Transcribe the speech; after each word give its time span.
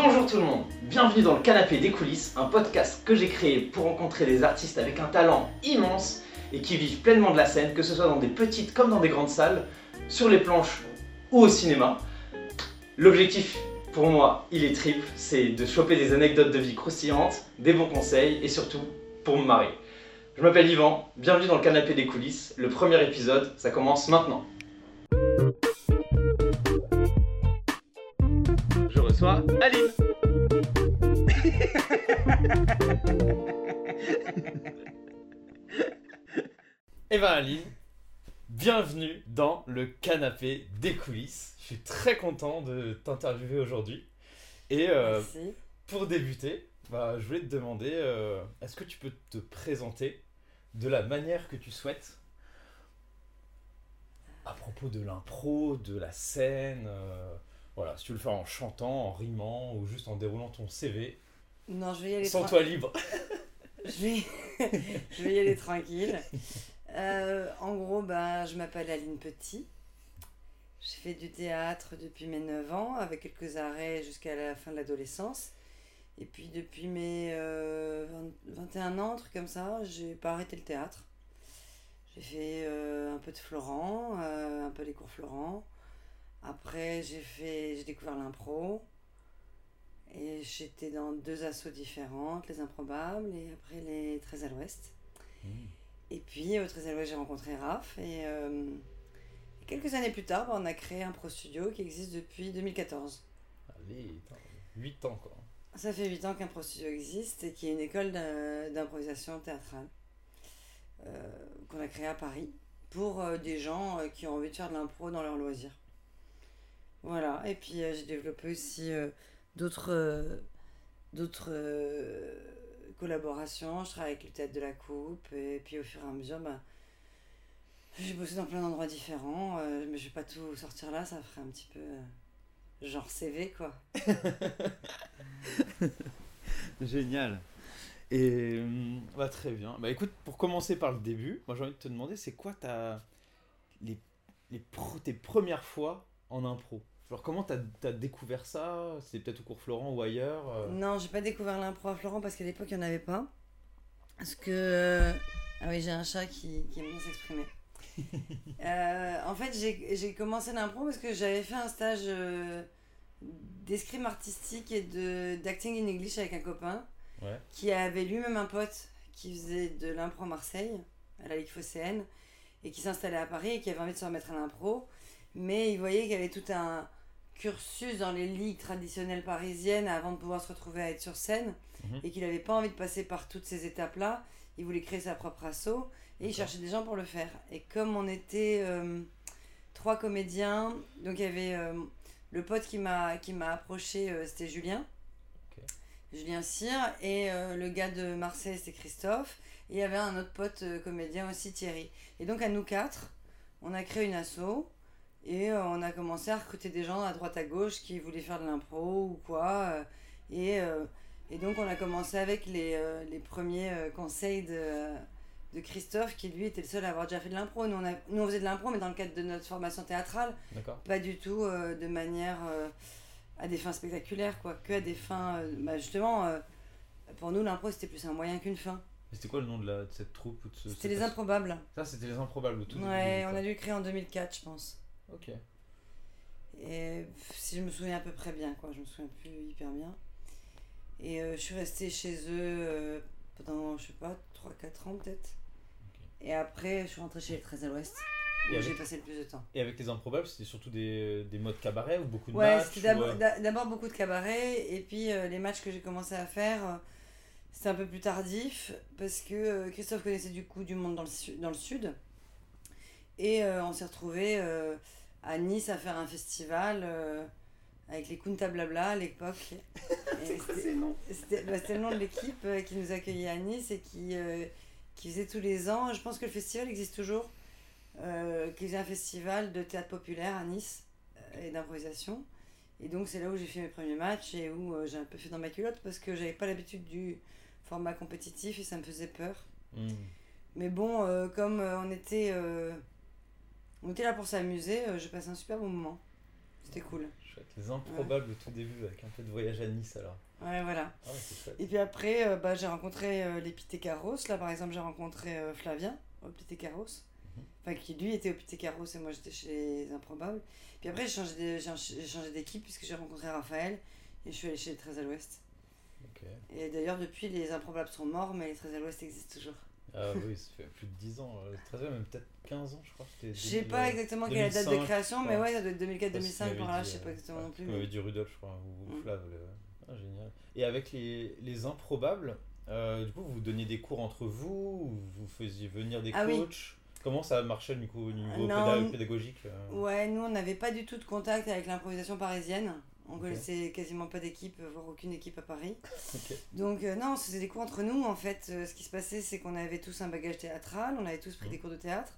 Bonjour 0.00 0.26
tout 0.26 0.36
le 0.36 0.44
monde, 0.44 0.62
bienvenue 0.82 1.24
dans 1.24 1.34
le 1.34 1.42
canapé 1.42 1.78
des 1.78 1.90
coulisses, 1.90 2.32
un 2.36 2.44
podcast 2.44 3.02
que 3.04 3.16
j'ai 3.16 3.26
créé 3.26 3.58
pour 3.58 3.82
rencontrer 3.82 4.26
des 4.26 4.44
artistes 4.44 4.78
avec 4.78 5.00
un 5.00 5.06
talent 5.06 5.50
immense 5.64 6.22
et 6.52 6.60
qui 6.60 6.76
vivent 6.76 7.00
pleinement 7.00 7.32
de 7.32 7.36
la 7.36 7.46
scène, 7.46 7.74
que 7.74 7.82
ce 7.82 7.96
soit 7.96 8.06
dans 8.06 8.20
des 8.20 8.28
petites 8.28 8.72
comme 8.72 8.90
dans 8.90 9.00
des 9.00 9.08
grandes 9.08 9.28
salles, 9.28 9.64
sur 10.08 10.28
les 10.28 10.38
planches 10.38 10.84
ou 11.32 11.40
au 11.40 11.48
cinéma. 11.48 11.98
L'objectif 12.96 13.58
pour 13.92 14.06
moi, 14.06 14.46
il 14.52 14.62
est 14.62 14.72
triple, 14.72 15.04
c'est 15.16 15.46
de 15.46 15.66
choper 15.66 15.96
des 15.96 16.12
anecdotes 16.14 16.52
de 16.52 16.60
vie 16.60 16.76
croustillantes, 16.76 17.42
des 17.58 17.72
bons 17.72 17.88
conseils 17.88 18.38
et 18.40 18.48
surtout 18.48 18.82
pour 19.24 19.36
me 19.36 19.44
marrer. 19.44 19.70
Je 20.36 20.42
m'appelle 20.44 20.70
Yvan, 20.70 21.10
bienvenue 21.16 21.48
dans 21.48 21.56
le 21.56 21.64
canapé 21.64 21.94
des 21.94 22.06
coulisses. 22.06 22.54
Le 22.56 22.68
premier 22.68 23.02
épisode, 23.02 23.52
ça 23.56 23.70
commence 23.72 24.06
maintenant. 24.06 24.44
Eh 37.18 37.20
ben 37.20 37.26
Aline, 37.32 37.64
bienvenue 38.48 39.24
dans 39.26 39.64
le 39.66 39.86
canapé 39.86 40.68
des 40.80 40.94
coulisses. 40.94 41.56
Je 41.58 41.64
suis 41.64 41.78
très 41.80 42.16
content 42.16 42.62
de 42.62 42.92
t'interviewer 42.92 43.58
aujourd'hui. 43.58 44.06
Et 44.70 44.88
euh, 44.88 45.14
Merci. 45.20 45.52
pour 45.88 46.06
débuter, 46.06 46.68
bah, 46.90 47.18
je 47.18 47.26
voulais 47.26 47.40
te 47.40 47.46
demander, 47.46 47.90
euh, 47.92 48.40
est-ce 48.60 48.76
que 48.76 48.84
tu 48.84 48.98
peux 48.98 49.10
te 49.30 49.38
présenter 49.38 50.22
de 50.74 50.88
la 50.88 51.02
manière 51.02 51.48
que 51.48 51.56
tu 51.56 51.72
souhaites? 51.72 52.18
À 54.46 54.52
propos 54.52 54.88
de 54.88 55.00
l'impro, 55.00 55.76
de 55.76 55.98
la 55.98 56.12
scène 56.12 56.84
euh, 56.86 57.34
Voilà, 57.74 57.96
si 57.96 58.04
tu 58.04 58.12
veux 58.12 58.18
le 58.18 58.22
faire 58.22 58.30
en 58.30 58.44
chantant, 58.46 59.06
en 59.08 59.12
rimant 59.14 59.74
ou 59.74 59.86
juste 59.86 60.06
en 60.06 60.14
déroulant 60.14 60.50
ton 60.50 60.68
CV, 60.68 61.18
Non, 61.66 61.94
je 61.94 62.02
vais 62.04 62.10
y 62.12 62.14
aller, 62.14 62.24
sens-toi 62.26 62.62
libre. 62.62 62.92
tra- 62.94 63.00
je 63.86 64.02
vais... 64.02 64.22
je 65.10 65.22
vais 65.24 65.34
y 65.34 65.38
aller 65.40 65.56
tranquille. 65.56 66.16
Euh, 66.98 67.48
en 67.60 67.76
gros, 67.76 68.02
bah, 68.02 68.44
je 68.46 68.56
m'appelle 68.56 68.90
Aline 68.90 69.18
Petit. 69.18 69.66
J'ai 70.80 70.96
fait 70.96 71.14
du 71.14 71.30
théâtre 71.30 71.94
depuis 72.00 72.26
mes 72.26 72.40
9 72.40 72.72
ans, 72.72 72.94
avec 72.96 73.20
quelques 73.20 73.56
arrêts 73.56 74.02
jusqu'à 74.02 74.34
la 74.34 74.56
fin 74.56 74.72
de 74.72 74.76
l'adolescence. 74.76 75.52
Et 76.20 76.24
puis 76.24 76.48
depuis 76.48 76.88
mes 76.88 77.30
euh, 77.32 78.06
20 78.46 78.62
21 78.62 78.98
ans, 78.98 79.12
un 79.12 79.16
truc 79.16 79.32
comme 79.32 79.46
ça, 79.46 79.82
j'ai 79.84 80.14
pas 80.14 80.32
arrêté 80.32 80.56
le 80.56 80.62
théâtre. 80.62 81.04
J'ai 82.14 82.20
fait 82.22 82.64
euh, 82.66 83.14
un 83.14 83.18
peu 83.18 83.30
de 83.30 83.38
Florent, 83.38 84.18
euh, 84.20 84.66
un 84.66 84.70
peu 84.70 84.82
les 84.82 84.92
cours 84.92 85.10
Florent. 85.10 85.64
Après, 86.42 87.02
j'ai 87.02 87.20
fait, 87.20 87.84
découvert 87.84 88.16
l'impro. 88.16 88.82
Et 90.14 90.42
j'étais 90.42 90.90
dans 90.90 91.12
deux 91.12 91.44
assos 91.44 91.70
différentes, 91.70 92.48
les 92.48 92.60
improbables 92.60 93.28
et 93.36 93.52
après 93.52 93.80
les 93.82 94.18
très 94.20 94.42
à 94.42 94.48
l'ouest. 94.48 94.90
Et 96.10 96.20
puis 96.20 96.58
au 96.58 96.62
l'ouest, 96.62 97.04
j'ai 97.10 97.14
rencontré 97.14 97.54
Raph. 97.56 97.98
Et 97.98 98.24
euh, 98.26 98.66
quelques 99.66 99.92
années 99.94 100.10
plus 100.10 100.24
tard, 100.24 100.46
bah, 100.46 100.54
on 100.56 100.64
a 100.64 100.72
créé 100.74 101.02
un 101.02 101.12
pro 101.12 101.28
studio 101.28 101.70
qui 101.70 101.82
existe 101.82 102.12
depuis 102.14 102.50
2014. 102.50 103.22
Allez, 103.76 104.14
8 104.76 105.04
ans 105.04 105.16
quoi. 105.22 105.32
Ça 105.76 105.92
fait 105.92 106.08
8 106.08 106.24
ans 106.24 106.34
qu'un 106.34 106.46
pro 106.46 106.62
studio 106.62 106.88
existe 106.88 107.44
et 107.44 107.52
qui 107.52 107.68
est 107.68 107.72
une 107.72 107.80
école 107.80 108.10
d'im- 108.10 108.70
d'improvisation 108.72 109.38
théâtrale 109.40 109.86
euh, 111.06 111.46
qu'on 111.68 111.80
a 111.80 111.86
créée 111.88 112.06
à 112.06 112.14
Paris 112.14 112.50
pour 112.90 113.20
euh, 113.22 113.36
des 113.38 113.58
gens 113.58 113.98
qui 114.14 114.26
ont 114.26 114.34
envie 114.36 114.50
de 114.50 114.56
faire 114.56 114.70
de 114.70 114.74
l'impro 114.74 115.10
dans 115.10 115.22
leur 115.22 115.36
loisir. 115.36 115.70
Voilà, 117.02 117.42
et 117.46 117.54
puis 117.54 117.74
j'ai 117.74 118.06
développé 118.06 118.50
aussi 118.50 118.90
d'autres 119.54 120.40
d'autres 121.12 121.52
collaborations. 122.98 123.84
Je 123.84 123.90
travaille 123.90 124.12
avec 124.12 124.24
le 124.24 124.30
théâtre 124.30 124.52
de 124.54 124.60
la 124.60 124.72
Coupe 124.72 125.26
et 125.32 125.60
puis 125.64 125.78
au 125.78 125.82
fur 125.84 126.00
et 126.04 126.08
à 126.08 126.12
mesure, 126.12 126.40
bah, 126.40 126.60
j'ai 127.98 128.14
bossé 128.14 128.36
dans 128.36 128.46
plein 128.46 128.60
d'endroits 128.60 128.86
différents, 128.86 129.58
euh, 129.58 129.86
mais 129.90 129.98
je 129.98 130.04
vais 130.04 130.10
pas 130.14 130.22
tout 130.24 130.54
sortir 130.56 130.90
là, 130.90 131.04
ça 131.04 131.20
ferait 131.22 131.42
un 131.46 131.50
petit 131.50 131.66
peu 131.72 131.80
euh, 131.80 132.00
genre 132.82 133.10
CV 133.10 133.52
quoi. 133.52 133.74
Génial. 136.80 137.40
Et 138.10 138.60
hum, 138.60 139.00
bah, 139.16 139.28
très 139.28 139.52
bien. 139.52 139.76
Bah 139.80 139.90
écoute, 139.90 140.12
pour 140.24 140.38
commencer 140.38 140.78
par 140.78 140.92
le 140.92 141.00
début, 141.00 141.42
moi 141.48 141.56
j'ai 141.56 141.64
envie 141.64 141.72
de 141.74 141.78
te 141.78 141.88
demander, 141.88 142.16
c'est 142.16 142.32
quoi 142.34 142.52
ta 142.54 143.04
les, 143.82 143.98
les 144.50 144.58
pro- 144.60 144.98
tes 145.00 145.12
premières 145.14 145.64
fois 145.64 146.06
en 146.30 146.44
impro? 146.44 146.82
Genre 147.10 147.22
comment 147.22 147.42
t'as 147.42 147.58
as 147.84 147.92
découvert 147.92 148.44
ça? 148.44 148.96
C'est 149.00 149.18
peut-être 149.20 149.40
au 149.40 149.42
cours 149.44 149.60
Florent 149.60 149.90
ou 149.92 150.02
ailleurs 150.02 150.48
euh 150.52 150.68
Non, 150.68 150.98
j'ai 150.98 151.08
pas 151.08 151.20
découvert 151.22 151.58
l'impro 151.58 151.88
à 151.88 151.96
Florent 151.96 152.20
parce 152.20 152.36
qu'à 152.36 152.44
l'époque, 152.44 152.68
il 152.70 152.76
n'y 152.76 152.84
en 152.84 152.86
avait 152.86 152.98
pas. 152.98 153.26
Parce 154.18 154.34
que. 154.34 155.12
Ah 155.60 155.66
oui, 155.68 155.80
j'ai 155.80 155.90
un 155.90 156.04
chat 156.04 156.26
qui, 156.26 156.66
qui 156.70 156.80
aime 156.80 156.90
bien 156.90 157.00
s'exprimer. 157.00 157.44
Euh, 158.64 159.16
en 159.26 159.34
fait, 159.34 159.52
j'ai 159.56 160.14
commencé 160.14 160.52
l'impro 160.52 160.84
parce 160.84 160.98
que 160.98 161.12
j'avais 161.14 161.42
fait 161.42 161.54
un 161.54 161.66
stage 161.68 162.00
euh, 162.04 162.62
d'escrime 163.22 164.06
artistique 164.06 164.70
et 164.72 164.82
d'acting 165.38 165.76
in 165.82 165.88
English 165.88 166.18
avec 166.18 166.32
un 166.32 166.40
copain 166.40 166.84
Ouais. 167.22 167.36
qui 167.50 167.72
avait 167.72 168.04
lui-même 168.04 168.36
un 168.36 168.44
pote 168.44 168.88
qui 169.12 169.34
faisait 169.34 169.70
de 169.70 169.88
l'impro 169.88 170.22
à 170.22 170.26
Marseille, 170.26 170.70
à 171.24 171.26
la 171.28 171.36
Ligue 171.36 171.48
Phocéenne, 171.48 172.04
et 172.62 172.70
qui 172.70 172.80
s'installait 172.80 173.16
à 173.16 173.26
Paris 173.26 173.50
et 173.50 173.60
qui 173.60 173.70
avait 173.70 173.80
envie 173.80 173.92
de 173.92 173.98
se 173.98 174.04
remettre 174.04 174.30
à 174.30 174.34
l'impro. 174.34 174.86
Mais 175.34 175.72
il 175.72 175.78
voyait 175.78 176.02
qu'il 176.02 176.12
y 176.12 176.14
avait 176.14 176.28
tout 176.28 176.44
un 176.52 176.88
cursus 177.38 177.98
dans 177.98 178.12
les 178.12 178.26
ligues 178.26 178.58
traditionnelles 178.58 179.24
parisiennes 179.24 179.88
avant 179.88 180.12
de 180.12 180.16
pouvoir 180.16 180.42
se 180.42 180.48
retrouver 180.48 180.82
à 180.82 180.90
être 180.90 181.00
sur 181.00 181.16
scène 181.16 181.54
Mhm. 181.84 182.00
et 182.02 182.10
qu'il 182.10 182.22
n'avait 182.22 182.38
pas 182.40 182.54
envie 182.54 182.68
de 182.68 182.74
passer 182.74 183.04
par 183.04 183.28
toutes 183.28 183.46
ces 183.46 183.64
étapes-là. 183.66 184.24
Il 184.58 184.64
voulait 184.64 184.80
créer 184.80 185.00
sa 185.00 185.14
propre 185.14 185.44
asso 185.44 185.68
et 186.20 186.26
il 186.26 186.34
cherchait 186.34 186.58
des 186.58 186.68
gens 186.68 186.82
pour 186.82 186.96
le 186.96 187.04
faire. 187.04 187.30
Et 187.52 187.60
comme 187.72 187.96
on 187.96 188.08
était 188.08 188.60
euh, 188.64 189.00
trois 189.74 189.96
comédiens, 189.96 190.74
donc 191.04 191.18
il 191.20 191.22
y 191.22 191.24
avait 191.26 191.54
euh, 191.54 191.72
le 192.32 192.42
pote 192.44 192.62
qui 192.66 192.78
m'a 192.78 193.16
qui 193.18 193.32
m'a 193.32 193.52
approché, 193.52 194.10
euh, 194.10 194.26
c'était 194.26 194.48
Julien. 194.48 194.84
Julien 196.12 196.42
Cyr 196.42 196.80
et 197.02 197.28
le 197.30 197.68
gars 197.68 197.90
de 197.90 198.14
Marseille 198.14 198.56
c'était 198.56 198.72
Christophe 198.72 199.40
et 199.68 199.74
il 199.74 199.78
y 199.78 199.82
avait 199.82 199.98
un 199.98 200.18
autre 200.18 200.32
pote 200.32 200.64
comédien 200.82 201.30
aussi 201.30 201.52
Thierry 201.52 201.90
et 202.18 202.24
donc 202.24 202.40
à 202.40 202.48
nous 202.48 202.64
quatre 202.64 203.12
on 203.60 203.74
a 203.74 203.82
créé 203.82 204.06
une 204.06 204.14
asso 204.14 204.66
et 205.28 205.50
euh, 205.50 205.62
on 205.64 205.82
a 205.82 205.92
commencé 205.92 206.30
à 206.30 206.38
recruter 206.38 206.68
des 206.70 206.84
gens 206.84 207.02
à 207.02 207.12
droite 207.12 207.36
à 207.36 207.44
gauche 207.44 207.80
qui 207.82 207.98
voulaient 207.98 208.20
faire 208.20 208.40
de 208.40 208.46
l'impro 208.46 209.04
ou 209.12 209.20
quoi 209.26 209.46
euh, 209.72 209.84
et, 210.30 210.60
euh, 210.60 210.84
et 211.30 211.38
donc 211.38 211.58
on 211.58 211.68
a 211.68 211.74
commencé 211.76 212.16
avec 212.18 212.46
les, 212.46 212.80
les 213.10 213.18
premiers 213.18 213.70
conseils 213.94 214.42
de, 214.42 214.88
de 215.54 215.60
Christophe 215.60 216.16
qui 216.16 216.28
lui 216.30 216.46
était 216.46 216.62
le 216.62 216.66
seul 216.66 216.84
à 216.84 216.90
avoir 216.90 217.06
déjà 217.06 217.20
fait 217.20 217.28
de 217.28 217.34
l'impro 217.34 217.66
nous, 217.66 217.76
on 217.76 217.84
a- 217.84 217.92
nous 218.08 218.22
on 218.22 218.26
faisait 218.26 218.40
de 218.40 218.44
l'impro 218.44 218.70
mais 218.70 218.78
dans 218.78 218.88
le 218.88 218.94
cadre 218.94 219.14
de 219.14 219.22
notre 219.22 219.44
formation 219.46 219.82
théâtrale 219.84 220.34
D'accord. 220.52 220.78
pas 220.78 220.98
du 220.98 221.18
tout 221.18 221.44
de 221.44 221.86
manière 221.86 222.38
à 223.40 223.46
des 223.46 223.56
fins 223.56 223.72
spectaculaires, 223.72 224.36
quoi, 224.42 224.54
que 224.64 224.72
à 224.72 224.80
des 224.80 224.94
fins. 224.94 225.36
euh, 225.36 225.52
bah, 225.60 225.76
justement, 225.78 226.26
euh, 226.26 226.40
pour 227.18 227.30
nous, 227.30 227.44
l'impro 227.44 227.70
c'était 227.70 227.86
plus 227.86 228.04
un 228.04 228.12
moyen 228.12 228.36
qu'une 228.40 228.56
fin. 228.56 228.82
C'était 229.12 229.28
quoi 229.28 229.40
le 229.40 229.46
nom 229.46 229.58
de, 229.58 229.66
la, 229.66 229.84
de 229.84 229.92
cette 229.92 230.12
troupe 230.12 230.42
ce- 230.52 230.70
C'était 230.70 230.88
les 230.88 231.02
improbables. 231.02 231.56
Ça 231.76 231.84
c'était 231.84 232.06
les 232.08 232.16
improbables 232.18 232.60
au 232.62 232.64
tout 232.64 232.78
début, 232.78 232.88
Ouais, 232.90 233.24
on 233.30 233.36
a 233.36 233.40
dû 233.40 233.50
le 233.50 233.54
créer 233.54 233.72
en 233.72 233.80
2004, 233.80 234.36
je 234.38 234.42
pense. 234.42 234.80
Ok. 235.12 235.30
Et 236.60 237.04
si 237.34 237.56
je 237.56 237.62
me 237.62 237.70
souviens 237.70 237.96
à 237.96 238.00
peu 238.00 238.12
près 238.12 238.32
bien, 238.32 238.54
quoi, 238.54 238.70
je 238.72 238.80
me 238.80 238.84
souviens 238.84 239.10
plus 239.20 239.30
hyper 239.30 239.70
bien. 239.70 239.94
Et 241.00 241.22
euh, 241.22 241.36
je 241.36 241.40
suis 241.40 241.54
restée 241.54 241.88
chez 241.90 242.14
eux 242.28 242.28
euh, 242.30 243.00
pendant, 243.44 243.78
je 243.78 243.86
sais 243.86 243.92
pas, 243.94 244.16
3-4 244.34 244.88
ans 244.88 244.94
peut-être. 244.96 245.30
Et 246.20 246.34
après, 246.34 246.82
je 246.82 246.88
suis 246.88 247.00
rentrée 247.00 247.20
chez 247.20 247.34
les 247.36 247.40
13 247.40 247.64
à 247.64 247.68
l'Ouest, 247.68 247.94
où 248.50 248.54
avec- 248.54 248.64
j'ai 248.64 248.74
passé 248.74 248.96
le 248.96 249.02
plus 249.02 249.18
de 249.18 249.22
temps. 249.22 249.44
Et 249.54 249.60
avec 249.60 249.78
les 249.78 249.88
improbables, 249.88 250.26
c'était 250.26 250.44
surtout 250.44 250.70
des, 250.70 251.22
des 251.30 251.38
modes 251.38 251.60
cabaret 251.60 251.98
ou 251.98 252.04
beaucoup 252.04 252.32
de 252.32 252.36
Ouais, 252.36 252.56
matchs 252.56 252.66
c'était 252.74 252.88
d'abord 252.88 253.08
euh, 253.10 253.14
d'a- 253.14 253.38
d'abord 253.38 253.66
beaucoup 253.66 253.86
de 253.86 253.92
cabaret 253.92 254.60
et 254.68 254.80
puis 254.80 255.12
euh, 255.12 255.28
les 255.28 255.38
matchs 255.38 255.60
que 255.62 255.70
j'ai 255.70 255.80
commencé 255.80 256.16
à 256.16 256.26
faire, 256.26 256.80
c'était 257.52 257.68
un 257.68 257.74
peu 257.76 257.86
plus 257.86 258.00
tardif 258.00 258.72
parce 258.96 259.20
que 259.20 259.70
Christophe 259.70 260.02
connaissait 260.02 260.30
du 260.30 260.44
coup 260.44 260.64
du 260.64 260.74
monde 260.74 260.96
dans 260.96 261.02
le, 261.04 261.08
su- 261.08 261.36
dans 261.36 261.48
le 261.50 261.54
sud 261.54 261.94
et 263.18 263.44
on 263.44 263.72
s'est 263.72 263.84
retrouvé 263.86 264.40
à 265.22 265.38
Nice 265.38 265.68
à 265.68 265.76
faire 265.76 265.96
un 265.98 266.06
festival 266.06 266.82
euh, 266.84 267.24
avec 267.88 268.08
les 268.08 268.18
Kunta 268.18 268.48
Blabla 268.48 268.90
à 268.90 268.96
l'époque. 268.96 269.54
C'était- 271.10 271.42
bah, 271.44 271.58
c'était 271.58 271.74
le 271.74 271.80
nom 271.80 271.90
de 271.90 271.96
l'équipe 271.96 272.44
euh, 272.44 272.60
qui 272.62 272.74
nous 272.76 272.92
accueillait 272.92 273.28
à 273.28 273.36
Nice 273.36 273.70
et 273.70 273.78
qui, 273.80 274.16
euh, 274.16 274.44
qui 274.94 275.10
faisait 275.10 275.26
tous 275.26 275.40
les 275.40 275.70
ans, 275.70 275.92
je 275.92 276.00
pense 276.00 276.18
que 276.18 276.24
le 276.26 276.30
festival 276.30 276.68
existe 276.68 276.94
toujours, 276.96 277.30
euh, 278.00 278.50
qui 278.52 278.64
faisait 278.66 278.76
un 278.78 278.84
festival 278.84 279.52
de 279.52 279.62
théâtre 279.62 279.88
populaire 279.88 280.36
à 280.36 280.44
Nice 280.44 280.84
euh, 281.34 281.46
et 281.46 281.50
d'improvisation. 281.50 282.24
Et 282.80 282.88
donc 282.88 283.08
c'est 283.08 283.18
là 283.20 283.28
où 283.28 283.36
j'ai 283.36 283.46
fait 283.46 283.60
mes 283.60 283.68
premiers 283.68 283.96
matchs 283.96 284.34
et 284.34 284.50
où 284.50 284.74
euh, 284.74 284.86
j'ai 284.86 284.98
un 284.98 285.04
peu 285.04 285.18
fait 285.18 285.28
dans 285.28 285.38
ma 285.38 285.50
culotte 285.50 285.80
parce 285.82 285.98
que 285.98 286.14
j'avais 286.14 286.32
pas 286.32 286.46
l'habitude 286.46 286.84
du 286.84 287.18
format 287.64 287.92
compétitif 287.92 288.58
et 288.58 288.64
ça 288.64 288.76
me 288.76 288.82
faisait 288.82 289.08
peur. 289.08 289.34
hmm. 289.76 289.88
Mais 290.56 290.68
bon, 290.68 291.02
euh, 291.04 291.28
comme 291.28 291.60
euh, 291.60 291.78
on 291.80 291.90
était, 291.90 292.30
euh, 292.32 292.72
on 293.82 293.90
était 293.90 294.04
là 294.04 294.12
pour 294.12 294.26
s'amuser, 294.26 294.86
euh, 294.88 294.98
j'ai 294.98 295.08
passé 295.08 295.28
un 295.28 295.34
super 295.34 295.58
bon 295.58 295.68
moment. 295.68 296.00
C'était 296.64 296.80
cool. 296.80 297.08
Chouette. 297.24 297.46
Les 297.56 297.70
improbables 297.70 298.30
au 298.30 298.34
tout 298.34 298.50
début 298.50 298.84
avec 298.84 299.02
un 299.02 299.08
peu 299.16 299.22
de 299.22 299.30
voyage 299.30 299.60
à 299.60 299.66
Nice 299.66 299.96
alors. 299.96 300.16
Ouais, 300.42 300.62
voilà. 300.62 300.92
Ah 301.04 301.10
ouais, 301.10 301.18
c'est 301.18 301.44
chouette. 301.44 301.56
Et 301.58 301.66
puis 301.66 301.78
après, 301.78 302.28
euh, 302.28 302.36
bah, 302.36 302.54
j'ai 302.54 302.66
rencontré 302.66 303.24
euh, 303.24 303.40
les. 303.40 303.56
Là, 304.28 304.38
par 304.38 304.50
exemple, 304.50 304.74
j'ai 304.74 304.80
rencontré 304.80 305.38
euh, 305.38 305.54
Flavien 305.54 305.96
au 306.22 306.28
Pitécaros. 306.28 307.04
Mhm. 307.36 307.44
Enfin, 307.62 307.74
qui 307.74 307.94
lui 307.94 308.14
était 308.14 308.30
au 308.30 308.34
Pitécaros 308.34 308.84
et 308.84 308.98
moi 308.98 309.12
j'étais 309.12 309.30
chez 309.30 309.86
les 309.86 309.92
Improbables. 309.92 310.40
Puis 310.80 310.90
après, 310.90 311.06
j'ai 311.06 311.58
changé 311.60 312.30
d'équipe 312.32 312.62
puisque 312.62 312.84
j'ai 312.84 312.94
rencontré 312.94 313.28
Raphaël 313.28 313.78
et 314.26 314.32
je 314.32 314.36
suis 314.36 314.48
allée 314.48 314.56
chez 314.56 314.70
les 314.70 314.76
13 314.76 314.98
à 314.98 315.02
l'Ouest. 315.02 315.40
Et 316.50 316.68
d'ailleurs, 316.70 316.98
depuis, 316.98 317.28
les 317.28 317.50
Improbables 317.52 317.90
sont 317.90 318.06
morts, 318.06 318.34
mais 318.34 318.48
les 318.48 318.54
13 318.54 318.74
à 318.74 318.78
l'Ouest 318.78 319.02
existent 319.02 319.34
toujours. 319.38 319.54
Ah 319.94 320.12
oui, 320.26 320.36
ça 320.36 320.50
fait 320.56 320.68
plus 320.74 320.86
de 320.86 320.92
10 320.98 321.20
ans. 321.20 321.34
euh, 321.46 321.54
13 321.70 321.82
ans, 321.82 321.90
même 321.90 322.04
peut-être 322.04 322.26
15 322.46 322.74
ans, 322.74 322.80
je 322.84 322.92
crois. 322.92 323.06
Je 323.22 323.32
sais 323.32 323.50
2000, 323.62 323.68
pas 323.68 323.84
euh, 323.86 323.90
exactement 323.90 324.28
quelle 324.28 324.36
est 324.38 324.42
la 324.42 324.48
date 324.50 324.64
de 324.66 324.70
2005, 324.70 324.84
création, 324.86 325.24
mais 325.24 325.36
ouais, 325.36 325.52
ça 325.52 325.62
doit 325.62 325.70
être 325.70 325.80
2004-2005 325.82 326.12
Ouais, 326.14 326.20
c'est 326.20 326.30
ce 326.30 326.44
qu'il 326.48 326.56
par 326.58 326.68
là, 326.68 326.82
je 326.82 326.88
sais 326.88 326.98
pas 326.98 327.08
euh, 327.08 327.10
exactement 327.12 327.38
ouais, 327.38 327.44
non 327.44 327.50
plus. 327.50 327.64
Il 327.64 327.70
m'avait 327.70 327.86
dit 327.86 327.98
Rudolf, 327.98 328.30
je 328.32 328.36
crois, 328.36 328.60
ou, 328.64 328.92
Mm. 328.94 329.02
Flav. 329.02 329.20
le- 329.30 329.36
Ah, 329.90 329.94
génial. 329.96 330.30
Et 330.56 330.64
avec 330.64 330.92
les, 330.92 331.34
les 331.40 331.64
improbables, 331.66 332.36
euh, 332.68 333.04
du 333.06 333.12
coup, 333.12 333.22
vous 333.22 333.40
donniez 333.40 333.64
des 333.64 333.80
cours 333.80 334.00
entre 334.00 334.26
vous, 334.26 334.90
ou 334.92 335.00
vous 335.16 335.26
faisiez 335.26 335.68
venir 335.68 336.02
des 336.02 336.12
Ah 336.14 336.24
oui. 336.26 336.38
coachs? 336.38 336.74
Comment 337.02 337.22
ça 337.22 337.42
marchait 337.42 337.76
du 337.76 337.86
coup 337.86 338.08
au 338.08 338.12
niveau 338.12 338.46
Non, 338.48 338.90
pédagogique 338.90 339.40
euh 339.46 339.70
Ouais, 339.70 340.08
nous 340.08 340.20
on 340.20 340.28
n'avait 340.28 340.56
pas 340.56 340.72
du 340.72 340.84
tout 340.84 340.96
de 340.98 341.04
contact 341.04 341.46
avec 341.48 341.66
l'improvisation 341.66 342.16
parisienne. 342.18 342.72
On 343.10 343.14
Ok. 343.14 343.20
connaissait 343.22 343.70
quasiment 343.74 344.06
pas 344.06 344.20
d'équipe, 344.20 344.60
voire 344.72 344.86
aucune 344.88 345.12
équipe 345.12 345.38
à 345.38 345.42
Paris. 345.42 345.76
Ok. 346.14 346.36
Donc 346.52 346.82
euh, 346.84 346.94
non, 346.94 347.12
on 347.12 347.16
se 347.16 347.26
faisait 347.26 347.40
des 347.40 347.48
cours 347.48 347.62
entre 347.62 347.82
nous. 347.82 348.04
En 348.04 348.14
fait, 348.16 348.46
Euh, 348.50 348.66
ce 348.66 348.74
qui 348.74 348.84
se 348.84 348.90
passait, 348.90 349.22
c'est 349.22 349.38
qu'on 349.38 349.56
avait 349.56 349.80
tous 349.80 350.00
un 350.02 350.08
bagage 350.08 350.38
théâtral, 350.38 350.96
on 351.00 351.06
avait 351.06 351.18
tous 351.18 351.34
pris 351.36 351.46
Mhm. 351.46 351.52
des 351.52 351.58
cours 351.58 351.70
de 351.70 351.76
théâtre. 351.76 352.12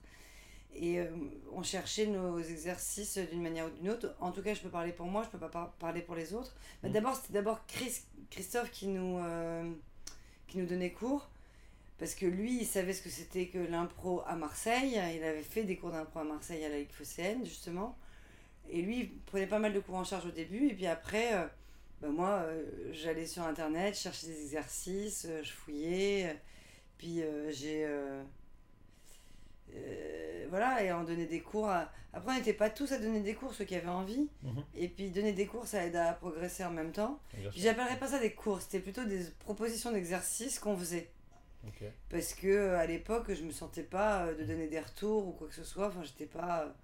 Et 0.74 1.00
euh, 1.00 1.08
on 1.52 1.62
cherchait 1.64 2.06
nos 2.06 2.38
exercices 2.40 3.18
d'une 3.18 3.42
manière 3.42 3.66
ou 3.66 3.70
d'une 3.70 3.90
autre. 3.90 4.14
En 4.20 4.30
tout 4.30 4.42
cas, 4.42 4.54
je 4.54 4.60
peux 4.60 4.68
parler 4.68 4.92
pour 4.92 5.06
moi, 5.06 5.22
je 5.24 5.28
peux 5.28 5.38
pas 5.38 5.48
par- 5.48 5.72
parler 5.72 6.00
pour 6.00 6.14
les 6.14 6.32
autres. 6.34 6.54
Mais 6.82 6.88
Mhm. 6.88 6.94
D'abord, 6.94 7.16
c'était 7.16 7.32
d'abord 7.34 7.66
Chris, 7.66 8.02
Christophe 8.30 8.70
qui 8.70 8.86
nous, 8.86 9.18
euh, 9.18 9.68
qui 10.48 10.58
nous 10.58 10.66
donnait 10.66 10.90
cours. 10.92 11.28
Parce 11.98 12.14
que 12.14 12.24
lui, 12.24 12.60
il 12.62 12.66
savait 12.66 12.94
ce 12.94 13.02
que 13.02 13.10
c'était 13.10 13.48
que 13.48 13.58
l'impro 13.58 14.22
à 14.26 14.34
Marseille. 14.34 14.92
Il 15.16 15.22
avait 15.24 15.42
fait 15.42 15.64
des 15.64 15.76
cours 15.76 15.90
d'impro 15.90 16.20
à 16.20 16.24
Marseille 16.24 16.64
à 16.64 16.68
la 16.70 16.78
Ligue 16.78 16.92
Phocéenne, 16.92 17.44
justement. 17.44 17.96
Et 18.68 18.82
lui, 18.82 19.00
il 19.00 19.18
prenait 19.22 19.46
pas 19.46 19.58
mal 19.58 19.72
de 19.72 19.80
cours 19.80 19.96
en 19.96 20.04
charge 20.04 20.26
au 20.26 20.30
début. 20.30 20.68
Et 20.68 20.74
puis 20.74 20.86
après, 20.86 21.34
euh, 21.34 21.46
bah, 22.02 22.08
moi, 22.08 22.28
euh, 22.44 22.90
j'allais 22.92 23.26
sur 23.26 23.42
Internet, 23.42 23.96
chercher 23.96 24.26
des 24.28 24.40
exercices, 24.42 25.26
euh, 25.28 25.42
je 25.42 25.52
fouillais. 25.52 26.36
puis 26.98 27.22
j'ai... 27.50 27.86
voilà, 30.48 30.82
et 30.82 30.92
on 30.92 31.04
donnait 31.04 31.26
des 31.26 31.40
cours. 31.40 31.68
à- 31.68 31.90
Après, 32.12 32.32
on 32.32 32.34
n'était 32.34 32.52
pas 32.54 32.70
tous 32.70 32.90
à 32.92 32.98
donner 32.98 33.20
des 33.20 33.34
cours, 33.34 33.54
ceux 33.54 33.64
qui 33.64 33.76
avaient 33.76 33.86
envie. 33.88 34.28
Mhm. 34.42 34.64
Et 34.74 34.88
puis 34.88 35.10
donner 35.10 35.32
des 35.32 35.46
cours, 35.46 35.66
ça 35.66 35.84
aide 35.86 35.94
à 35.96 36.12
progresser 36.12 36.64
en 36.64 36.70
même 36.72 36.90
temps. 36.92 37.20
J'appellerais 37.54 37.98
pas 37.98 38.08
ça 38.08 38.18
des 38.18 38.32
cours, 38.32 38.60
c'était 38.60 38.80
plutôt 38.80 39.04
des 39.04 39.24
propositions 39.40 39.92
d'exercices 39.92 40.58
qu'on 40.58 40.76
faisait. 40.76 41.08
Parce 42.08 42.34
que 42.34 42.70
à 42.74 42.86
l'époque, 42.86 43.32
je 43.32 43.42
me 43.44 43.52
sentais 43.52 43.82
pas 43.84 44.32
de 44.32 44.42
donner 44.44 44.66
des 44.66 44.80
retours 44.80 45.28
ou 45.28 45.32
quoi 45.32 45.46
que 45.48 45.54
ce 45.54 45.62
soit. 45.64 45.86
Enfin, 45.88 46.02
j'étais 46.02 46.26
pas. 46.26 46.74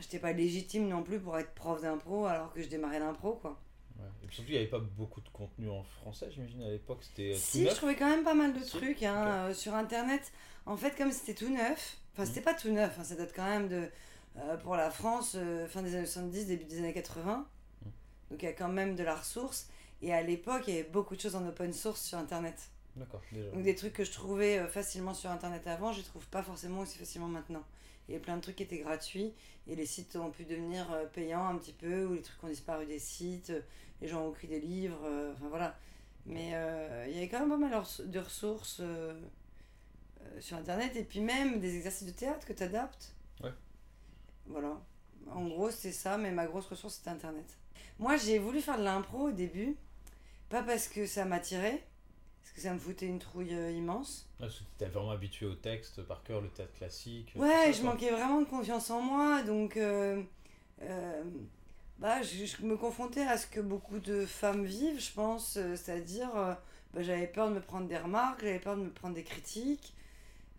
J'étais 0.00 0.18
pas 0.18 0.32
légitime 0.32 0.88
non 0.88 1.02
plus 1.02 1.18
pour 1.20 1.38
être 1.38 1.52
prof 1.54 1.80
d'impro 1.82 2.26
alors 2.26 2.52
que 2.52 2.62
je 2.62 2.68
démarrais 2.68 2.98
l'impro 3.00 3.32
quoi. 3.34 3.58
Ouais. 3.98 4.04
Et 4.22 4.26
puis 4.26 4.36
surtout, 4.36 4.50
il 4.50 4.54
n'y 4.54 4.58
avait 4.60 4.70
pas 4.70 4.78
beaucoup 4.78 5.20
de 5.20 5.28
contenu 5.30 5.68
en 5.68 5.82
français, 5.82 6.28
j'imagine, 6.30 6.62
à 6.62 6.70
l'époque. 6.70 6.98
C'était 7.02 7.32
euh, 7.32 7.36
Si, 7.36 7.64
je 7.68 7.74
trouvais 7.74 7.96
quand 7.96 8.08
même 8.08 8.22
pas 8.22 8.34
mal 8.34 8.52
de 8.54 8.60
Si, 8.62 8.70
trucs 8.70 9.02
hein, 9.02 9.26
euh, 9.26 9.54
sur 9.54 9.74
internet. 9.74 10.32
En 10.66 10.76
fait, 10.76 10.96
comme 10.96 11.10
c'était 11.10 11.34
tout 11.34 11.52
neuf, 11.52 11.98
enfin, 12.14 12.24
c'était 12.24 12.42
pas 12.42 12.54
tout 12.54 12.70
neuf, 12.70 12.96
hein, 12.98 13.04
ça 13.04 13.16
date 13.16 13.32
quand 13.34 13.44
même 13.44 13.68
de. 13.68 13.88
euh, 14.36 14.56
pour 14.58 14.76
la 14.76 14.90
France, 14.90 15.32
euh, 15.34 15.66
fin 15.66 15.82
des 15.82 15.96
années 15.96 16.06
70, 16.06 16.46
début 16.46 16.64
des 16.64 16.78
années 16.78 16.92
80. 16.92 17.38
Mm. 17.84 17.88
Donc 18.30 18.42
il 18.42 18.44
y 18.44 18.48
a 18.48 18.52
quand 18.52 18.68
même 18.68 18.94
de 18.94 19.02
la 19.02 19.16
ressource. 19.16 19.68
Et 20.00 20.12
à 20.14 20.22
l'époque, 20.22 20.62
il 20.68 20.74
y 20.74 20.78
avait 20.78 20.88
beaucoup 20.88 21.16
de 21.16 21.20
choses 21.20 21.34
en 21.34 21.44
open 21.48 21.72
source 21.72 22.02
sur 22.02 22.18
internet. 22.18 22.70
D'accord, 22.94 23.20
déjà. 23.32 23.50
Donc 23.50 23.62
des 23.64 23.74
trucs 23.74 23.94
que 23.94 24.04
je 24.04 24.12
trouvais 24.12 24.64
facilement 24.68 25.12
sur 25.14 25.30
internet 25.30 25.66
avant, 25.66 25.92
je 25.92 25.98
les 25.98 26.04
trouve 26.04 26.26
pas 26.28 26.42
forcément 26.44 26.82
aussi 26.82 26.98
facilement 26.98 27.26
maintenant. 27.26 27.64
Il 28.08 28.14
y 28.14 28.16
a 28.16 28.20
plein 28.20 28.36
de 28.36 28.42
trucs 28.42 28.56
qui 28.56 28.62
étaient 28.62 28.78
gratuits 28.78 29.34
et 29.66 29.76
les 29.76 29.86
sites 29.86 30.16
ont 30.16 30.30
pu 30.30 30.44
devenir 30.44 30.90
euh, 30.92 31.04
payants 31.06 31.46
un 31.46 31.56
petit 31.58 31.72
peu 31.72 32.06
ou 32.06 32.14
les 32.14 32.22
trucs 32.22 32.42
ont 32.42 32.48
disparu 32.48 32.86
des 32.86 32.98
sites, 32.98 33.50
euh, 33.50 33.60
les 34.00 34.08
gens 34.08 34.22
ont 34.26 34.32
écrit 34.32 34.48
des 34.48 34.60
livres, 34.60 35.00
euh, 35.04 35.32
enfin 35.34 35.48
voilà. 35.48 35.76
Mais 36.26 36.50
euh, 36.54 37.06
il 37.08 37.14
y 37.14 37.18
avait 37.18 37.28
quand 37.28 37.40
même 37.40 37.50
pas 37.50 37.56
mal 37.56 37.82
de- 38.06 38.18
ressources 38.18 38.78
euh, 38.80 39.20
sur 40.40 40.56
internet 40.56 40.94
et 40.96 41.04
puis 41.04 41.20
même 41.20 41.60
des 41.60 41.76
exercices 41.76 42.06
de 42.06 42.12
théâtre 42.12 42.46
que 42.46 42.52
tu 42.52 42.62
adaptes. 42.62 43.14
Ouais. 43.42 43.52
Voilà. 44.46 44.80
En 45.30 45.46
gros, 45.46 45.70
c'est 45.70 45.92
ça, 45.92 46.16
mais 46.16 46.30
ma 46.30 46.46
grosse 46.46 46.66
ressource 46.66 46.94
c'était 46.96 47.10
internet. 47.10 47.46
Moi, 47.98 48.16
j'ai 48.16 48.38
voulu 48.38 48.60
faire 48.60 48.78
de 48.78 48.84
l'impro 48.84 49.28
au 49.28 49.32
début, 49.32 49.76
pas 50.48 50.62
parce 50.62 50.88
que 50.88 51.06
ça 51.06 51.24
m'attirait, 51.24 51.82
que 52.58 52.64
ça 52.64 52.74
me 52.74 52.78
foutait 52.78 53.06
une 53.06 53.18
trouille 53.18 53.54
euh, 53.54 53.70
immense. 53.70 54.28
Ah, 54.34 54.42
parce 54.42 54.54
que 54.54 54.58
tu 54.58 54.64
étais 54.84 54.86
vraiment 54.90 55.10
habitué 55.12 55.46
au 55.46 55.54
texte, 55.54 56.02
par 56.02 56.22
cœur, 56.22 56.40
le 56.40 56.48
théâtre 56.48 56.74
classique. 56.74 57.32
Ouais, 57.36 57.48
ça, 57.66 57.72
je 57.72 57.80
quoi. 57.80 57.90
manquais 57.92 58.10
vraiment 58.10 58.40
de 58.40 58.46
confiance 58.46 58.90
en 58.90 59.00
moi, 59.00 59.42
donc 59.42 59.76
euh, 59.76 60.22
euh, 60.82 61.22
bah, 61.98 62.22
je, 62.22 62.44
je 62.44 62.62
me 62.64 62.76
confrontais 62.76 63.22
à 63.22 63.36
ce 63.38 63.46
que 63.46 63.60
beaucoup 63.60 63.98
de 63.98 64.26
femmes 64.26 64.64
vivent, 64.64 65.00
je 65.00 65.12
pense, 65.12 65.52
c'est-à-dire 65.54 66.30
bah, 66.34 67.02
j'avais 67.02 67.26
peur 67.26 67.48
de 67.48 67.54
me 67.54 67.60
prendre 67.60 67.88
des 67.88 67.98
remarques, 67.98 68.40
j'avais 68.42 68.58
peur 68.60 68.76
de 68.76 68.82
me 68.82 68.90
prendre 68.90 69.14
des 69.14 69.24
critiques. 69.24 69.94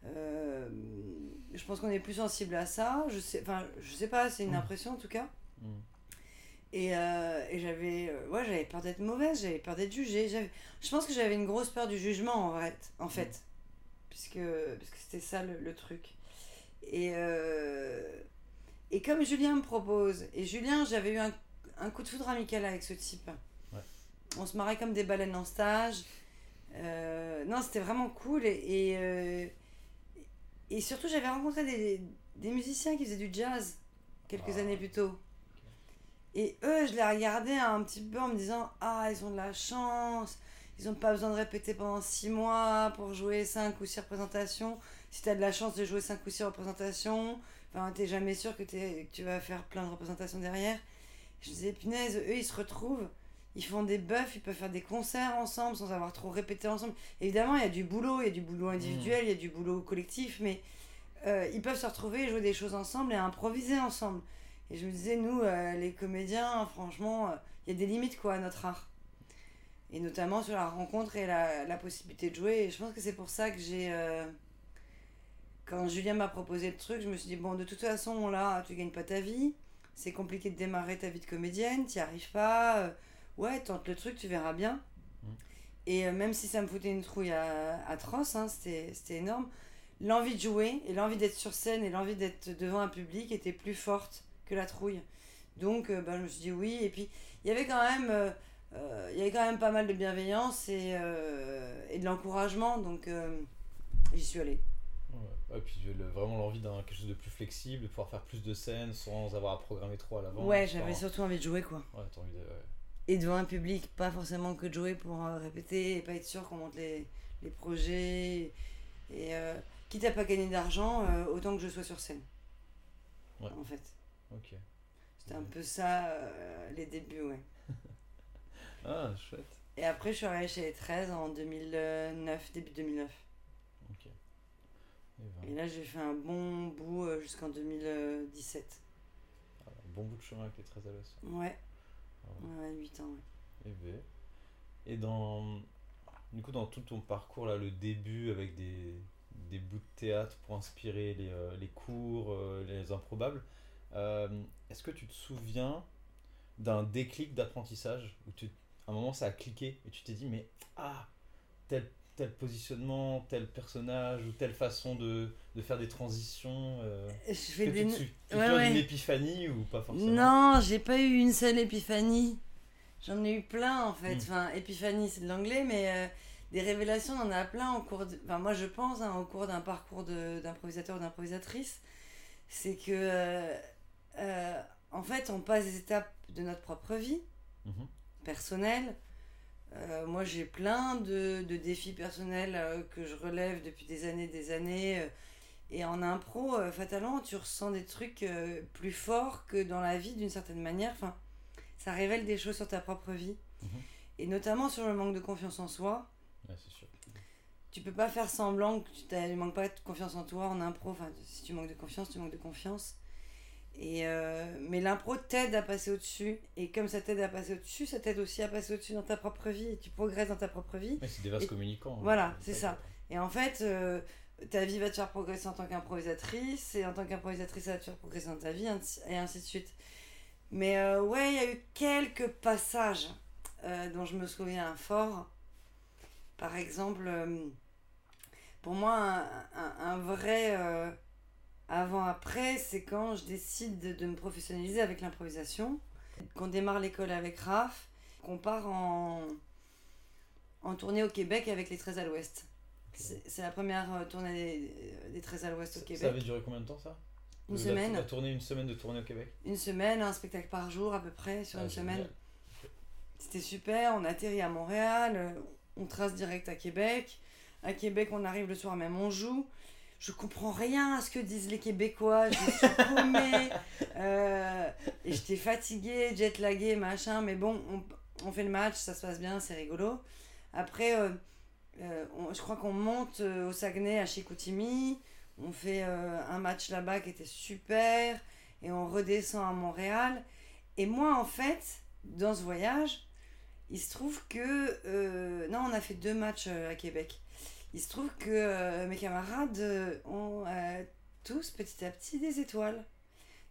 Je 0.06 1.66
pense 1.66 1.80
qu'on 1.80 1.90
est 1.90 2.00
plus 2.00 2.16
sensible 2.16 2.56
à 2.56 2.66
ça, 2.66 3.06
je 3.10 3.20
sais, 3.20 3.42
enfin, 3.42 3.66
je 3.82 3.94
sais 3.94 4.08
pas, 4.08 4.30
c'est 4.30 4.44
une 4.46 4.52
Mm. 4.52 4.56
impression 4.56 4.92
en 4.94 4.98
tout 4.98 5.08
cas. 5.08 5.28
Mm. 5.62 5.68
Et, 6.72 6.96
euh, 6.96 7.46
et 7.50 7.60
j'avais 7.60 8.10
euh, 8.10 8.28
ouais, 8.30 8.46
j'avais 8.46 8.64
peur 8.66 8.82
d'être 8.82 9.00
mauvaise, 9.00 9.42
j'avais 9.42 9.58
peur 9.60 9.76
d'être 9.76 9.92
jugée. 9.92 10.30
j'avais- 10.30 10.52
Je 10.82 10.90
pense 10.90 11.06
que 11.08 11.14
j'avais 11.14 11.34
une 11.36 11.46
grosse 11.48 11.70
peur 11.70 11.88
du 11.88 11.98
jugement 11.98 12.36
en 12.54 12.60
fait, 12.60 12.78
en 13.00 13.10
fait 13.10 13.42
puisque, 14.10 14.40
puisque 14.78 14.96
c'était 14.98 15.20
ça 15.20 15.42
le, 15.44 15.58
le 15.60 15.74
truc. 15.74 16.14
Et, 16.92 17.12
euh, 17.14 18.02
et 18.92 19.02
comme 19.02 19.24
Julien 19.26 19.56
me 19.56 19.62
propose, 19.62 20.26
et 20.34 20.46
Julien, 20.46 20.86
j'avais 20.86 21.14
eu 21.14 21.18
un, 21.18 21.34
un 21.80 21.90
coup 21.90 22.04
de 22.04 22.08
foudre 22.08 22.28
amical 22.30 22.66
avec 22.66 22.84
ce 22.84 22.94
type. 22.94 23.30
Ouais. 23.74 23.80
On 24.38 24.46
se 24.46 24.58
marrait 24.58 24.78
comme 24.78 24.94
des 24.94 25.04
baleines 25.04 25.36
en 25.36 25.46
stage. 25.46 26.04
Euh, 26.76 27.46
non, 27.46 27.62
c'était 27.62 27.80
vraiment 27.80 28.10
cool. 28.10 28.46
Et, 28.46 28.50
et, 28.92 28.98
euh, 28.98 29.46
et 30.70 30.82
surtout, 30.82 31.08
j'avais 31.08 31.30
rencontré 31.30 31.64
des, 31.66 32.02
des 32.36 32.50
musiciens 32.52 32.96
qui 32.98 33.06
faisaient 33.06 33.18
du 33.18 33.30
jazz 33.32 33.78
quelques 34.28 34.44
Ah. 34.56 34.60
années 34.60 34.78
plus 34.78 34.90
tôt. 34.92 35.18
Et 36.36 36.58
eux, 36.64 36.88
je 36.88 36.94
les 36.94 37.04
regardais 37.04 37.58
un 37.58 37.82
petit 37.84 38.02
peu 38.02 38.20
en 38.20 38.28
me 38.30 38.36
disant 38.36 38.70
Ah, 38.82 39.10
ils 39.12 39.24
ont 39.26 39.32
de 39.32 39.36
la 39.38 39.52
chance, 39.54 40.38
ils 40.80 40.86
n'ont 40.86 40.94
pas 40.94 41.12
besoin 41.12 41.30
de 41.32 41.36
répéter 41.36 41.74
pendant 41.74 42.02
six 42.02 42.30
mois 42.30 42.92
pour 42.96 43.14
jouer 43.14 43.46
cinq 43.46 43.80
ou 43.82 43.86
six 43.86 44.00
représentations. 44.00 44.78
Si 45.12 45.22
tu 45.24 45.30
as 45.30 45.36
de 45.36 45.42
la 45.42 45.52
chance 45.52 45.76
de 45.76 45.86
jouer 45.86 46.02
cinq 46.02 46.20
ou 46.26 46.30
six 46.30 46.44
représentations, 46.44 47.40
enfin, 47.74 47.92
t'es 47.94 48.06
jamais 48.08 48.36
sûr 48.36 48.56
que, 48.56 48.64
t'es- 48.64 49.08
que 49.10 49.16
tu 49.16 49.24
vas 49.24 49.40
faire 49.40 49.64
plein 49.66 49.84
de 49.86 49.90
représentations 49.90 50.40
derrière. 50.40 50.78
Je 51.42 51.50
disais, 51.50 51.72
punaise, 51.74 52.18
eux, 52.18 52.36
ils 52.36 52.44
se 52.44 52.54
retrouvent, 52.56 53.08
ils 53.56 53.64
font 53.66 53.84
des 53.84 53.98
buffs, 53.98 54.36
ils 54.36 54.42
peuvent 54.42 54.56
faire 54.56 54.70
des 54.70 54.82
concerts 54.82 55.36
ensemble 55.38 55.76
sans 55.78 55.92
avoir 55.92 56.14
trop 56.14 56.30
répété 56.30 56.68
ensemble. 56.68 56.94
Évidemment, 57.22 57.56
il 57.56 57.62
y 57.64 57.66
a 57.66 57.70
du 57.70 57.84
boulot, 57.84 58.22
il 58.22 58.26
y 58.28 58.30
a 58.30 58.34
du 58.34 58.42
boulot 58.42 58.68
individuel, 58.70 59.22
il 59.24 59.30
y 59.30 59.34
a 59.34 59.36
du 59.36 59.50
boulot 59.50 59.82
collectif, 59.82 60.38
mais 60.42 60.62
euh, 61.26 61.50
ils 61.54 61.62
peuvent 61.62 61.80
se 61.80 61.86
retrouver 61.86 62.24
et 62.24 62.30
jouer 62.30 62.42
des 62.42 62.54
choses 62.54 62.76
ensemble 62.76 63.14
et 63.14 63.16
improviser 63.18 63.80
ensemble. 63.80 64.22
Et 64.72 64.78
je 64.78 64.86
me 64.86 64.92
disais, 64.92 65.16
nous, 65.16 65.42
euh, 65.42 65.74
les 65.74 65.94
comédiens, 65.94 66.66
franchement, 66.68 67.32
euh, 67.32 67.36
il 67.68 67.74
y 67.74 67.76
a 67.76 67.80
des 67.80 67.86
limites 67.88 68.20
quoi 68.20 68.36
à 68.36 68.40
notre 68.40 68.66
art. 68.66 68.88
Et 69.92 70.00
notamment 70.00 70.44
sur 70.44 70.54
la 70.54 70.70
rencontre 70.70 71.16
et 71.16 71.26
la, 71.26 71.66
la 71.66 71.78
possibilité 71.78 72.30
de 72.30 72.36
jouer. 72.36 72.58
Et 72.66 72.70
je 72.72 72.78
pense 72.78 72.94
que 72.94 73.02
c'est 73.02 73.14
pour 73.14 73.30
ça 73.30 73.50
que 73.50 73.60
j'ai. 73.60 73.92
euh, 73.92 74.26
quand 75.66 75.88
Julien 75.88 76.14
m'a 76.16 76.28
proposé 76.28 76.70
le 76.72 76.78
truc, 76.78 77.02
je 77.02 77.08
me 77.10 77.16
suis 77.18 77.28
dit, 77.30 77.36
bon, 77.36 77.56
de 77.56 77.64
toute 77.64 77.80
façon, 77.80 78.30
là, 78.30 78.64
tu 78.68 78.76
gagnes 78.76 78.92
pas 78.92 79.04
ta 79.04 79.22
vie. 79.22 79.54
C'est 79.96 80.12
compliqué 80.14 80.50
de 80.50 80.56
démarrer 80.56 80.98
ta 80.98 81.10
vie 81.10 81.20
de 81.20 81.26
comédienne, 81.26 81.86
tu 81.86 82.00
arrives 82.00 82.32
pas. 82.32 82.92
ouais, 83.38 83.60
tente 83.62 83.88
le 83.88 83.96
truc, 83.96 84.16
tu 84.16 84.28
verras 84.28 84.54
bien. 84.54 84.80
Mm. 85.24 85.28
Et 85.88 86.12
même 86.12 86.34
si 86.34 86.48
ça 86.48 86.62
me 86.62 86.68
foutait 86.68 86.92
une 86.92 87.02
trouille 87.04 87.32
à- 87.32 87.84
atroce, 87.88 88.36
hein, 88.36 88.48
c'était 88.48 88.94
énorme, 89.18 89.48
l'envie 90.02 90.36
de 90.36 90.40
jouer 90.42 90.82
et 90.88 90.94
l'envie 90.94 91.18
d'être 91.18 91.36
sur 91.36 91.54
scène 91.54 91.84
et 91.84 91.90
l'envie 91.90 92.16
d'être 92.16 92.58
devant 92.60 92.80
un 92.80 92.88
public 92.88 93.32
était 93.32 93.52
plus 93.52 93.76
forte 93.76 94.24
que 94.50 94.56
la 94.56 94.66
trouille. 94.66 95.00
Donc, 95.58 95.90
euh, 95.90 96.02
ben, 96.02 96.18
je 96.18 96.24
me 96.24 96.28
suis 96.28 96.42
dit 96.42 96.52
oui. 96.52 96.80
Et 96.82 96.90
puis, 96.90 97.10
il 97.44 97.48
y 97.48 97.52
avait 97.52 97.66
quand 97.68 97.82
même, 97.82 98.10
euh, 98.10 98.30
euh, 98.76 99.10
il 99.14 99.18
y 99.20 99.22
avait 99.22 99.32
quand 99.32 99.46
même 99.46 99.60
pas 99.60 99.72
mal 99.72 99.88
de 99.88 99.94
bienveillance 99.94 100.68
et, 100.70 100.98
et 101.92 102.00
de 102.00 102.06
l'encouragement. 102.06 102.78
Donc, 102.80 103.08
j'y 104.14 104.26
suis 104.26 104.40
allée. 104.40 104.60
Ouais. 105.14 105.56
Ouais, 105.56 105.62
puis 105.62 105.82
le- 105.98 106.08
vraiment 106.10 106.38
l'envie 106.38 106.60
d'un 106.62 106.84
quelque 106.84 106.98
chose 106.98 107.08
de 107.08 107.14
plus 107.16 107.32
flexible, 107.32 107.82
de 107.84 107.88
pouvoir 107.88 108.10
faire 108.10 108.22
plus 108.22 108.44
de 108.44 108.54
scènes 108.54 108.94
sans 108.94 109.36
avoir 109.36 109.54
à 109.56 109.60
programmer 109.60 109.98
trop 109.98 110.20
à 110.20 110.22
l'avance. 110.22 110.46
ouais, 110.48 110.68
j'avais 110.68 110.94
surtout 110.94 111.22
envie 111.22 111.38
de 111.38 111.44
jouer, 111.44 111.62
quoi. 111.64 111.80
Ouais, 111.96 112.04
t'as 112.14 112.22
envie 112.22 112.32
de. 112.32 112.38
ouais. 112.38 112.64
Et 113.08 113.18
devant 113.18 113.36
un 113.38 113.46
public, 113.46 113.90
pas 113.96 114.12
forcément 114.12 114.54
que 114.54 114.68
de 114.68 114.74
jouer 114.76 114.94
pour 114.94 115.26
euh, 115.26 115.40
répéter 115.40 115.98
et 115.98 116.02
pas 116.02 116.14
être 116.14 116.26
sûr 116.26 116.48
qu'on 116.48 116.58
monte 116.58 116.76
les, 116.76 117.08
les 117.42 117.50
projets. 117.50 118.54
Et 119.12 119.34
euh, 119.36 119.56
quitte 119.90 120.04
à 120.06 120.12
pas 120.12 120.24
gagner 120.26 120.48
d'argent, 120.48 121.04
euh, 121.10 121.26
autant 121.26 121.56
que 121.58 121.64
je 121.64 121.70
sois 121.70 121.82
sur 121.84 122.00
scène. 122.00 122.22
Ouais. 123.42 123.50
En 123.60 123.64
fait. 123.64 123.82
Ok. 124.32 124.54
C'était 125.20 125.36
un 125.36 125.44
peu 125.44 125.64
ça, 125.64 126.08
euh, 126.12 126.70
les 126.72 126.86
débuts, 126.86 127.22
ouais. 127.22 127.40
Ah, 128.84 129.16
chouette. 129.16 129.58
Et 129.78 129.84
après, 129.84 130.12
je 130.12 130.18
suis 130.18 130.26
arrivée 130.28 130.48
chez 130.48 130.62
les 130.62 130.74
13 130.74 131.10
en 131.10 131.30
2009, 131.30 132.52
début 132.54 132.70
2009. 132.72 133.12
Ok. 133.90 134.06
Et 135.20 135.30
ben, 135.36 135.48
Et 135.48 135.54
là, 135.54 135.68
j'ai 135.68 135.84
fait 135.84 136.00
un 136.00 136.14
bon 136.14 136.68
bout 136.68 137.06
euh, 137.06 137.20
jusqu'en 137.22 137.50
2017. 137.50 138.82
ah, 139.66 139.70
un 139.86 139.90
bon 139.96 140.06
bout 140.06 140.18
de 140.18 140.22
chemin 140.22 140.44
avec 140.44 140.58
les 140.58 140.64
13 140.64 140.88
à 140.88 140.92
l'os. 140.92 141.16
Ouais, 141.24 141.58
Ah 142.24 142.30
ouais, 142.62 142.74
8 142.74 143.00
ans, 143.02 143.10
ouais. 143.10 143.24
Et 143.66 143.72
ben, 143.74 144.02
Et 144.86 144.98
dans, 144.98 145.62
du 146.34 146.42
coup, 146.42 146.52
dans 146.54 146.68
tout 146.68 146.82
ton 146.82 147.02
parcours, 147.02 147.46
là, 147.48 147.58
le 147.58 147.72
début 147.72 148.32
avec 148.32 148.56
des, 148.56 148.94
des 149.52 149.60
bouts 149.60 149.80
de 149.80 149.84
théâtre 149.98 150.38
pour 150.46 150.56
inspirer 150.58 151.14
les, 151.16 151.30
euh, 151.32 151.56
les 151.58 151.70
cours, 151.70 152.34
euh, 152.34 152.64
les 152.68 152.92
improbables, 152.92 153.44
euh, 153.96 154.28
est-ce 154.70 154.84
que 154.84 154.92
tu 154.92 155.08
te 155.08 155.14
souviens 155.14 155.84
d'un 156.58 156.84
déclic 156.84 157.34
d'apprentissage 157.34 158.18
où 158.28 158.32
tu, 158.32 158.46
à 158.88 158.92
un 158.92 158.94
moment 158.94 159.14
ça 159.14 159.28
a 159.28 159.32
cliqué 159.32 159.80
et 159.86 159.90
tu 159.90 160.04
t'es 160.04 160.14
dit, 160.14 160.28
mais 160.28 160.48
ah, 160.78 161.08
tel, 161.68 161.90
tel 162.16 162.34
positionnement, 162.34 163.26
tel 163.30 163.48
personnage 163.48 164.26
ou 164.26 164.32
telle 164.32 164.54
façon 164.54 164.96
de, 164.96 165.34
de 165.56 165.62
faire 165.62 165.78
des 165.78 165.88
transitions 165.88 166.80
euh, 166.82 167.10
Je 167.28 167.64
que 167.64 167.70
des... 167.70 167.88
tu 167.88 168.14
tu 168.30 168.36
Ouais, 168.38 168.68
d'une 168.68 168.78
épiphanie 168.78 169.48
ou 169.50 169.64
pas 169.66 169.82
forcément? 169.82 170.12
Non, 170.12 170.60
j'ai 170.62 170.80
pas 170.80 170.98
eu 170.98 171.16
une 171.20 171.34
seule 171.34 171.58
épiphanie. 171.60 172.38
J'en 173.06 173.24
ai 173.24 173.32
eu 173.36 173.42
plein 173.42 173.86
en 173.86 173.94
fait. 173.94 174.16
Mm. 174.16 174.18
Enfin, 174.18 174.50
épiphanie 174.50 175.10
c'est 175.10 175.22
de 175.22 175.28
l'anglais, 175.28 175.64
mais 175.64 175.90
euh, 175.90 176.08
des 176.52 176.62
révélations, 176.62 177.14
on 177.16 177.28
en 177.28 177.32
a 177.32 177.46
plein 177.46 177.74
au 177.76 177.82
cours. 177.84 178.06
de- 178.06 178.20
Enfin, 178.26 178.40
moi 178.40 178.54
je 178.54 178.66
pense 178.66 179.02
hein, 179.02 179.16
au 179.18 179.24
cours 179.26 179.48
d'un 179.48 179.62
parcours 179.62 180.04
d'improvisateur 180.04 180.98
ou 180.98 181.00
d'improvisatrice, 181.00 181.80
c'est 182.50 182.76
que 182.76 182.92
euh, 182.92 183.56
euh, 184.20 184.62
en 184.92 185.04
fait 185.04 185.30
on 185.30 185.40
passe 185.42 185.66
des 185.66 185.78
étapes 185.78 186.14
de 186.30 186.42
notre 186.44 186.62
propre 186.62 186.96
vie 186.96 187.22
Mhm. 187.66 187.88
personnelle. 188.24 188.96
Euh, 189.76 190.06
moi 190.08 190.24
j'ai 190.24 190.46
plein 190.46 190.96
de, 190.96 191.44
de 191.48 191.58
défis 191.58 191.94
personnels 191.94 192.56
euh, 192.56 192.82
que 192.96 193.06
je 193.06 193.16
relève 193.16 193.64
depuis 193.64 193.86
des 193.86 194.06
années, 194.08 194.28
des 194.28 194.52
années. 194.52 195.08
et 195.72 195.86
en 195.86 196.02
impro, 196.02 196.58
fatalement, 196.72 197.20
tu 197.20 197.36
ressens 197.36 197.70
des 197.72 197.86
trucs 197.86 198.26
plus 198.74 198.92
forts 198.92 199.46
que 199.46 199.62
dans 199.62 199.82
la 199.82 200.00
vie 200.00 200.16
d'une 200.16 200.30
certaine 200.32 200.62
manière. 200.62 200.92
Enfin, 200.94 201.16
ça 201.78 201.92
révèle 201.94 202.26
des 202.26 202.38
choses 202.40 202.56
sur 202.56 202.68
ta 202.68 202.80
propre 202.82 203.12
vie. 203.12 203.38
Mhm. 203.62 203.70
Et 204.18 204.26
notamment 204.28 204.68
sur 204.70 204.88
le 204.88 204.94
manque 204.96 205.14
de 205.14 205.20
confiance 205.20 205.60
en 205.60 205.68
soi. 205.68 206.10
Ouais, 206.48 206.56
c'est 206.58 206.72
sûr. 206.72 206.88
Tu 207.72 207.82
peux 207.82 207.92
pas 207.92 208.10
faire 208.10 208.28
semblant 208.30 208.80
que 208.82 208.90
tu 208.90 209.16
ne 209.16 209.36
manques 209.36 209.54
pas 209.54 209.68
de 209.70 209.80
confiance 209.86 210.16
en 210.16 210.24
toi 210.24 210.48
en 210.48 210.60
impro. 210.60 210.90
Enfin, 210.90 211.12
si 211.24 211.44
tu 211.44 211.54
manques 211.54 211.70
de 211.70 211.76
confiance, 211.76 212.10
tu 212.10 212.18
manques 212.18 212.32
de 212.32 212.38
confiance. 212.38 212.96
Et 213.76 214.06
euh, 214.08 214.46
mais 214.60 214.82
l'impro 214.82 215.16
t'aide 215.16 215.56
à 215.56 215.62
passer 215.62 215.92
au-dessus. 215.92 216.40
Et 216.58 216.70
comme 216.72 216.88
ça 216.88 217.00
t'aide 217.02 217.20
à 217.22 217.30
passer 217.30 217.54
au-dessus, 217.54 217.86
ça 217.86 218.00
t'aide 218.00 218.20
aussi 218.20 218.42
à 218.44 218.48
passer 218.50 218.74
au-dessus 218.74 218.94
dans 218.94 219.04
ta 219.04 219.16
propre 219.18 219.50
vie. 219.50 219.68
Et 219.70 219.78
tu 219.78 219.90
progresses 219.90 220.28
dans 220.28 220.36
ta 220.36 220.48
propre 220.50 220.78
vie. 220.78 221.00
Ouais, 221.02 221.08
c'est 221.08 221.22
des 221.22 221.30
vases 221.30 221.44
Et- 221.44 221.48
communicants. 221.48 221.96
hein. 221.96 222.02
voilà, 222.04 222.36
c'est 222.42 222.54
ça. 222.54 222.78
Et 223.10 223.18
en 223.18 223.30
fait, 223.30 223.60
euh, 223.62 224.02
ta 224.52 224.66
vie 224.66 224.80
va 224.80 224.90
te 224.90 224.96
faire 224.96 225.10
progresser 225.10 225.48
en 225.48 225.54
tant 225.54 225.66
qu'improvisatrice, 225.66 226.76
et 226.76 226.86
en 226.86 226.94
tant 226.94 227.06
qu'improvisatrice, 227.06 227.64
ça 227.66 227.72
va 227.74 227.78
te 227.80 227.86
faire 227.86 227.98
progresser 227.98 228.28
dans 228.28 228.38
ta 228.38 228.52
vie, 228.52 228.68
et 229.08 229.18
ainsi 229.18 229.40
de 229.40 229.44
suite. 229.46 229.70
Mais 230.52 230.78
euh, 230.78 231.02
ouais, 231.02 231.30
il 231.30 231.36
y 231.36 231.40
a 231.40 231.52
eu 231.54 231.64
quelques 231.74 232.28
passages 232.28 233.08
dont 233.94 234.06
je 234.06 234.16
me 234.16 234.26
souviens 234.28 234.76
fort. 234.76 235.30
Par 236.38 236.56
exemple, 236.56 237.10
pour 238.62 238.74
moi, 238.74 238.96
un, 238.96 239.26
un- 239.56 239.92
un 239.94 239.98
vrai 239.98 240.56
avant-après, 241.70 242.58
c'est 242.58 242.84
quand 242.84 243.16
je 243.16 243.26
décide 243.26 243.80
de, 243.80 243.94
de 243.94 244.06
me 244.08 244.16
professionnaliser 244.16 244.82
avec 244.82 245.02
l'improvisation, 245.02 245.80
qu'on 246.36 246.48
démarre 246.48 246.80
l'école 246.80 247.12
avec 247.12 247.40
Raph, 247.40 247.88
qu'on 248.24 248.38
part 248.38 248.68
en, 248.68 249.22
en 250.64 250.76
tournée 250.76 251.04
au 251.04 251.10
Québec 251.10 251.48
avec 251.48 251.70
les 251.70 251.78
13 251.78 252.00
à 252.00 252.06
l'Ouest. 252.06 252.46
C'est 252.94 253.42
la 253.44 253.52
première 253.52 253.94
euh, 253.94 254.04
tournée 254.06 254.34
des, 255.06 255.10
des 255.14 255.22
13 255.22 255.46
à 255.46 255.52
l'Ouest 255.52 255.78
au 255.78 255.82
Québec. 255.82 256.02
Ça 256.02 256.08
avait 256.10 256.20
duré 256.20 256.42
combien 256.44 256.60
de 256.60 256.66
temps 256.66 256.78
ça? 256.78 256.98
Une 257.48 257.56
La- 257.56 257.62
semaine. 257.62 257.94
La 257.94 258.04
tournée, 258.04 258.32
une 258.32 258.42
semaine 258.42 258.68
de 258.68 258.74
tournée 258.74 259.00
au 259.00 259.04
Québec? 259.04 259.34
Une 259.46 259.56
semaine, 259.58 260.02
un 260.02 260.12
spectacle 260.12 260.50
par 260.50 260.70
jour 260.70 260.94
à 260.94 261.02
peu 261.02 261.12
près 261.12 261.44
sur 261.46 261.60
Ah, 261.60 261.64
une 261.64 261.70
semaine. 261.70 262.08
C'était 263.18 263.40
super, 263.40 263.96
on 263.96 264.04
atterrit 264.06 264.42
à 264.42 264.50
Montréal, 264.50 265.14
euh, 265.16 265.30
on 265.78 265.86
trace 265.86 266.14
direct 266.16 266.50
à 266.50 266.56
Québec. 266.56 267.20
À 267.64 267.74
Québec, 267.74 268.10
on 268.12 268.24
arrive 268.26 268.48
le 268.48 268.56
soir 268.56 268.76
même, 268.76 268.98
on 269.00 269.10
joue. 269.10 269.48
Je 270.00 270.14
comprends 270.14 270.52
rien 270.52 270.96
à 270.98 271.02
ce 271.02 271.12
que 271.12 271.20
disent 271.20 271.50
les 271.50 271.60
Québécois, 271.60 272.30
je 272.30 272.38
suis 272.38 272.68
paumée. 272.96 273.50
euh, 273.98 274.70
et 275.04 275.12
j'étais 275.12 275.36
fatiguée, 275.36 276.16
jet 276.16 276.38
laguée, 276.40 276.78
machin. 276.78 277.22
Mais 277.22 277.36
bon, 277.36 277.62
on, 277.70 278.28
on 278.28 278.32
fait 278.32 278.44
le 278.44 278.50
match, 278.50 278.76
ça 278.76 278.94
se 278.94 279.02
passe 279.02 279.20
bien, 279.20 279.42
c'est 279.42 279.56
rigolo. 279.56 280.00
Après, 280.54 280.96
euh, 280.98 281.10
euh, 281.82 282.06
on- 282.18 282.34
je 282.34 282.42
crois 282.42 282.56
qu'on 282.56 282.72
monte 282.72 283.20
au 283.20 283.52
Saguenay 283.52 284.00
à 284.00 284.06
Chicoutimi. 284.06 285.00
On 285.38 285.52
fait 285.52 285.84
un 285.84 286.38
match 286.40 286.70
là-bas 286.70 287.00
qui 287.02 287.10
était 287.12 287.26
super. 287.26 288.20
Et 288.62 288.72
on 288.72 288.88
redescend 288.88 289.44
à 289.48 289.52
Montréal. 289.54 290.24
Et 290.78 290.86
moi, 290.86 291.18
en 291.18 291.26
fait, 291.26 291.62
dans 292.06 292.34
ce 292.36 292.42
voyage, 292.44 293.06
il 293.70 293.80
se 293.80 293.90
trouve 293.92 294.22
que. 294.30 295.48
non, 295.50 295.60
on 295.70 295.74
a 295.74 295.80
fait 295.82 295.94
deux 295.94 296.14
matchs 296.14 296.48
à 296.48 296.76
Québec. 296.76 297.20
Il 297.74 297.80
se 297.82 297.90
trouve 297.90 298.10
que 298.18 298.30
euh, 298.30 298.88
mes 298.88 298.96
camarades 298.98 299.60
euh, 299.60 299.98
ont 300.06 300.44
euh, 300.48 300.84
tous 301.24 301.52
petit 301.52 301.86
à 301.86 301.92
petit 301.92 302.20
des 302.20 302.40
étoiles. 302.40 302.84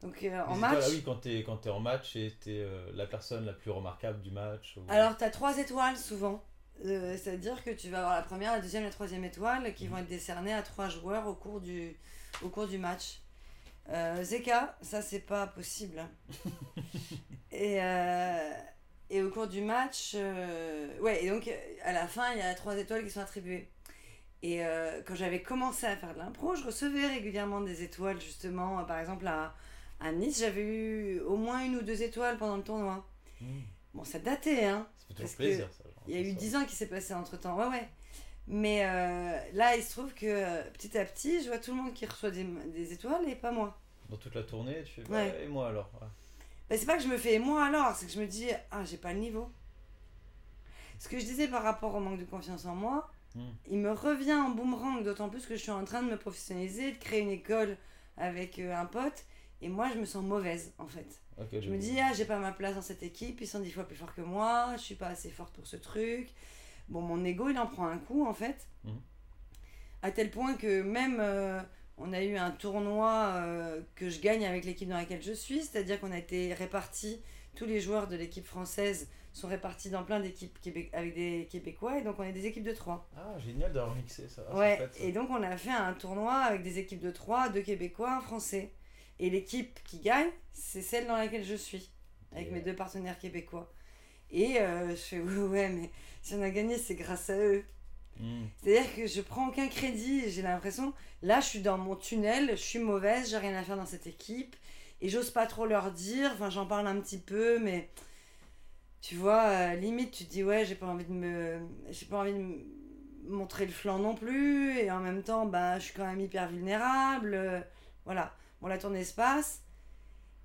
Donc 0.02 0.22
euh, 0.22 0.40
en 0.46 0.56
match. 0.56 0.72
étoiles, 0.72 0.84
ah 0.86 0.90
oui, 0.90 1.02
quand 1.04 1.16
t'es 1.16 1.42
quand 1.44 1.66
en 1.68 1.80
match 1.80 2.14
et 2.16 2.32
t'es 2.40 2.58
euh, 2.60 2.90
la 2.94 3.06
personne 3.06 3.44
la 3.44 3.52
plus 3.52 3.70
remarquable 3.70 4.20
du 4.22 4.30
match. 4.30 4.76
ou- 4.76 4.84
Alors, 4.88 5.16
tu 5.16 5.24
as 5.24 5.30
trois 5.30 5.58
étoiles 5.58 5.96
souvent. 5.96 6.44
Euh, 6.84 7.16
C'est-à-dire 7.16 7.62
que 7.64 7.70
tu 7.70 7.90
vas 7.90 7.98
avoir 7.98 8.14
la 8.14 8.22
première, 8.22 8.52
la 8.52 8.60
deuxième, 8.60 8.84
la 8.84 8.90
troisième 8.90 9.24
étoile 9.24 9.74
qui 9.74 9.84
Mhm. 9.84 9.90
vont 9.90 9.96
être 9.98 10.06
décernées 10.08 10.52
à 10.54 10.62
trois 10.62 10.88
joueurs 10.88 11.26
au 11.26 11.34
cours 11.34 11.60
du, 11.60 11.96
au 12.42 12.48
cours 12.48 12.68
du 12.68 12.78
match. 12.78 13.20
Zeka, 14.22 14.76
ça 14.82 15.00
c'est 15.00 15.20
pas 15.20 15.46
possible. 15.46 16.04
et, 17.52 17.78
et 19.10 19.22
au 19.22 19.30
cours 19.30 19.46
du 19.48 19.62
match, 19.62 20.14
ouais, 21.00 21.24
et 21.24 21.30
donc 21.30 21.50
à 21.82 21.92
la 21.92 22.06
fin, 22.06 22.32
il 22.32 22.38
y 22.38 22.42
a 22.42 22.54
trois 22.54 22.76
étoiles 22.76 23.02
qui 23.04 23.10
sont 23.10 23.20
attribuées. 23.20 23.68
Et 24.42 24.64
euh, 24.64 25.02
quand 25.04 25.14
j'avais 25.14 25.42
commencé 25.42 25.86
à 25.86 25.96
faire 25.96 26.14
de 26.14 26.18
l'impro, 26.18 26.54
je 26.54 26.64
recevais 26.64 27.06
régulièrement 27.06 27.60
des 27.60 27.82
étoiles, 27.82 28.20
justement. 28.20 28.84
Par 28.84 28.98
exemple, 28.98 29.26
à, 29.26 29.54
à 30.00 30.12
Nice, 30.12 30.38
j'avais 30.40 30.62
eu 30.62 31.20
au 31.20 31.36
moins 31.36 31.64
une 31.64 31.76
ou 31.76 31.82
deux 31.82 32.02
étoiles 32.02 32.38
pendant 32.38 32.56
le 32.56 32.62
tournoi. 32.62 33.04
Mmh. 33.40 33.46
Bon, 33.94 34.04
ça 34.04 34.18
datait, 34.18 34.64
hein. 34.64 34.86
Ça 34.98 35.06
fait 35.08 35.14
toujours 35.14 35.36
plaisir 35.36 35.68
ça. 35.72 35.84
Il 36.06 36.14
y 36.14 36.18
a 36.18 36.20
eu. 36.20 36.32
10 36.32 36.56
ans 36.56 36.64
qui 36.64 36.76
s'est 36.76 36.86
passé 36.86 37.14
entre 37.14 37.36
temps, 37.36 37.56
ouais, 37.58 37.66
ouais. 37.66 37.88
Mais 38.46 38.84
euh, 38.84 39.38
là, 39.54 39.76
il 39.76 39.82
se 39.82 39.90
trouve 39.90 40.14
que 40.14 40.26
euh, 40.26 40.62
petit 40.72 40.96
à 40.96 41.04
petit, 41.04 41.42
je 41.42 41.48
vois 41.48 41.58
tout 41.58 41.72
le 41.72 41.82
monde 41.82 41.92
qui 41.92 42.06
reçoit 42.06 42.30
des, 42.30 42.44
des 42.44 42.92
étoiles 42.92 43.28
et 43.28 43.34
pas 43.34 43.50
moi. 43.52 43.78
Dans 44.08 44.16
toute 44.16 44.34
la 44.34 44.42
tournée, 44.42 44.82
tu 44.84 45.02
fais. 45.02 45.10
Ouais, 45.10 45.44
et 45.44 45.48
moi 45.48 45.68
alors 45.68 45.90
Ouais. 46.00 46.06
Bah, 46.70 46.76
c'est 46.78 46.86
pas 46.86 46.96
que 46.96 47.02
je 47.02 47.08
me 47.08 47.16
fais 47.18 47.38
moi 47.38 47.64
alors, 47.64 47.94
c'est 47.94 48.06
que 48.06 48.12
je 48.12 48.20
me 48.20 48.26
dis, 48.26 48.48
ah, 48.70 48.84
j'ai 48.84 48.96
pas 48.96 49.12
le 49.12 49.18
niveau. 49.18 49.50
Ce 50.98 51.08
que 51.08 51.18
je 51.18 51.24
disais 51.24 51.48
par 51.48 51.62
rapport 51.62 51.94
au 51.94 52.00
manque 52.00 52.18
de 52.18 52.24
confiance 52.24 52.64
en 52.66 52.74
moi, 52.74 53.10
Mm. 53.34 53.40
il 53.70 53.78
me 53.78 53.92
revient 53.92 54.34
en 54.34 54.50
boomerang, 54.50 55.02
d'autant 55.02 55.28
plus 55.28 55.46
que 55.46 55.54
je 55.54 55.60
suis 55.60 55.70
en 55.70 55.84
train 55.84 56.02
de 56.02 56.10
me 56.10 56.16
professionnaliser, 56.16 56.92
de 56.92 56.98
créer 56.98 57.20
une 57.20 57.30
école 57.30 57.76
avec 58.16 58.58
euh, 58.58 58.74
un 58.74 58.86
pote, 58.86 59.24
et 59.60 59.68
moi, 59.68 59.90
je 59.92 59.98
me 59.98 60.04
sens 60.04 60.24
mauvaise 60.24 60.72
en 60.78 60.86
fait. 60.86 61.20
Je 61.52 61.70
me 61.70 61.78
dis, 61.78 62.00
ah, 62.00 62.12
j'ai 62.12 62.24
pas 62.24 62.38
ma 62.38 62.50
place 62.52 62.74
dans 62.74 62.82
cette 62.82 63.02
équipe, 63.02 63.40
ils 63.40 63.46
sont 63.46 63.60
dix 63.60 63.70
fois 63.70 63.86
plus 63.86 63.96
forts 63.96 64.14
que 64.14 64.22
moi, 64.22 64.72
je 64.76 64.82
suis 64.82 64.94
pas 64.96 65.08
assez 65.08 65.30
forte 65.30 65.54
pour 65.54 65.66
ce 65.66 65.76
truc. 65.76 66.28
Bon, 66.88 67.00
mon 67.00 67.24
ego, 67.24 67.48
il 67.48 67.58
en 67.58 67.66
prend 67.66 67.86
un 67.86 67.98
coup, 67.98 68.26
en 68.26 68.34
fait. 68.34 68.66
Mhm. 68.84 69.00
À 70.02 70.10
tel 70.10 70.30
point 70.30 70.54
que 70.54 70.82
même, 70.82 71.18
euh, 71.20 71.60
on 71.96 72.12
a 72.12 72.22
eu 72.22 72.36
un 72.36 72.50
tournoi 72.50 73.32
euh, 73.36 73.80
que 73.94 74.08
je 74.08 74.20
gagne 74.20 74.44
avec 74.46 74.64
l'équipe 74.64 74.88
dans 74.88 74.96
laquelle 74.96 75.22
je 75.22 75.32
suis, 75.32 75.62
c'est-à-dire 75.62 76.00
qu'on 76.00 76.12
a 76.12 76.18
été 76.18 76.54
répartis, 76.54 77.20
tous 77.54 77.66
les 77.66 77.80
joueurs 77.80 78.08
de 78.08 78.16
l'équipe 78.16 78.46
française 78.46 79.08
sont 79.38 79.48
répartis 79.48 79.90
dans 79.90 80.04
plein 80.04 80.20
d'équipes 80.20 80.60
Québec- 80.60 80.90
avec 80.92 81.14
des 81.14 81.48
Québécois, 81.50 81.98
et 81.98 82.02
donc 82.02 82.16
on 82.18 82.22
est 82.24 82.32
des 82.32 82.46
équipes 82.46 82.64
de 82.64 82.72
trois. 82.72 83.08
Ah, 83.16 83.38
génial 83.38 83.72
d'avoir 83.72 83.94
mixé 83.94 84.28
ça. 84.28 84.42
Ouais, 84.54 84.78
et 85.00 85.12
donc 85.12 85.30
on 85.30 85.42
a 85.42 85.56
fait 85.56 85.70
un 85.70 85.92
tournoi 85.94 86.34
avec 86.34 86.62
des 86.62 86.78
équipes 86.78 87.00
de 87.00 87.10
3, 87.10 87.48
deux 87.50 87.62
Québécois, 87.62 88.16
un 88.16 88.20
Français. 88.20 88.72
Et 89.18 89.30
l'équipe 89.30 89.80
qui 89.84 89.98
gagne, 89.98 90.28
c'est 90.52 90.82
celle 90.82 91.06
dans 91.06 91.16
laquelle 91.16 91.44
je 91.44 91.54
suis, 91.54 91.90
avec 92.32 92.48
Et 92.48 92.50
mes 92.50 92.60
deux 92.60 92.74
partenaires 92.74 93.18
québécois. 93.18 93.72
Et 94.30 94.60
euh, 94.60 94.90
je 94.90 94.94
fais 94.94 95.20
ouais, 95.20 95.42
ouais, 95.48 95.68
mais 95.68 95.90
si 96.22 96.34
on 96.34 96.42
a 96.42 96.50
gagné, 96.50 96.76
c'est 96.78 96.94
grâce 96.94 97.30
à 97.30 97.36
eux. 97.38 97.64
Mm. 98.20 98.44
C'est-à-dire 98.62 98.94
que 98.94 99.06
je 99.06 99.20
prends 99.20 99.48
aucun 99.48 99.68
crédit, 99.68 100.30
j'ai 100.30 100.42
l'impression, 100.42 100.92
là 101.22 101.40
je 101.40 101.46
suis 101.46 101.60
dans 101.60 101.78
mon 101.78 101.96
tunnel, 101.96 102.50
je 102.50 102.62
suis 102.62 102.78
mauvaise, 102.78 103.30
j'ai 103.30 103.38
rien 103.38 103.56
à 103.56 103.62
faire 103.62 103.76
dans 103.76 103.86
cette 103.86 104.06
équipe, 104.06 104.56
et 105.00 105.08
j'ose 105.08 105.30
pas 105.30 105.46
trop 105.46 105.66
leur 105.66 105.92
dire, 105.92 106.30
enfin 106.34 106.50
j'en 106.50 106.66
parle 106.66 106.88
un 106.88 107.00
petit 107.00 107.18
peu, 107.18 107.60
mais 107.60 107.88
tu 109.00 109.16
vois, 109.16 109.42
euh, 109.44 109.74
limite 109.76 110.10
tu 110.12 110.24
te 110.26 110.30
dis 110.30 110.44
ouais, 110.44 110.64
j'ai 110.64 110.74
pas 110.74 110.86
envie 110.86 111.04
de 111.04 111.12
me. 111.12 111.58
J'ai 111.90 112.06
pas 112.06 112.20
envie 112.20 112.32
de 112.32 112.38
me 112.38 112.58
montrer 113.28 113.66
le 113.66 113.72
flanc 113.72 113.98
non 113.98 114.14
plus, 114.14 114.78
et 114.78 114.90
en 114.90 115.00
même 115.00 115.22
temps, 115.22 115.46
bah 115.46 115.78
je 115.78 115.84
suis 115.86 115.94
quand 115.94 116.06
même 116.06 116.20
hyper 116.20 116.48
vulnérable, 116.50 117.34
euh, 117.34 117.60
voilà. 118.04 118.34
Bon, 118.60 118.68
la 118.68 118.78
tournée 118.78 119.04
se 119.04 119.14
passe, 119.14 119.62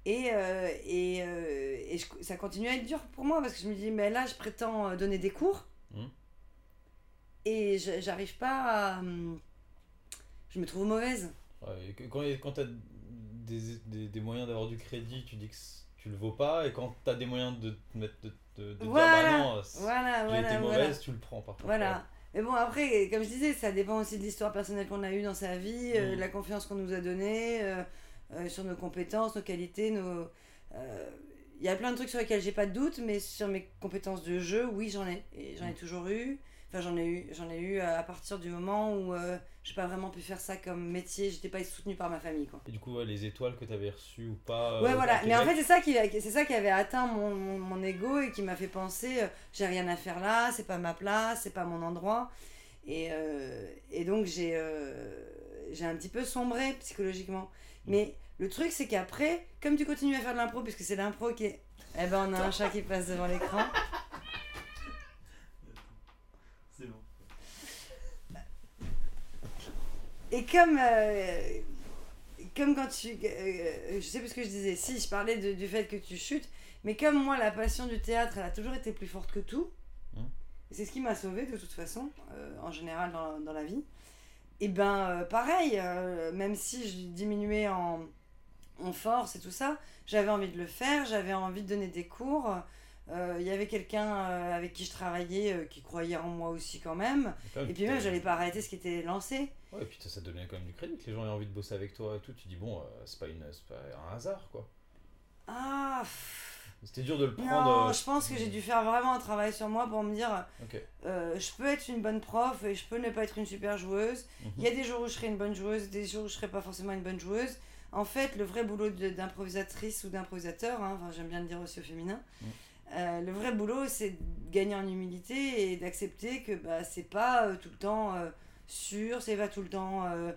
Et, 0.06 0.32
euh, 0.34 0.70
et, 0.86 1.18
et 1.20 1.98
je- 1.98 2.24
ça 2.24 2.36
continue 2.38 2.68
à 2.68 2.76
être 2.76 2.86
dur 2.86 3.00
pour 3.14 3.26
moi 3.26 3.42
parce 3.42 3.54
que 3.56 3.62
je 3.64 3.70
me 3.70 3.76
dis, 3.76 3.90
mais 3.92 4.10
là, 4.10 4.26
je 4.28 4.36
prétends 4.36 4.96
donner 4.98 5.18
des 5.18 5.30
cours 5.32 5.66
Mhm. 5.92 6.10
et 7.46 7.78
j'arrive 7.78 8.36
pas 8.38 8.96
à. 8.96 9.00
hum, 9.00 9.40
Je 10.50 10.60
me 10.60 10.66
trouve 10.66 10.86
mauvaise. 10.86 11.34
Ouais, 11.62 11.90
et 11.90 11.94
que- 11.94 12.04
quand 12.06 12.22
quand 12.42 12.52
tu 12.54 12.62
as 12.62 12.68
des, 13.46 13.78
des, 13.88 14.08
des 14.08 14.22
moyens 14.22 14.48
d'avoir 14.48 14.68
du 14.68 14.78
crédit, 14.78 15.24
tu 15.26 15.36
dis 15.36 15.50
que 15.50 15.56
tu 16.04 16.10
le 16.10 16.18
vaux 16.18 16.32
pas, 16.32 16.68
et 16.68 16.74
quand 16.74 16.94
tu 17.04 17.10
as 17.10 17.16
des 17.16 17.26
moyens 17.26 17.58
de 17.60 17.72
te 17.72 17.98
mettre 17.98 18.16
de, 18.24 18.32
de, 18.58 18.74
de 18.74 18.86
Voilà, 18.86 19.08
dire 19.24 19.32
bah 19.32 19.32
non, 19.56 19.64
c- 19.64 19.78
Voilà, 19.82 20.28
voilà, 20.28 20.40
été 20.54 20.58
voilà. 20.62 20.78
mauvaise, 20.84 21.00
tu 21.00 21.12
le 21.12 21.18
prends 21.18 21.42
par 21.42 21.56
contre. 21.56 21.66
Voilà. 21.68 22.06
Mais 22.34 22.42
bon, 22.42 22.52
après, 22.54 23.10
comme 23.10 23.24
je 23.24 23.30
disais, 23.30 23.54
ça 23.54 23.72
dépend 23.72 24.00
aussi 24.00 24.18
de 24.18 24.24
l'histoire 24.24 24.52
personnelle 24.52 24.88
qu'on 24.88 25.04
a 25.04 25.12
eue 25.14 25.22
dans 25.22 25.34
sa 25.34 25.58
vie, 25.58 25.94
euh, 25.96 26.10
Mhm. 26.10 26.16
de 26.16 26.20
la 26.20 26.28
confiance 26.28 26.66
qu'on 26.66 26.76
nous 26.76 26.92
a 26.94 27.00
donnée, 27.00 27.64
euh, 27.64 27.84
euh, 28.34 28.50
sur 28.50 28.64
nos 28.66 28.76
compétences, 28.76 29.36
nos 29.36 29.42
qualités, 29.42 29.92
nos. 29.92 30.28
euh, 30.76 31.10
Il 31.60 31.66
y 31.66 31.70
a 31.70 31.76
plein 31.78 31.92
de 31.92 31.96
trucs 31.96 32.10
sur 32.10 32.20
lesquels 32.20 32.42
j'ai 32.42 32.52
pas 32.52 32.66
de 32.66 32.74
doute, 32.74 32.98
mais 32.98 33.20
sur 33.22 33.48
mes 33.48 33.70
compétences 33.80 34.24
de 34.24 34.40
jeu, 34.40 34.68
oui, 34.74 34.90
j'en 34.90 35.08
ai. 35.08 35.24
J'en 35.58 35.66
ai 35.68 35.70
Mhm. 35.70 35.76
toujours 35.76 36.08
eu. 36.08 36.38
Enfin, 36.74 36.82
j'en 36.82 36.98
ai 36.98 37.06
eu, 37.06 37.28
j'en 37.34 37.52
ai 37.52 37.60
eu 37.60 37.80
à 37.80 38.00
à 38.00 38.04
partir 38.04 38.40
du 38.40 38.50
moment 38.50 38.96
où 38.96 39.14
euh, 39.14 39.38
j'ai 39.64 39.76
pas 39.76 39.86
vraiment 39.86 40.10
pu 40.10 40.22
faire 40.22 40.40
ça 40.40 40.58
comme 40.58 40.90
métier, 40.90 41.30
j'étais 41.30 41.50
pas 41.50 41.64
soutenue 41.64 41.96
par 41.96 42.10
ma 42.10 42.20
famille, 42.20 42.48
quoi. 42.48 42.62
Et 42.68 42.72
du 42.72 42.80
coup, 42.80 42.98
ouais, 42.98 43.06
les 43.06 43.26
étoiles 43.26 43.56
que 43.56 43.66
tu 43.66 43.74
avais 43.74 43.92
reçues 43.92 44.28
ou 44.28 44.40
pas. 44.46 44.82
Ouais, 44.82 44.92
euh, 44.92 44.96
voilà. 44.96 45.20
à 45.20 45.26
Mais 45.26 45.36
en 45.36 45.46
fait, 45.46 45.56
c'est 45.56 45.64
ça 45.64 45.82
qui, 45.82 45.94
c'est 45.94 46.32
ça 46.32 46.46
qui 46.46 46.54
avait 46.56 46.72
atteint 46.72 47.06
mon, 47.06 47.36
mon, 47.36 47.60
mon 47.60 47.84
ego 47.84 48.20
et 48.20 48.32
qui 48.32 48.42
m'a 48.42 48.56
fait 48.56 48.68
penser 48.68 49.22
euh, 49.22 49.28
j'ai 49.54 49.68
rien 49.68 49.88
à 49.88 49.96
faire 49.96 50.20
là, 50.20 50.52
c'est 50.52 50.66
pas 50.66 50.80
ma 50.80 50.94
place, 50.94 51.42
c'est 51.44 51.54
pas 51.54 51.66
mon 51.66 51.86
endroit. 51.86 52.32
Et, 52.86 53.10
euh, 53.12 53.68
et 53.92 54.04
donc, 54.04 54.26
j'ai, 54.26 54.56
euh, 54.56 55.72
j'ai 55.72 55.86
un 55.86 55.96
petit 55.96 56.10
peu 56.10 56.26
sombré 56.26 56.74
psychologiquement. 56.80 57.50
Mais 57.86 58.16
le 58.40 58.50
truc, 58.50 58.72
c'est 58.72 58.88
qu'après, 58.88 59.48
comme 59.62 59.76
tu 59.76 59.86
continues 59.86 60.16
à 60.16 60.20
faire 60.20 60.34
de 60.34 60.38
l'impro, 60.38 60.62
puisque 60.62 60.82
c'est 60.82 60.96
l'impro 60.96 61.34
qui 61.34 61.46
est. 61.46 61.62
Eh 62.00 62.08
ben, 62.08 62.28
on 62.28 62.34
a 62.34 62.42
un 62.42 62.52
chat 62.52 62.70
qui 62.70 62.82
passe 62.82 63.08
devant 63.08 63.28
l'écran. 63.28 63.64
C'est 66.76 66.88
bon. 66.88 66.98
Et 70.36 70.46
comme, 70.46 70.78
euh, 70.82 71.60
comme 72.56 72.76
quand 72.76 72.88
tu. 72.88 73.10
euh, 73.24 73.96
je 73.96 74.02
sais 74.02 74.20
plus 74.20 74.30
ce 74.30 74.34
que 74.34 74.44
je 74.44 74.48
disais. 74.50 74.76
Si, 74.76 75.00
je 75.00 75.08
parlais 75.08 75.38
de- 75.38 75.54
du 75.54 75.68
fait 75.68 75.86
que 75.86 75.96
tu 75.96 76.18
chutes. 76.18 76.50
Mais 76.84 76.96
comme 76.96 77.24
moi, 77.24 77.38
la 77.38 77.52
passion 77.52 77.86
du 77.86 78.02
théâtre, 78.02 78.38
elle 78.38 78.44
a 78.44 78.50
toujours 78.52 78.74
été 78.74 78.92
plus 78.92 79.08
forte 79.08 79.32
que 79.32 79.40
tout. 79.40 79.70
Et 80.72 80.76
c'est 80.76 80.86
ce 80.86 80.92
qui 80.92 81.02
m'a 81.02 81.14
sauvée 81.16 81.46
de 81.46 81.56
toute 81.56 81.72
façon, 81.72 82.10
euh, 82.32 82.58
en 82.64 82.72
général 82.72 83.12
dans, 83.12 83.40
dans 83.40 83.54
la 83.54 83.64
vie. 83.64 83.84
Et 84.60 84.68
ben, 84.70 85.10
euh, 85.10 85.24
pareil, 85.24 85.74
euh, 85.80 86.32
même 86.32 86.56
si 86.56 86.88
je 86.90 86.98
diminuais 87.14 87.68
en, 87.68 88.02
en 88.82 88.92
force 88.92 89.36
et 89.36 89.40
tout 89.40 89.52
ça, 89.52 89.78
j'avais 90.08 90.30
envie 90.30 90.50
de 90.50 90.58
le 90.58 90.66
faire, 90.66 91.06
j'avais 91.06 91.34
envie 91.34 91.62
de 91.62 91.68
donner 91.70 91.88
des 91.88 92.08
cours. 92.08 92.56
Euh, 93.10 93.36
Il 93.40 93.46
y 93.46 93.50
avait 93.52 93.68
quelqu'un 93.68 94.06
euh, 94.16 94.56
avec 94.56 94.74
qui 94.74 94.86
je 94.86 94.92
travaillais 94.92 95.54
euh, 95.54 95.66
qui 95.66 95.82
croyait 95.82 96.16
en 96.18 96.30
moi 96.30 96.50
aussi 96.50 96.80
quand 96.80 96.96
même. 96.96 97.34
Et 97.70 97.74
puis 97.74 97.86
même, 97.86 98.00
j'allais 98.00 98.22
pas 98.22 98.34
arrêter 98.34 98.62
ce 98.62 98.70
qui 98.70 98.76
était 98.76 99.02
lancé. 99.04 99.52
Ouais, 99.74 99.82
et 99.82 99.86
puis 99.86 99.98
ça 100.02 100.22
donnait 100.22 100.48
quand 100.48 100.58
même 100.58 100.66
du 100.68 100.74
crédit, 100.74 100.98
que 100.98 101.08
les 101.08 101.14
gens 101.14 101.26
aient 101.26 101.30
envie 101.30 101.46
de 101.48 101.52
bosser 101.52 101.76
avec 101.76 101.94
toi 101.94 102.16
et 102.16 102.20
tout. 102.20 102.32
Tu 102.34 102.48
dis, 102.48 102.56
bon, 102.56 102.82
c'est 103.06 103.20
pas, 103.20 103.28
une, 103.28 103.44
c'est 103.52 103.66
pas 103.66 103.82
un 104.12 104.16
hasard 104.16 104.48
quoi. 104.52 104.68
Ah, 105.48 106.04
C'était 106.84 107.02
dur 107.02 107.18
de 107.18 107.26
le 107.26 107.36
non, 107.38 107.46
prendre. 107.46 107.90
euh, 107.90 107.94
je 107.94 108.04
pense 108.04 108.28
que 108.30 108.36
j'ai 108.38 108.48
dû 108.48 108.62
faire 108.62 108.84
vraiment 108.84 109.14
un 109.14 109.20
travail 109.20 109.52
sur 109.52 109.68
moi 109.68 109.88
pour 109.90 110.04
me 110.04 110.16
dire 110.16 110.46
Ok. 110.64 110.82
euh, 111.06 111.38
je 111.40 111.52
peux 111.58 111.68
être 111.68 111.88
une 111.90 112.02
bonne 112.02 112.22
prof 112.22 112.64
et 112.64 112.76
je 112.76 112.86
peux 112.86 112.98
ne 112.98 113.10
pas 113.10 113.24
être 113.26 113.38
une 113.38 113.46
super 113.46 113.78
joueuse. 113.78 114.26
Mhm. 114.44 114.52
Il 114.60 114.64
y 114.64 114.68
a 114.68 114.72
des 114.72 114.84
jours 114.84 115.02
où 115.02 115.08
je 115.08 115.14
serai 115.14 115.28
une 115.28 115.38
bonne 115.38 115.56
joueuse, 115.56 115.90
des 115.90 116.06
jours 116.06 116.24
où 116.24 116.28
je 116.30 116.34
serai 116.36 116.48
pas 116.48 116.62
forcément 116.62 116.94
une 116.94 117.04
bonne 117.04 117.20
joueuse. 117.20 117.58
En 117.92 118.06
fait, 118.06 118.36
le 118.38 118.44
vrai 118.46 118.64
boulot 118.64 118.90
d'improvisatrice 118.90 120.04
ou 120.06 120.10
d'improvisateur, 120.10 120.82
hein, 120.82 120.98
enfin, 121.00 121.12
j'aime 121.16 121.28
bien 121.28 121.42
le 121.42 121.48
dire 121.48 121.60
aussi 121.62 121.80
au 121.80 121.84
féminin, 121.84 122.20
Mhm. 122.42 122.48
Euh, 122.94 123.22
le 123.22 123.32
vrai 123.32 123.52
boulot 123.54 123.88
c'est 123.88 124.12
de 124.12 124.18
gagner 124.52 124.76
en 124.76 124.88
humilité 124.88 125.72
et 125.72 125.78
d'accepter 125.78 126.44
que 126.44 126.54
bah, 126.56 126.84
c'est 126.84 127.10
pas 127.10 127.48
euh, 127.48 127.56
tout 127.56 127.70
le 127.70 127.78
temps 127.78 128.16
euh, 128.16 128.30
sûr, 128.68 129.22
c'est 129.22 129.38
pas 129.38 129.48
tout 129.48 129.62
le 129.62 129.70
temps 129.70 130.06
euh, 130.08 130.32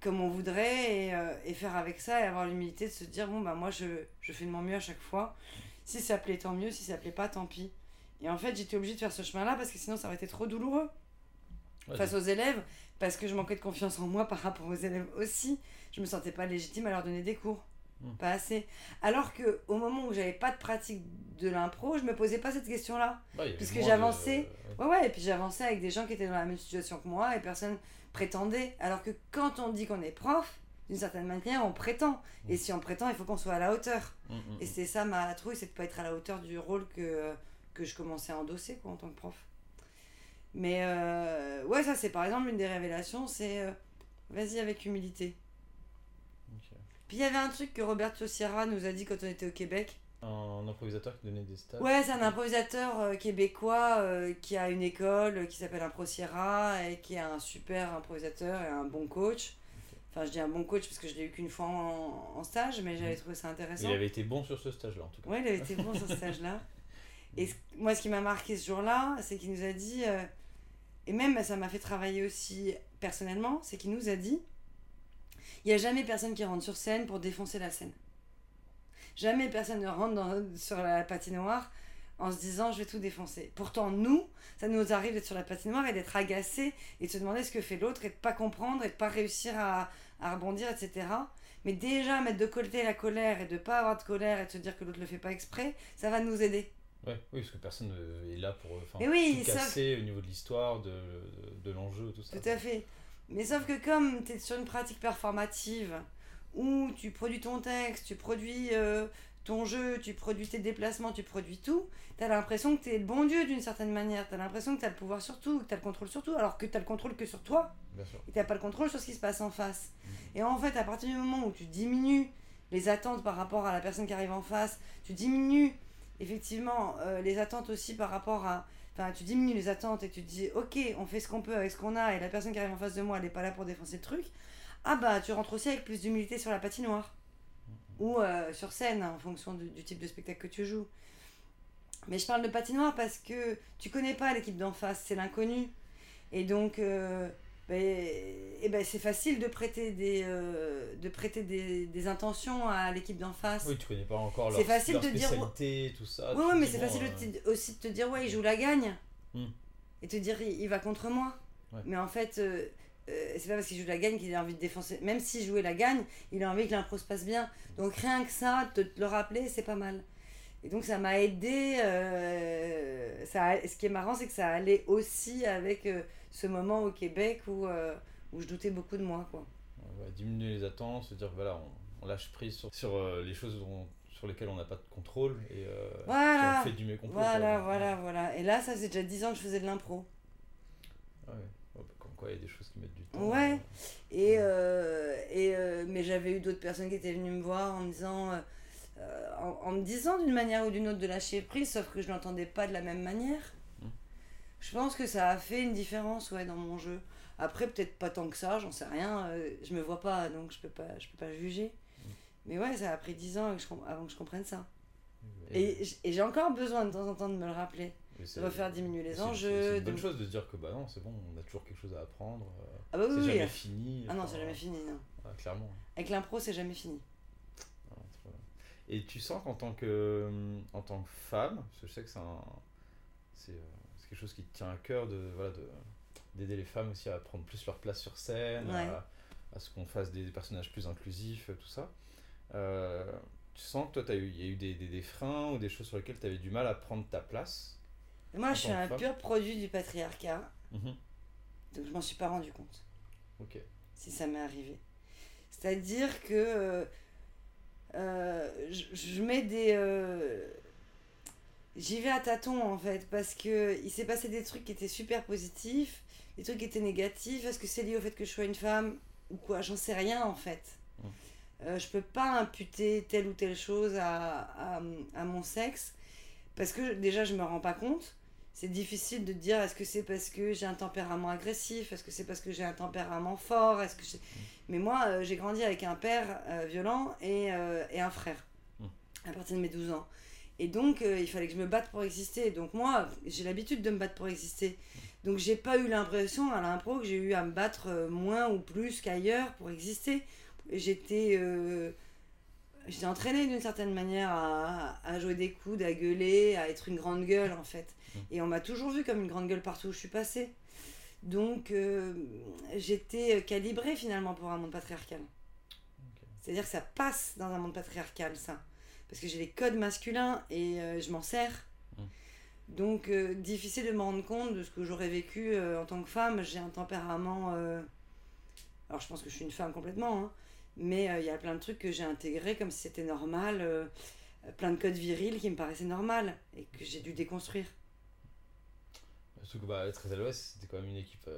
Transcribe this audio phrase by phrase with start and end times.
[0.00, 3.40] comme on voudrait et, et faire avec ça et avoir l'humilité de se dire bon
[3.40, 3.86] bah moi je,
[4.20, 5.36] je fais de mon mieux à chaque fois.
[5.84, 7.72] Si ça plaît tant mieux, si ça plaît pas tant pis.
[8.22, 10.16] Et en fait j'étais obligée de faire ce chemin là parce que sinon ça aurait
[10.16, 10.88] été trop douloureux
[11.88, 12.60] Ouais, face aux élèves
[12.98, 15.58] parce que je manquais de confiance en moi par rapport aux élèves aussi.
[15.92, 17.64] Je me sentais pas légitime à leur donner des cours.
[18.02, 18.16] Mm.
[18.16, 18.66] Pas assez.
[19.02, 21.02] Alors que au moment où j'avais pas de pratique
[21.38, 23.20] de l'impro, je me posais pas cette question là.
[23.38, 24.48] Ouais, il y avait Puisque de- j'avançais.
[24.78, 24.84] ouais.
[24.84, 27.08] Ouais, ouais, et puis j'avançais avec des gens qui étaient dans la même situation que
[27.08, 27.78] moi et personne
[28.12, 28.76] prétendait.
[28.80, 32.22] Alors que quand on dit qu'on est prof, d'une certaine manière, on prétend.
[32.48, 32.58] Et Mm.
[32.58, 34.14] si on prétend, il faut qu'on soit à la hauteur.
[34.28, 36.58] Mm, mm, Et c'est ça ma trouille, c'est de pas être à la hauteur du
[36.58, 37.32] rôle que,
[37.74, 39.34] que je commençais à endosser quoi, en tant que prof.
[40.54, 43.70] Mais euh, ouais, ça c'est par exemple une des révélations, c'est euh,
[44.30, 45.36] vas-y avec humilité.
[47.08, 49.46] Puis il y avait un truc que Roberto Sierra nous a dit quand on était
[49.46, 49.96] au Québec.
[50.22, 51.80] Un improvisateur qui donnait des stages.
[51.80, 56.04] Ouais, c'est un improvisateur euh, québécois euh, qui a une école euh, qui s'appelle Impro
[56.04, 59.54] Sierra et qui est un super improvisateur et un bon coach.
[60.10, 62.42] Enfin, je dis un bon coach parce que je l'ai eu qu'une fois en, en
[62.42, 63.88] stage, mais j'avais trouvé ça intéressant.
[63.88, 65.28] Il avait été bon sur ce stage-là en tout cas.
[65.30, 66.60] Ouais, il avait été bon sur ce stage-là.
[67.36, 70.22] Et ce- moi, ce qui m'a marqué ce jour-là, c'est qu'il nous a dit, euh,
[71.06, 74.40] et même ça m'a fait travailler aussi personnellement, c'est qu'il nous a dit
[75.66, 77.92] il n'y a jamais personne qui rentre sur scène pour défoncer la scène.
[79.16, 81.70] Jamais personne ne rentre dans- sur la patinoire
[82.18, 83.50] en se disant je vais tout défoncer.
[83.54, 87.18] Pourtant, nous, ça nous arrive d'être sur la patinoire et d'être agacé et de se
[87.18, 90.34] demander ce que fait l'autre et de pas comprendre et de pas réussir à, à
[90.34, 91.06] rebondir, etc.
[91.64, 94.50] Mais déjà, mettre de côté la colère et de pas avoir de colère et de
[94.50, 96.70] se dire que l'autre le fait pas exprès, ça va nous aider.
[97.06, 97.92] Ouais, oui, parce que personne
[98.32, 101.70] est là pour euh, enfin, oui, tout casser au niveau de l'histoire, de, de, de
[101.70, 102.38] l'enjeu, tout ça.
[102.40, 102.84] Tout à fait.
[103.28, 105.94] Mais sauf que comme tu es sur une pratique performative
[106.54, 109.06] où tu produis ton texte, tu produis euh,
[109.44, 112.98] ton jeu, tu produis tes déplacements, tu produis tout, tu as l'impression que tu es
[112.98, 114.28] le bon Dieu d'une certaine manière.
[114.28, 116.08] Tu as l'impression que tu as le pouvoir sur tout, que tu as le contrôle
[116.08, 118.20] sur tout, alors que tu as le contrôle que sur toi Bien sûr.
[118.28, 119.90] et tu pas le contrôle sur ce qui se passe en face.
[120.34, 122.30] Et en fait, à partir du moment où tu diminues
[122.72, 125.72] les attentes par rapport à la personne qui arrive en face, tu diminues
[126.20, 128.66] effectivement euh, les attentes aussi par rapport à...
[128.98, 131.54] Enfin, tu diminues les attentes et tu te dis, ok, on fait ce qu'on peut
[131.54, 133.30] avec ce qu'on a et la personne qui arrive en face de moi, elle n'est
[133.30, 134.24] pas là pour défoncer le truc.
[134.84, 137.12] Ah bah, tu rentres aussi avec plus d'humilité sur la patinoire.
[137.98, 140.86] Ou euh, sur scène, en fonction du, du type de spectacle que tu joues.
[142.08, 145.68] Mais je parle de patinoire parce que tu connais pas l'équipe d'en face, c'est l'inconnu.
[146.32, 147.28] Et donc, euh,
[147.68, 148.06] ben,
[148.62, 153.18] eh ben, c'est facile de prêter des, euh, de prêter des, des intentions à l'équipe
[153.18, 153.64] d'en face.
[153.66, 156.32] Oui, tu connais pas encore leur, facile leur de dire- spécialité, tout ça.
[156.36, 158.94] Oui, te mais c'est facile euh, aussi de te dire, ouais, il joue la gagne.
[159.34, 159.46] Hmm.
[160.02, 161.36] Et te dire, il, il va contre moi.
[161.72, 161.80] Ouais.
[161.84, 162.66] Mais en fait, euh,
[163.08, 164.98] euh, c'est pas parce qu'il joue la gagne qu'il a envie de défoncer.
[165.02, 167.50] Même s'il jouait la gagne, il a envie que l'impro se passe bien.
[167.76, 170.02] Donc rien que ça, te, te le rappeler, c'est pas mal.
[170.62, 171.76] Et donc ça m'a aidé.
[173.26, 175.86] ça, ce qui est marrant, c'est que ça allait aussi avec
[176.36, 177.94] ce moment au Québec où, euh,
[178.32, 179.26] où je doutais beaucoup de moi.
[179.30, 179.46] Quoi.
[180.14, 183.58] Diminuer les attentes, se dire voilà, on, on lâche prise sur, sur euh, les choses
[183.58, 186.60] dont- sur lesquelles on n'a pas de contrôle et euh, Voilà.
[186.60, 187.12] on fait du mieux qu'on peut.
[187.14, 188.36] Voilà, voilà, voilà.
[188.36, 190.04] Et là, ça faisait déjà 10 ans que je faisais de l'impro.
[191.28, 191.40] Ouais, ouais,
[191.74, 193.20] bah, comme quoi il y a des choses qui mettent du temps.
[193.28, 193.58] Ouais.
[194.10, 197.80] Et, euh, et, euh, mais j'avais eu d'autres personnes qui étaient venues me voir en
[197.80, 201.70] me disant, euh, en, en me disant d'une manière ou d'une autre de lâcher prise,
[201.72, 203.40] sauf que je l'entendais pas de la même manière.
[204.68, 207.00] Je pense que ça a fait une différence ouais, dans mon jeu.
[207.38, 209.26] Après, peut-être pas tant que ça, j'en sais rien.
[209.28, 211.66] euh, je me vois pas, donc je peux pas, je peux pas juger.
[211.98, 212.08] Mm.
[212.46, 214.66] Mais ouais, ça a pris 10 ans avant que je comprenne ça.
[215.52, 217.92] Et, j'ai encore besoin de temps en temps de me le rappeler.
[218.18, 220.48] et c'est- refaire diminuer les c'est- enjeux, C'est une bonne de- chose de se dire
[220.50, 222.46] que bah non, c'est bon, on a toujours quelque chose à apprendre.
[222.60, 223.26] euh, Ah bah c'est oui, oui.
[223.34, 224.06] jamais fini.
[224.08, 224.98] Ah non, c'est jamais fini, non.
[225.36, 225.68] clairement.
[225.96, 226.98] Avec l'impro, c'est jamais fini.
[228.88, 230.30] Et tu sens qu'en tant que,
[230.72, 232.44] en tant que femme, parce que je sais que c'est un,
[233.34, 233.60] c'est, euh,
[234.06, 235.68] c'est quelque chose qui tient à cœur de, voilà, de,
[236.36, 238.74] d'aider les femmes aussi à prendre plus leur place sur scène, Ouais.
[238.88, 239.06] à,
[239.54, 241.90] à ce qu'on fasse des personnages plus inclusifs, tout ça.
[242.54, 243.10] Euh,
[243.54, 245.86] tu sens que toi, il y a eu des, des, des freins ou des choses
[245.88, 247.72] sur lesquelles tu avais du mal à prendre ta place
[248.34, 250.94] moi, je suis un femme pur produit du patriarcat, Mhm.
[251.74, 252.84] donc je m'en suis pas rendu compte,
[253.40, 253.56] Ok.
[253.94, 254.78] si ça m'est arrivé.
[255.50, 256.84] C'est-à-dire que euh,
[257.94, 259.72] euh, je, je mets des.
[259.72, 260.52] euh,
[261.76, 264.88] J'y vais à tâtons en fait, parce que il s'est passé des trucs qui étaient
[264.88, 266.00] super positifs,
[266.38, 267.44] des trucs qui étaient négatifs.
[267.44, 268.96] Est-ce que c'est lié au fait que je sois une femme
[269.30, 269.60] ou quoi?
[269.60, 270.62] J'en sais rien en fait.
[271.02, 271.06] Mm.
[271.66, 274.80] Euh, je peux pas imputer telle ou telle chose à, à,
[275.14, 275.92] à mon sexe,
[276.54, 278.14] parce que déjà je me rends pas compte.
[278.54, 282.10] C'est difficile de dire est-ce que c'est parce que j'ai un tempérament agressif, est-ce que
[282.10, 284.20] c'est parce que j'ai un tempérament fort, est-ce que j'ai-
[284.70, 288.42] mais moi euh, j'ai grandi avec un père euh, violent et, euh, et un frère
[288.80, 288.84] Mm.
[289.28, 290.06] à partir de mes 12 ans.
[290.58, 292.50] Et donc euh, il fallait que je me batte pour exister.
[292.50, 294.78] Donc moi j'ai l'habitude de me battre pour exister.
[295.24, 298.48] Donc j'ai pas eu l'impression à l'impro que j'ai eu à me battre euh, moins
[298.48, 300.22] ou plus qu'ailleurs pour exister.
[300.72, 301.90] J'étais euh,
[302.88, 306.96] j'étais entraînée d'une certaine manière à, à jouer des coudes, à gueuler, à être une
[306.96, 307.94] grande gueule en fait.
[308.14, 308.18] Mm.
[308.30, 310.50] Et on m'a toujours vu comme une grande gueule partout où je suis passée.
[311.22, 312.14] Donc euh,
[312.76, 315.20] j'étais calibrée finalement pour un monde patriarcal.
[316.40, 318.62] C'est-à-dire que ça passe dans un monde patriarcal ça.
[319.08, 321.52] Parce que j'ai les codes masculins et euh, je m'en sers.
[321.96, 322.02] Mm.
[322.68, 326.02] Donc euh, difficile de me rendre compte de ce que j'aurais vécu euh, en tant
[326.02, 326.42] que femme.
[326.42, 327.54] J'ai un tempérament...
[328.88, 330.24] Alors je pense que je suis une femme complètement.
[330.24, 330.32] hein.
[330.76, 333.90] Mais il y a plein de trucs que j'ai intégrés comme si c'était normal.
[334.58, 337.66] plein de codes virils qui me paraissaient normal et que j'ai dû déconstruire.
[339.42, 341.28] Surtout que bah, 13 à l'Ouest, c'était quand même une équipe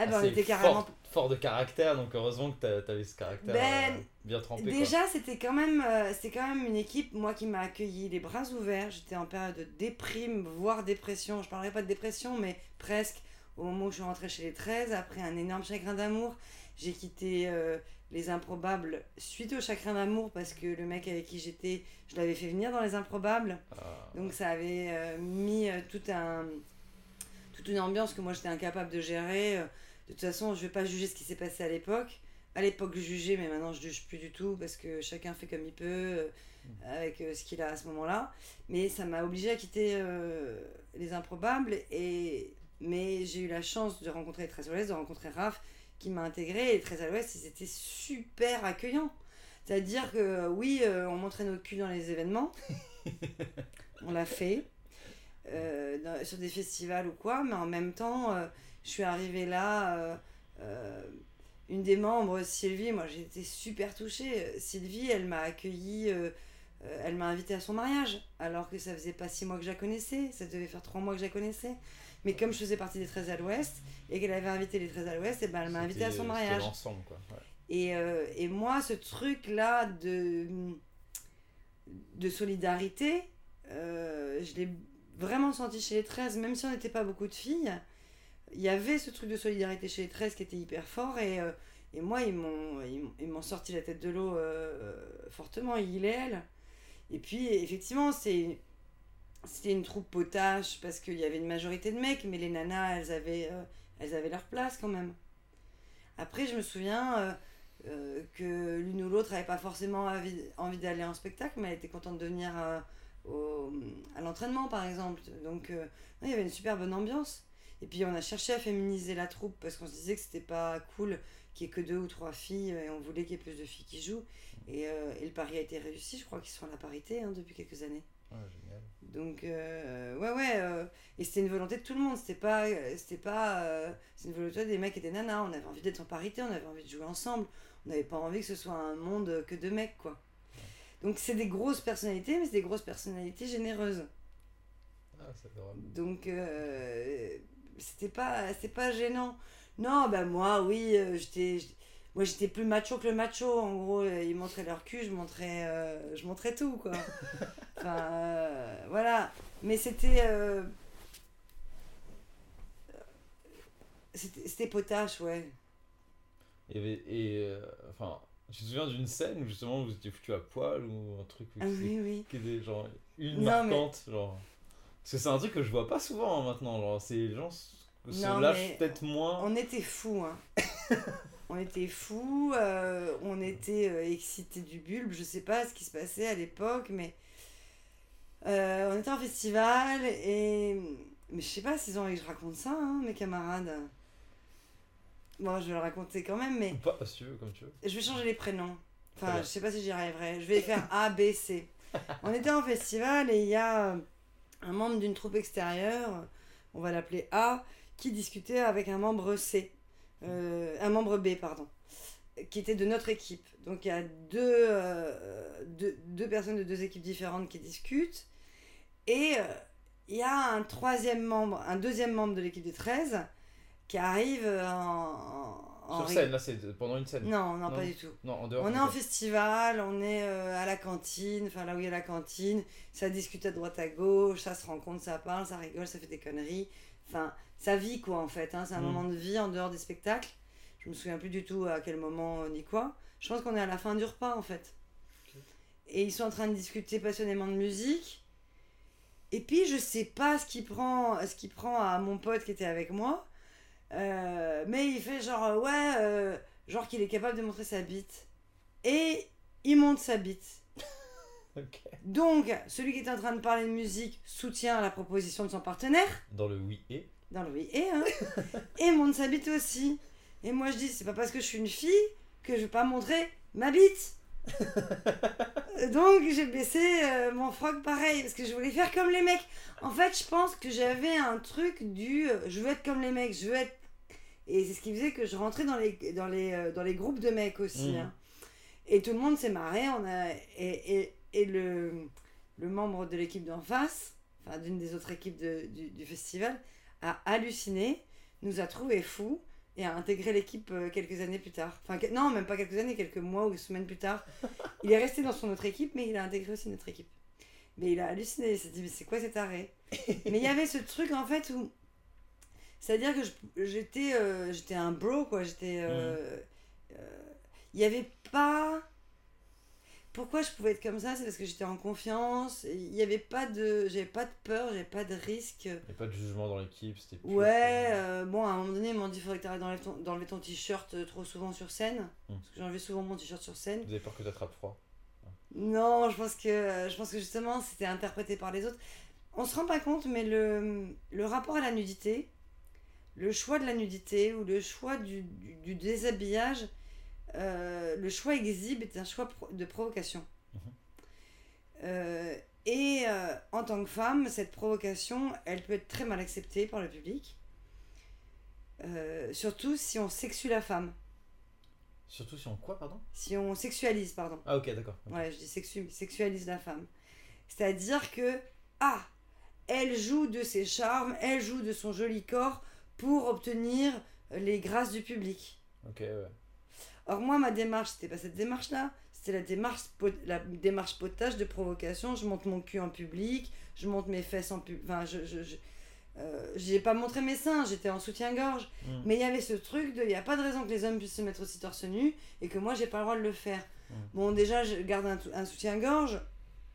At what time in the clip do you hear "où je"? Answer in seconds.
13.86-13.96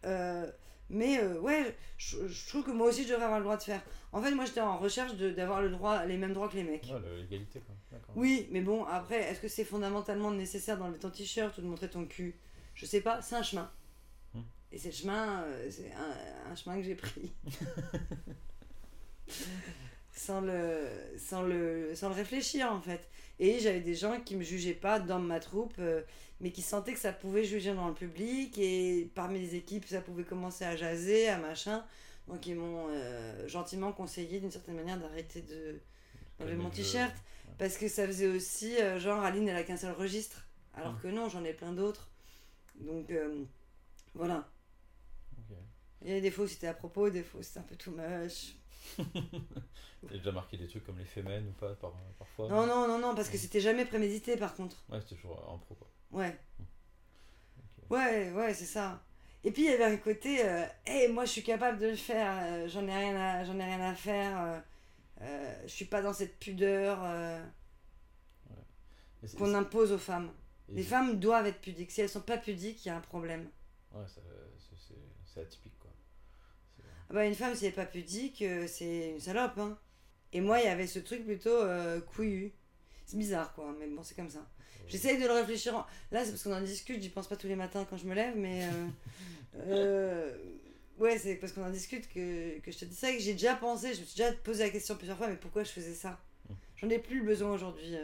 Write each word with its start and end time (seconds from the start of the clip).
euh, 0.05 0.49
mais 0.89 1.19
euh, 1.19 1.39
ouais, 1.39 1.75
je, 1.97 2.27
je 2.27 2.47
trouve 2.47 2.63
que 2.63 2.71
moi 2.71 2.87
aussi, 2.87 3.03
je 3.03 3.09
devrais 3.09 3.25
avoir 3.25 3.39
le 3.39 3.45
droit 3.45 3.57
de 3.57 3.63
faire. 3.63 3.81
En 4.11 4.21
fait, 4.21 4.31
moi, 4.31 4.45
j'étais 4.45 4.61
en 4.61 4.77
recherche 4.77 5.15
d'avoir 5.15 5.61
le 5.61 5.69
droit, 5.69 6.05
les 6.05 6.17
mêmes 6.17 6.33
droits 6.33 6.47
que 6.47 6.55
les 6.55 6.63
mecs. 6.63 6.87
L'égalité, 7.17 7.59
quoi. 7.59 7.75
Oui, 8.15 8.47
mais 8.51 8.61
bon, 8.61 8.85
après, 8.85 9.21
est-ce 9.21 9.39
que 9.41 9.47
c'est 9.47 9.65
fondamentalement 9.65 10.31
nécessaire 10.31 10.77
d'enlever 10.77 10.99
ton 10.99 11.09
t-shirt 11.09 11.57
ou 11.57 11.61
de 11.61 11.67
montrer 11.67 11.89
ton 11.89 12.05
cul? 12.05 12.39
Je 12.73 12.85
sais 12.85 13.01
pas, 13.01 13.21
c'est 13.21 13.35
un 13.35 13.43
chemin. 13.43 13.71
Hmm. 14.33 14.41
Et 14.71 14.77
c'est 14.77 14.89
le 14.89 14.95
chemin, 14.95 15.43
euh, 15.43 15.69
c'est 15.69 15.91
un, 15.93 16.51
un 16.51 16.55
chemin 16.55 16.77
que 16.77 16.83
j'ai 16.83 16.95
pris. 16.95 17.33
sans 20.15 20.41
le, 20.41 20.88
sans, 21.17 21.43
le, 21.43 21.93
sans 21.95 22.10
le 22.10 22.15
réfléchir 22.15 22.71
en 22.71 22.82
fait. 22.82 23.08
Et 23.39 23.60
j'avais 23.60 23.82
des 23.82 23.95
gens 23.95 24.19
qui 24.21 24.36
me 24.36 24.43
jugeaient 24.43 24.73
pas 24.73 24.99
dans 24.99 25.19
ma 25.19 25.39
troupe, 25.39 25.75
euh, 25.80 26.01
mais 26.39 26.51
qui 26.51 26.62
sentaient 26.62 26.93
que 26.93 26.99
ça 26.99 27.13
pouvait 27.13 27.43
juger 27.43 27.73
dans 27.73 27.88
le 27.89 27.93
public. 27.93 28.58
Et 28.58 29.12
parmi 29.15 29.39
les 29.39 29.56
équipes, 29.56 29.86
ça 29.88 30.01
pouvait 30.01 30.23
commencer 30.23 30.65
à 30.65 30.75
jaser, 30.75 31.28
à 31.30 31.38
machin. 31.38 31.86
Donc 32.28 32.47
ils 32.47 32.56
m'ont 32.56 32.88
euh, 32.89 33.47
gentiment 33.47 33.91
conseillé 33.93 34.39
d'une 34.39 34.51
certaine 34.51 34.75
manière 34.75 34.99
d'arrêter 34.99 35.41
de 35.41 35.82
d'enlever 36.39 36.56
mon 36.58 36.69
t-shirt. 36.69 37.13
Parce 37.58 37.78
que 37.78 37.88
ça 37.88 38.06
faisait 38.08 38.28
aussi, 38.28 38.78
euh, 38.78 38.99
genre, 38.99 39.21
Aline, 39.23 39.47
elle 39.49 39.56
a 39.58 39.63
qu'un 39.63 39.78
seul 39.78 39.93
registre. 39.93 40.45
Alors 40.73 40.93
Mm. 40.93 40.99
que 41.01 41.08
non, 41.10 41.30
j'en 41.30 41.43
ai 41.45 41.54
plein 41.54 41.73
d'autres. 41.73 42.10
Donc 42.80 43.12
voilà. 44.13 44.47
Il 46.01 46.12
y 46.13 46.15
a 46.17 46.21
des 46.21 46.32
fois 46.32 46.47
c'était 46.47 46.67
à 46.67 46.73
propos, 46.73 47.10
des 47.10 47.23
fois 47.23 47.41
c'était 47.43 47.60
un 47.60 47.63
peu 47.63 47.75
too 47.75 47.91
much. 47.91 48.56
T'as 50.07 50.13
déjà 50.17 50.31
marqué 50.31 50.57
des 50.57 50.67
trucs 50.67 50.85
comme 50.85 50.97
les 50.99 51.05
fémènes 51.05 51.47
ou 51.47 51.51
pas 51.53 51.73
par, 51.75 51.93
parfois 52.19 52.47
Non, 52.49 52.65
non, 52.67 52.87
non, 52.87 52.99
non, 52.99 53.15
parce 53.15 53.29
que 53.29 53.37
c'était 53.37 53.59
jamais 53.59 53.85
prémédité 53.85 54.37
par 54.37 54.53
contre. 54.55 54.83
Ouais, 54.89 54.99
c'était 55.01 55.15
toujours 55.15 55.49
en 55.49 55.57
pro 55.57 55.75
quoi. 55.75 55.87
Ouais. 56.11 56.37
Ouais, 57.89 58.31
ouais, 58.31 58.53
c'est 58.53 58.65
ça. 58.65 59.01
Et 59.43 59.51
puis 59.51 59.63
il 59.65 59.69
y 59.71 59.73
avait 59.73 59.83
un 59.85 59.97
côté, 59.97 60.43
euh, 60.43 60.65
hey, 60.85 61.11
moi 61.11 61.25
je 61.25 61.31
suis 61.31 61.43
capable 61.43 61.77
de 61.79 61.87
le 61.87 61.95
faire, 61.95 62.33
euh, 62.43 62.67
j'en 62.67 62.87
ai 62.87 62.95
rien 62.97 63.15
à, 63.15 63.43
ai 63.43 63.63
rien 63.63 63.81
à 63.81 63.93
faire, 63.93 64.41
euh, 64.41 64.59
euh, 65.21 65.61
je 65.65 65.71
suis 65.71 65.85
pas 65.85 66.01
dans 66.01 66.13
cette 66.13 66.37
pudeur 66.39 66.99
qu'on 69.37 69.53
impose 69.53 69.91
aux 69.91 69.97
femmes. 69.97 70.31
et 70.69 70.75
Les 70.75 70.83
femmes 70.83 71.19
doivent 71.19 71.47
être 71.47 71.61
pudiques. 71.61 71.91
Si 71.91 72.01
elles 72.01 72.09
sont 72.09 72.21
pas 72.21 72.37
pudiques, 72.37 72.83
il 72.85 72.89
y 72.89 72.91
a 72.91 72.97
un 72.97 73.01
problème. 73.01 73.49
Ouais, 73.93 74.05
ça- 74.07 74.21
c'est- 75.25 75.41
atypique 75.41 75.64
bah, 77.15 77.25
une 77.25 77.36
femme, 77.36 77.56
si 77.56 77.65
elle 77.65 77.71
est 77.71 77.75
pas 77.75 77.86
pudique, 77.86 78.41
euh, 78.43 78.67
c'est 78.67 79.10
une 79.12 79.19
salope. 79.19 79.58
Hein. 79.58 79.78
Et 80.34 80.41
moi, 80.41 80.60
il 80.60 80.65
y 80.65 80.67
avait 80.67 80.88
ce 80.88 80.99
truc 80.99 81.25
plutôt 81.25 81.49
euh, 81.49 81.99
couillu. 82.01 82.51
C'est 83.06 83.17
bizarre, 83.17 83.54
quoi, 83.54 83.73
mais 83.80 83.88
bon, 83.88 84.04
c'est 84.04 84.15
comme 84.15 84.30
ça. 84.30 84.45
J'essaye 84.88 85.17
de 85.19 85.25
le 85.25 85.34
réfléchir. 85.34 85.75
en- 85.75 85.86
Là, 86.12 86.23
c'est 86.23 86.32
parce 86.32 86.43
qu'on 86.43 86.54
en 86.54 86.62
discute, 86.62 87.01
j'y 87.01 87.10
pense 87.10 87.28
pas 87.28 87.36
tous 87.36 87.47
les 87.47 87.56
matins 87.56 87.86
quand 87.89 87.97
je 87.97 88.06
me 88.06 88.13
lève, 88.13 88.36
mais. 88.38 88.65
euh, 88.65 88.88
euh, 89.67 90.38
ouais, 90.99 91.17
c'est 91.17 91.36
parce 91.36 91.54
qu'on 91.54 91.63
en 91.65 91.69
discute 91.71 92.08
que, 92.10 92.60
que 92.60 92.71
je 92.71 92.78
te 92.80 92.86
dis 92.86 92.95
ça 92.95 93.12
que 93.12 93.19
j'ai 93.19 93.34
déjà 93.34 93.56
pensé, 93.56 93.93
je 93.93 94.01
me 94.01 94.06
suis 94.06 94.17
déjà 94.17 94.32
posé 94.34 94.63
la 94.63 94.69
question 94.69 94.95
plusieurs 94.95 95.17
fois, 95.17 95.28
mais 95.28 95.38
pourquoi 95.38 95.63
je 95.63 95.71
faisais 95.71 95.93
ça? 95.93 96.19
Mm. 96.49 96.54
J'en 96.78 96.89
ai 96.89 96.99
plus 96.99 97.19
le 97.19 97.25
besoin 97.25 97.51
aujourd'hui. 97.54 97.95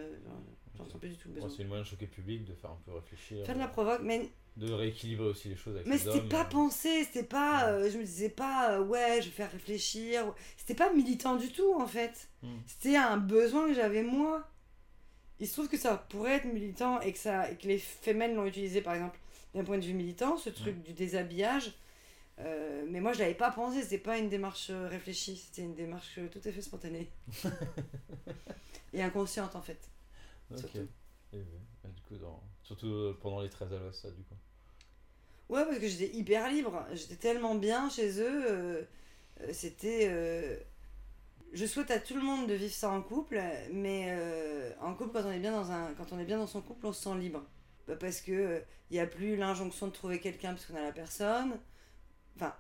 J'en- 0.77 0.85
sens 0.89 0.99
plus 0.99 1.09
du 1.09 1.17
tout 1.17 1.29
c'est 1.49 1.61
une 1.61 1.67
moyen 1.67 1.83
de 1.83 1.87
choquer 1.87 2.05
le 2.05 2.11
public, 2.11 2.45
de 2.45 2.53
faire 2.53 2.71
un 2.71 2.79
peu 2.85 2.93
réfléchir. 2.93 3.45
Faire 3.45 3.55
de 3.55 3.59
la 3.59 3.65
euh, 3.65 3.69
provoque, 3.69 4.01
mais 4.03 4.29
de 4.57 4.71
rééquilibrer 4.71 5.27
aussi 5.27 5.47
les 5.47 5.55
choses 5.55 5.75
avec 5.75 5.87
Mais 5.87 5.97
c'était 5.97 6.21
pas 6.21 6.41
euh, 6.41 6.49
pensé, 6.49 7.03
c'était 7.05 7.23
pas. 7.23 7.65
Ouais. 7.65 7.85
euh, 7.85 7.91
je 7.91 7.97
me 7.97 8.03
disais 8.03 8.29
pas, 8.29 8.73
euh, 8.73 8.83
ouais, 8.83 9.21
je 9.21 9.27
vais 9.27 9.31
faire 9.35 9.51
réfléchir. 9.51 10.33
C'était 10.57 10.75
pas 10.75 10.91
militant 10.93 11.37
du 11.37 11.51
tout 11.51 11.73
en 11.79 11.87
fait. 11.87 12.29
Hmm. 12.43 12.57
C'était 12.65 12.97
un 12.97 13.17
besoin 13.17 13.67
que 13.67 13.73
j'avais 13.73 14.03
moi. 14.03 14.47
Il 15.39 15.47
se 15.47 15.53
trouve 15.53 15.69
que 15.69 15.77
ça 15.77 15.97
pourrait 15.97 16.33
être 16.33 16.45
militant 16.45 16.99
et 17.01 17.13
que, 17.13 17.17
ça, 17.17 17.49
et 17.49 17.55
que 17.55 17.67
les 17.67 17.79
femmes 17.79 18.35
l'ont 18.35 18.45
utilisé 18.45 18.81
par 18.81 18.93
exemple 18.93 19.17
d'un 19.55 19.63
point 19.63 19.77
de 19.77 19.85
vue 19.85 19.93
militant, 19.93 20.37
ce 20.37 20.49
truc 20.49 20.83
du 20.83 20.93
déshabillage. 20.93 21.73
Euh, 22.39 22.85
mais 22.87 23.01
moi 23.01 23.13
je 23.13 23.19
l'avais 23.19 23.33
pas 23.33 23.51
pensé, 23.51 23.81
c'était 23.81 23.97
pas 23.97 24.17
une 24.17 24.29
démarche 24.29 24.69
réfléchie, 24.69 25.37
c'était 25.37 25.63
une 25.63 25.75
démarche 25.75 26.19
tout 26.31 26.41
à 26.43 26.51
fait 26.51 26.61
spontanée. 26.61 27.09
et 28.93 29.01
inconsciente 29.01 29.55
en 29.55 29.61
fait. 29.61 29.79
Ok. 30.57 30.75
Et, 31.33 31.37
et 31.37 31.87
du 31.87 32.01
coup, 32.01 32.17
dans... 32.17 32.41
surtout 32.63 32.87
euh, 32.87 33.17
pendant 33.21 33.41
les 33.41 33.49
13 33.49 33.73
à 33.73 33.79
l'ouest, 33.79 34.01
ça, 34.01 34.11
du 34.11 34.23
coup. 34.23 34.35
Ouais, 35.49 35.65
parce 35.65 35.79
que 35.79 35.87
j'étais 35.87 36.15
hyper 36.15 36.49
libre. 36.49 36.85
J'étais 36.93 37.15
tellement 37.15 37.55
bien 37.55 37.89
chez 37.89 38.19
eux. 38.21 38.45
euh, 38.51 38.83
euh, 39.41 39.49
C'était. 39.53 40.07
euh, 40.09 40.57
Je 41.53 41.65
souhaite 41.65 41.91
à 41.91 41.99
tout 41.99 42.15
le 42.15 42.21
monde 42.21 42.47
de 42.47 42.53
vivre 42.53 42.73
ça 42.73 42.89
en 42.91 43.01
couple, 43.01 43.41
mais 43.73 44.07
euh, 44.09 44.71
en 44.81 44.93
couple, 44.95 45.11
quand 45.13 45.25
on, 45.27 45.31
est 45.31 45.39
bien 45.39 45.51
dans 45.51 45.71
un... 45.71 45.93
quand 45.95 46.11
on 46.13 46.19
est 46.19 46.25
bien 46.25 46.37
dans 46.37 46.47
son 46.47 46.61
couple, 46.61 46.85
on 46.87 46.93
se 46.93 47.03
sent 47.03 47.17
libre. 47.17 47.43
Bah, 47.87 47.95
parce 47.97 48.21
que 48.21 48.63
il 48.89 48.93
n'y 48.93 48.99
a 48.99 49.07
plus 49.07 49.35
l'injonction 49.37 49.87
de 49.87 49.91
trouver 49.93 50.19
quelqu'un 50.19 50.49
parce 50.53 50.65
qu'on 50.65 50.75
a 50.75 50.81
la 50.81 50.91
personne. 50.93 51.59
Enfin, 52.35 52.53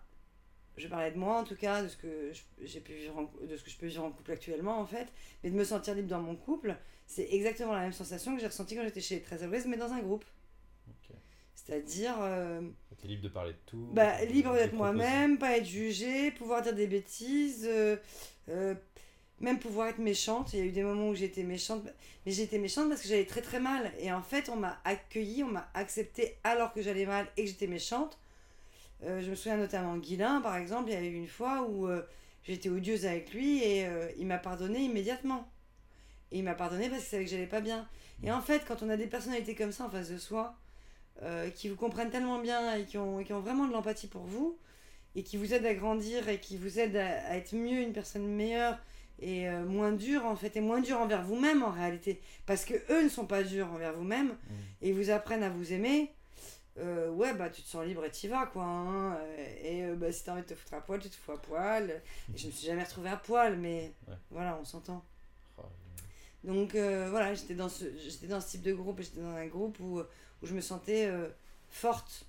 je 0.77 0.87
parlais 0.87 1.11
de 1.11 1.17
moi 1.17 1.37
en 1.39 1.43
tout 1.43 1.55
cas, 1.55 1.83
de 1.83 1.87
ce 1.87 1.97
que 1.97 2.31
je- 2.33 2.65
j'ai 2.65 2.79
pu 2.81 2.93
vivre 2.93 3.17
en- 3.17 3.45
de 3.45 3.57
ce 3.57 3.63
que 3.63 3.69
je 3.69 3.77
peux 3.77 3.87
vivre 3.87 4.03
en 4.03 4.11
couple 4.11 4.31
actuellement 4.31 4.79
en 4.79 4.85
fait, 4.85 5.07
mais 5.43 5.49
de 5.51 5.55
me 5.55 5.63
sentir 5.63 5.95
libre 5.95 6.09
dans 6.09 6.21
mon 6.21 6.35
couple, 6.35 6.75
c'est 7.07 7.27
exactement 7.31 7.73
la 7.73 7.81
même 7.81 7.93
sensation 7.93 8.35
que 8.35 8.41
j'ai 8.41 8.47
ressentie 8.47 8.75
quand 8.75 8.83
j'étais 8.83 9.01
chez 9.01 9.15
les 9.15 9.21
13 9.21 9.67
mais 9.67 9.77
dans 9.77 9.91
un 9.91 9.99
groupe. 9.99 10.25
C'est-à-dire. 11.55 12.15
euh, 12.21 12.61
T'es 13.01 13.07
libre 13.07 13.23
de 13.23 13.29
parler 13.29 13.53
de 13.53 13.57
tout. 13.65 13.87
bah, 13.93 14.23
libre 14.25 14.53
d'être 14.53 14.73
moi-même, 14.73 15.37
pas 15.37 15.57
être 15.57 15.65
jugée, 15.65 16.31
pouvoir 16.31 16.61
dire 16.61 16.73
des 16.73 16.87
bêtises, 16.87 17.65
euh, 17.69 17.97
euh, 18.49 18.75
même 19.39 19.59
pouvoir 19.59 19.87
être 19.89 19.99
méchante. 19.99 20.53
Il 20.53 20.59
y 20.59 20.61
a 20.61 20.65
eu 20.65 20.71
des 20.71 20.83
moments 20.83 21.09
où 21.09 21.15
j'étais 21.15 21.43
méchante, 21.43 21.83
mais 22.25 22.31
j'étais 22.31 22.59
méchante 22.59 22.89
parce 22.89 23.01
que 23.01 23.07
j'allais 23.07 23.25
très 23.25 23.41
très 23.41 23.59
mal. 23.59 23.91
Et 23.99 24.11
en 24.11 24.21
fait, 24.21 24.49
on 24.49 24.55
m'a 24.55 24.79
accueillie, 24.85 25.43
on 25.43 25.49
m'a 25.49 25.69
acceptée 25.73 26.37
alors 26.43 26.73
que 26.73 26.81
j'allais 26.81 27.05
mal 27.05 27.27
et 27.37 27.43
que 27.43 27.49
j'étais 27.49 27.67
méchante. 27.67 28.17
Euh, 29.03 29.21
je 29.21 29.29
me 29.29 29.35
souviens 29.35 29.57
notamment 29.57 29.97
Guilin, 29.97 30.41
par 30.41 30.55
exemple, 30.57 30.89
il 30.89 30.93
y 30.93 30.97
a 30.97 31.01
eu 31.01 31.13
une 31.13 31.27
fois 31.27 31.63
où 31.67 31.87
euh, 31.87 32.01
j'étais 32.43 32.69
odieuse 32.69 33.05
avec 33.05 33.33
lui 33.33 33.63
et 33.63 33.85
euh, 33.87 34.09
il 34.17 34.27
m'a 34.27 34.37
pardonné 34.37 34.79
immédiatement. 34.79 35.49
Et 36.31 36.37
il 36.39 36.43
m'a 36.43 36.55
pardonné 36.55 36.87
parce 36.89 37.01
qu'il 37.01 37.09
savait 37.09 37.25
que 37.25 37.31
j'allais 37.31 37.47
pas 37.47 37.61
bien. 37.61 37.87
Et 38.23 38.31
en 38.31 38.41
fait, 38.41 38.63
quand 38.67 38.83
on 38.83 38.89
a 38.89 38.97
des 38.97 39.07
personnalités 39.07 39.55
comme 39.55 39.71
ça 39.71 39.85
en 39.85 39.89
face 39.89 40.09
de 40.09 40.17
soi, 40.17 40.55
euh, 41.23 41.49
qui 41.49 41.67
vous 41.69 41.75
comprennent 41.75 42.09
tellement 42.09 42.39
bien 42.39 42.75
et 42.75 42.85
qui 42.85 42.97
ont, 42.97 43.19
et 43.19 43.25
qui 43.25 43.33
ont 43.33 43.41
vraiment 43.41 43.67
de 43.67 43.73
l'empathie 43.73 44.07
pour 44.07 44.23
vous, 44.23 44.57
et 45.15 45.23
qui 45.23 45.35
vous 45.35 45.53
aident 45.53 45.65
à 45.65 45.73
grandir 45.73 46.29
et 46.29 46.39
qui 46.39 46.55
vous 46.57 46.79
aident 46.79 46.95
à, 46.95 47.27
à 47.27 47.35
être 47.35 47.53
mieux, 47.53 47.81
une 47.81 47.91
personne 47.91 48.25
meilleure 48.25 48.77
et 49.19 49.47
euh, 49.49 49.65
moins 49.65 49.91
dure 49.91 50.25
en 50.25 50.35
fait, 50.35 50.55
et 50.55 50.61
moins 50.61 50.79
dure 50.79 50.99
envers 50.99 51.21
vous-même 51.23 51.63
en 51.63 51.69
réalité. 51.71 52.21
Parce 52.45 52.63
que 52.65 52.73
eux 52.89 53.03
ne 53.03 53.09
sont 53.09 53.25
pas 53.25 53.43
durs 53.43 53.67
envers 53.71 53.93
vous-même 53.93 54.29
Mm. 54.29 54.53
et 54.83 54.89
ils 54.89 54.95
vous 54.95 55.09
apprennent 55.09 55.43
à 55.43 55.49
vous 55.49 55.73
aimer. 55.73 56.11
Euh, 56.81 57.09
ouais, 57.11 57.33
bah 57.33 57.49
tu 57.49 57.61
te 57.61 57.67
sens 57.67 57.85
libre 57.85 58.03
et 58.05 58.11
t'y 58.11 58.27
vas 58.27 58.45
quoi. 58.47 58.63
hein. 58.63 59.15
Euh, 59.17 59.55
Et 59.63 59.83
euh, 59.83 59.95
bah, 59.95 60.11
si 60.11 60.23
t'as 60.23 60.33
envie 60.33 60.41
de 60.41 60.47
te 60.47 60.55
foutre 60.55 60.73
à 60.73 60.81
poil, 60.81 60.99
tu 60.99 61.09
te 61.09 61.15
fous 61.15 61.31
à 61.31 61.41
poil. 61.41 62.01
Et 62.33 62.37
je 62.37 62.47
me 62.47 62.51
suis 62.51 62.65
jamais 62.67 62.83
retrouvée 62.83 63.09
à 63.09 63.17
poil, 63.17 63.57
mais 63.57 63.93
Ouais. 64.07 64.15
voilà, 64.31 64.57
on 64.59 64.65
s'entend. 64.65 65.03
Ah, 65.57 65.63
Donc 66.43 66.75
euh, 66.75 67.07
voilà, 67.09 67.33
j'étais 67.33 67.53
dans, 67.55 67.69
ce, 67.69 67.85
j'étais 67.97 68.27
dans 68.27 68.41
ce 68.41 68.49
type 68.51 68.63
de 68.63 68.73
groupe, 68.73 68.99
et 68.99 69.03
j'étais 69.03 69.21
dans 69.21 69.35
un 69.35 69.47
groupe 69.47 69.79
où, 69.79 69.99
où 69.99 70.45
je 70.45 70.53
me 70.53 70.61
sentais 70.61 71.09
forte 71.69 72.25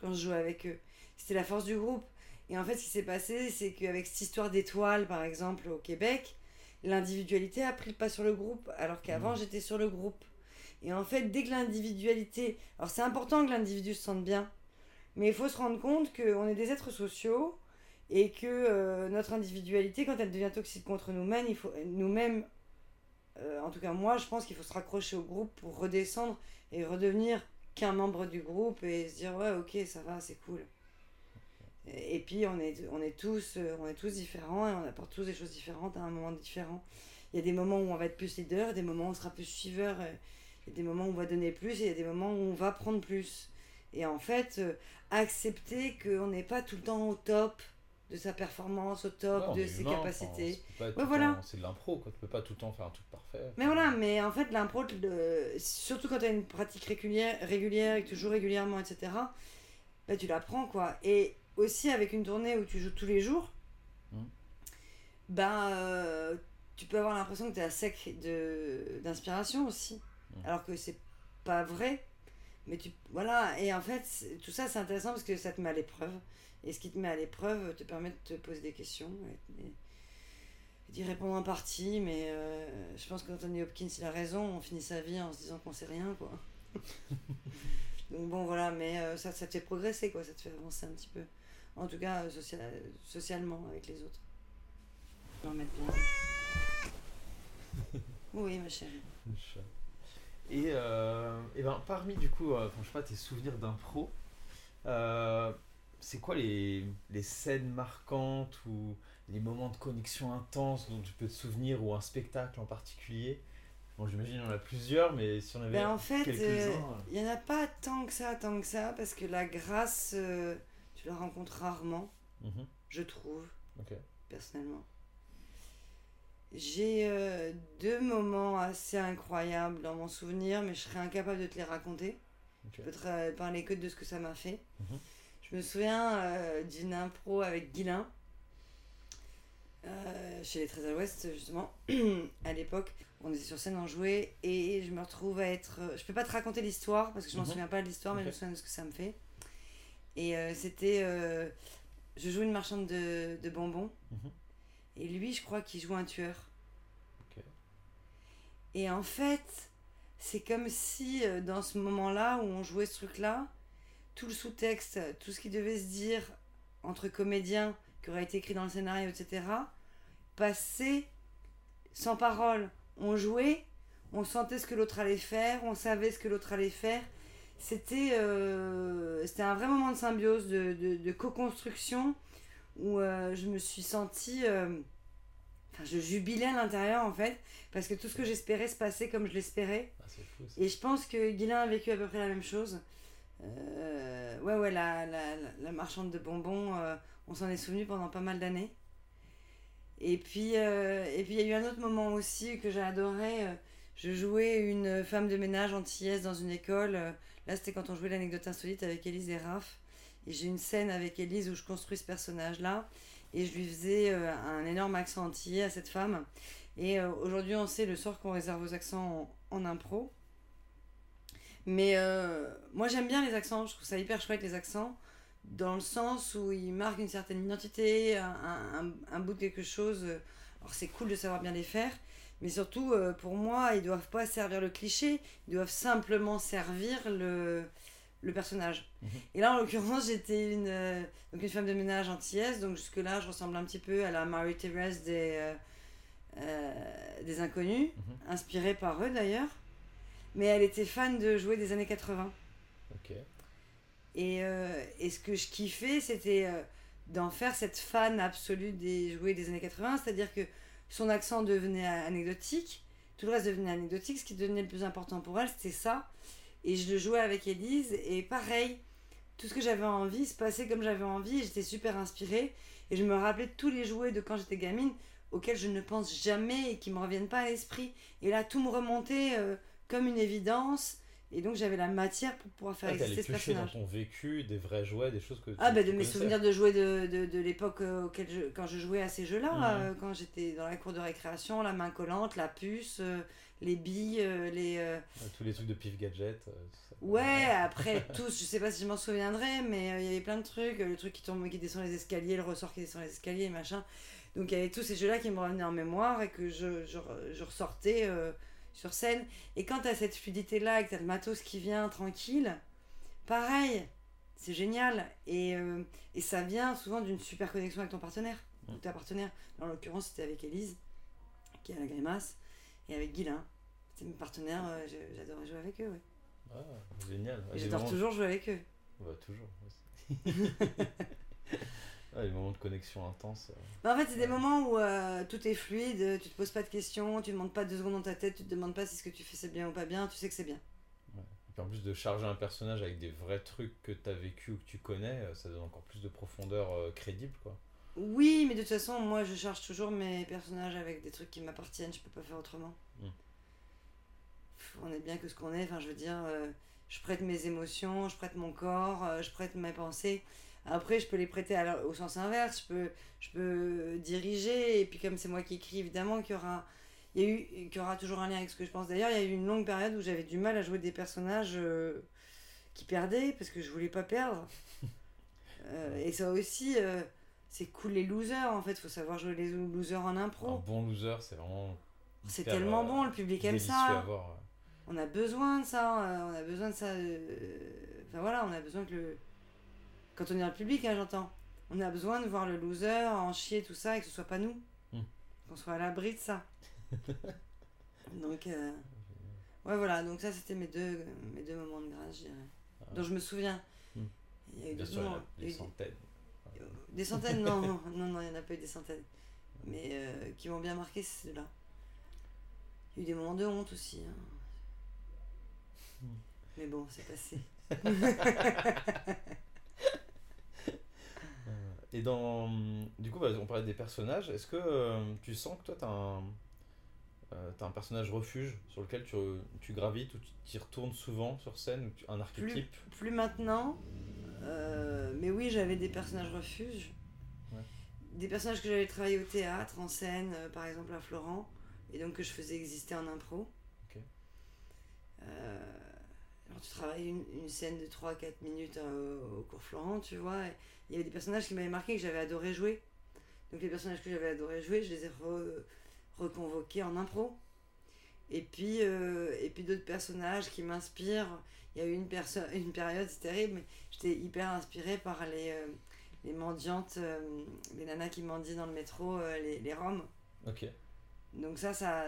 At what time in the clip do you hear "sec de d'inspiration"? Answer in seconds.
67.70-69.66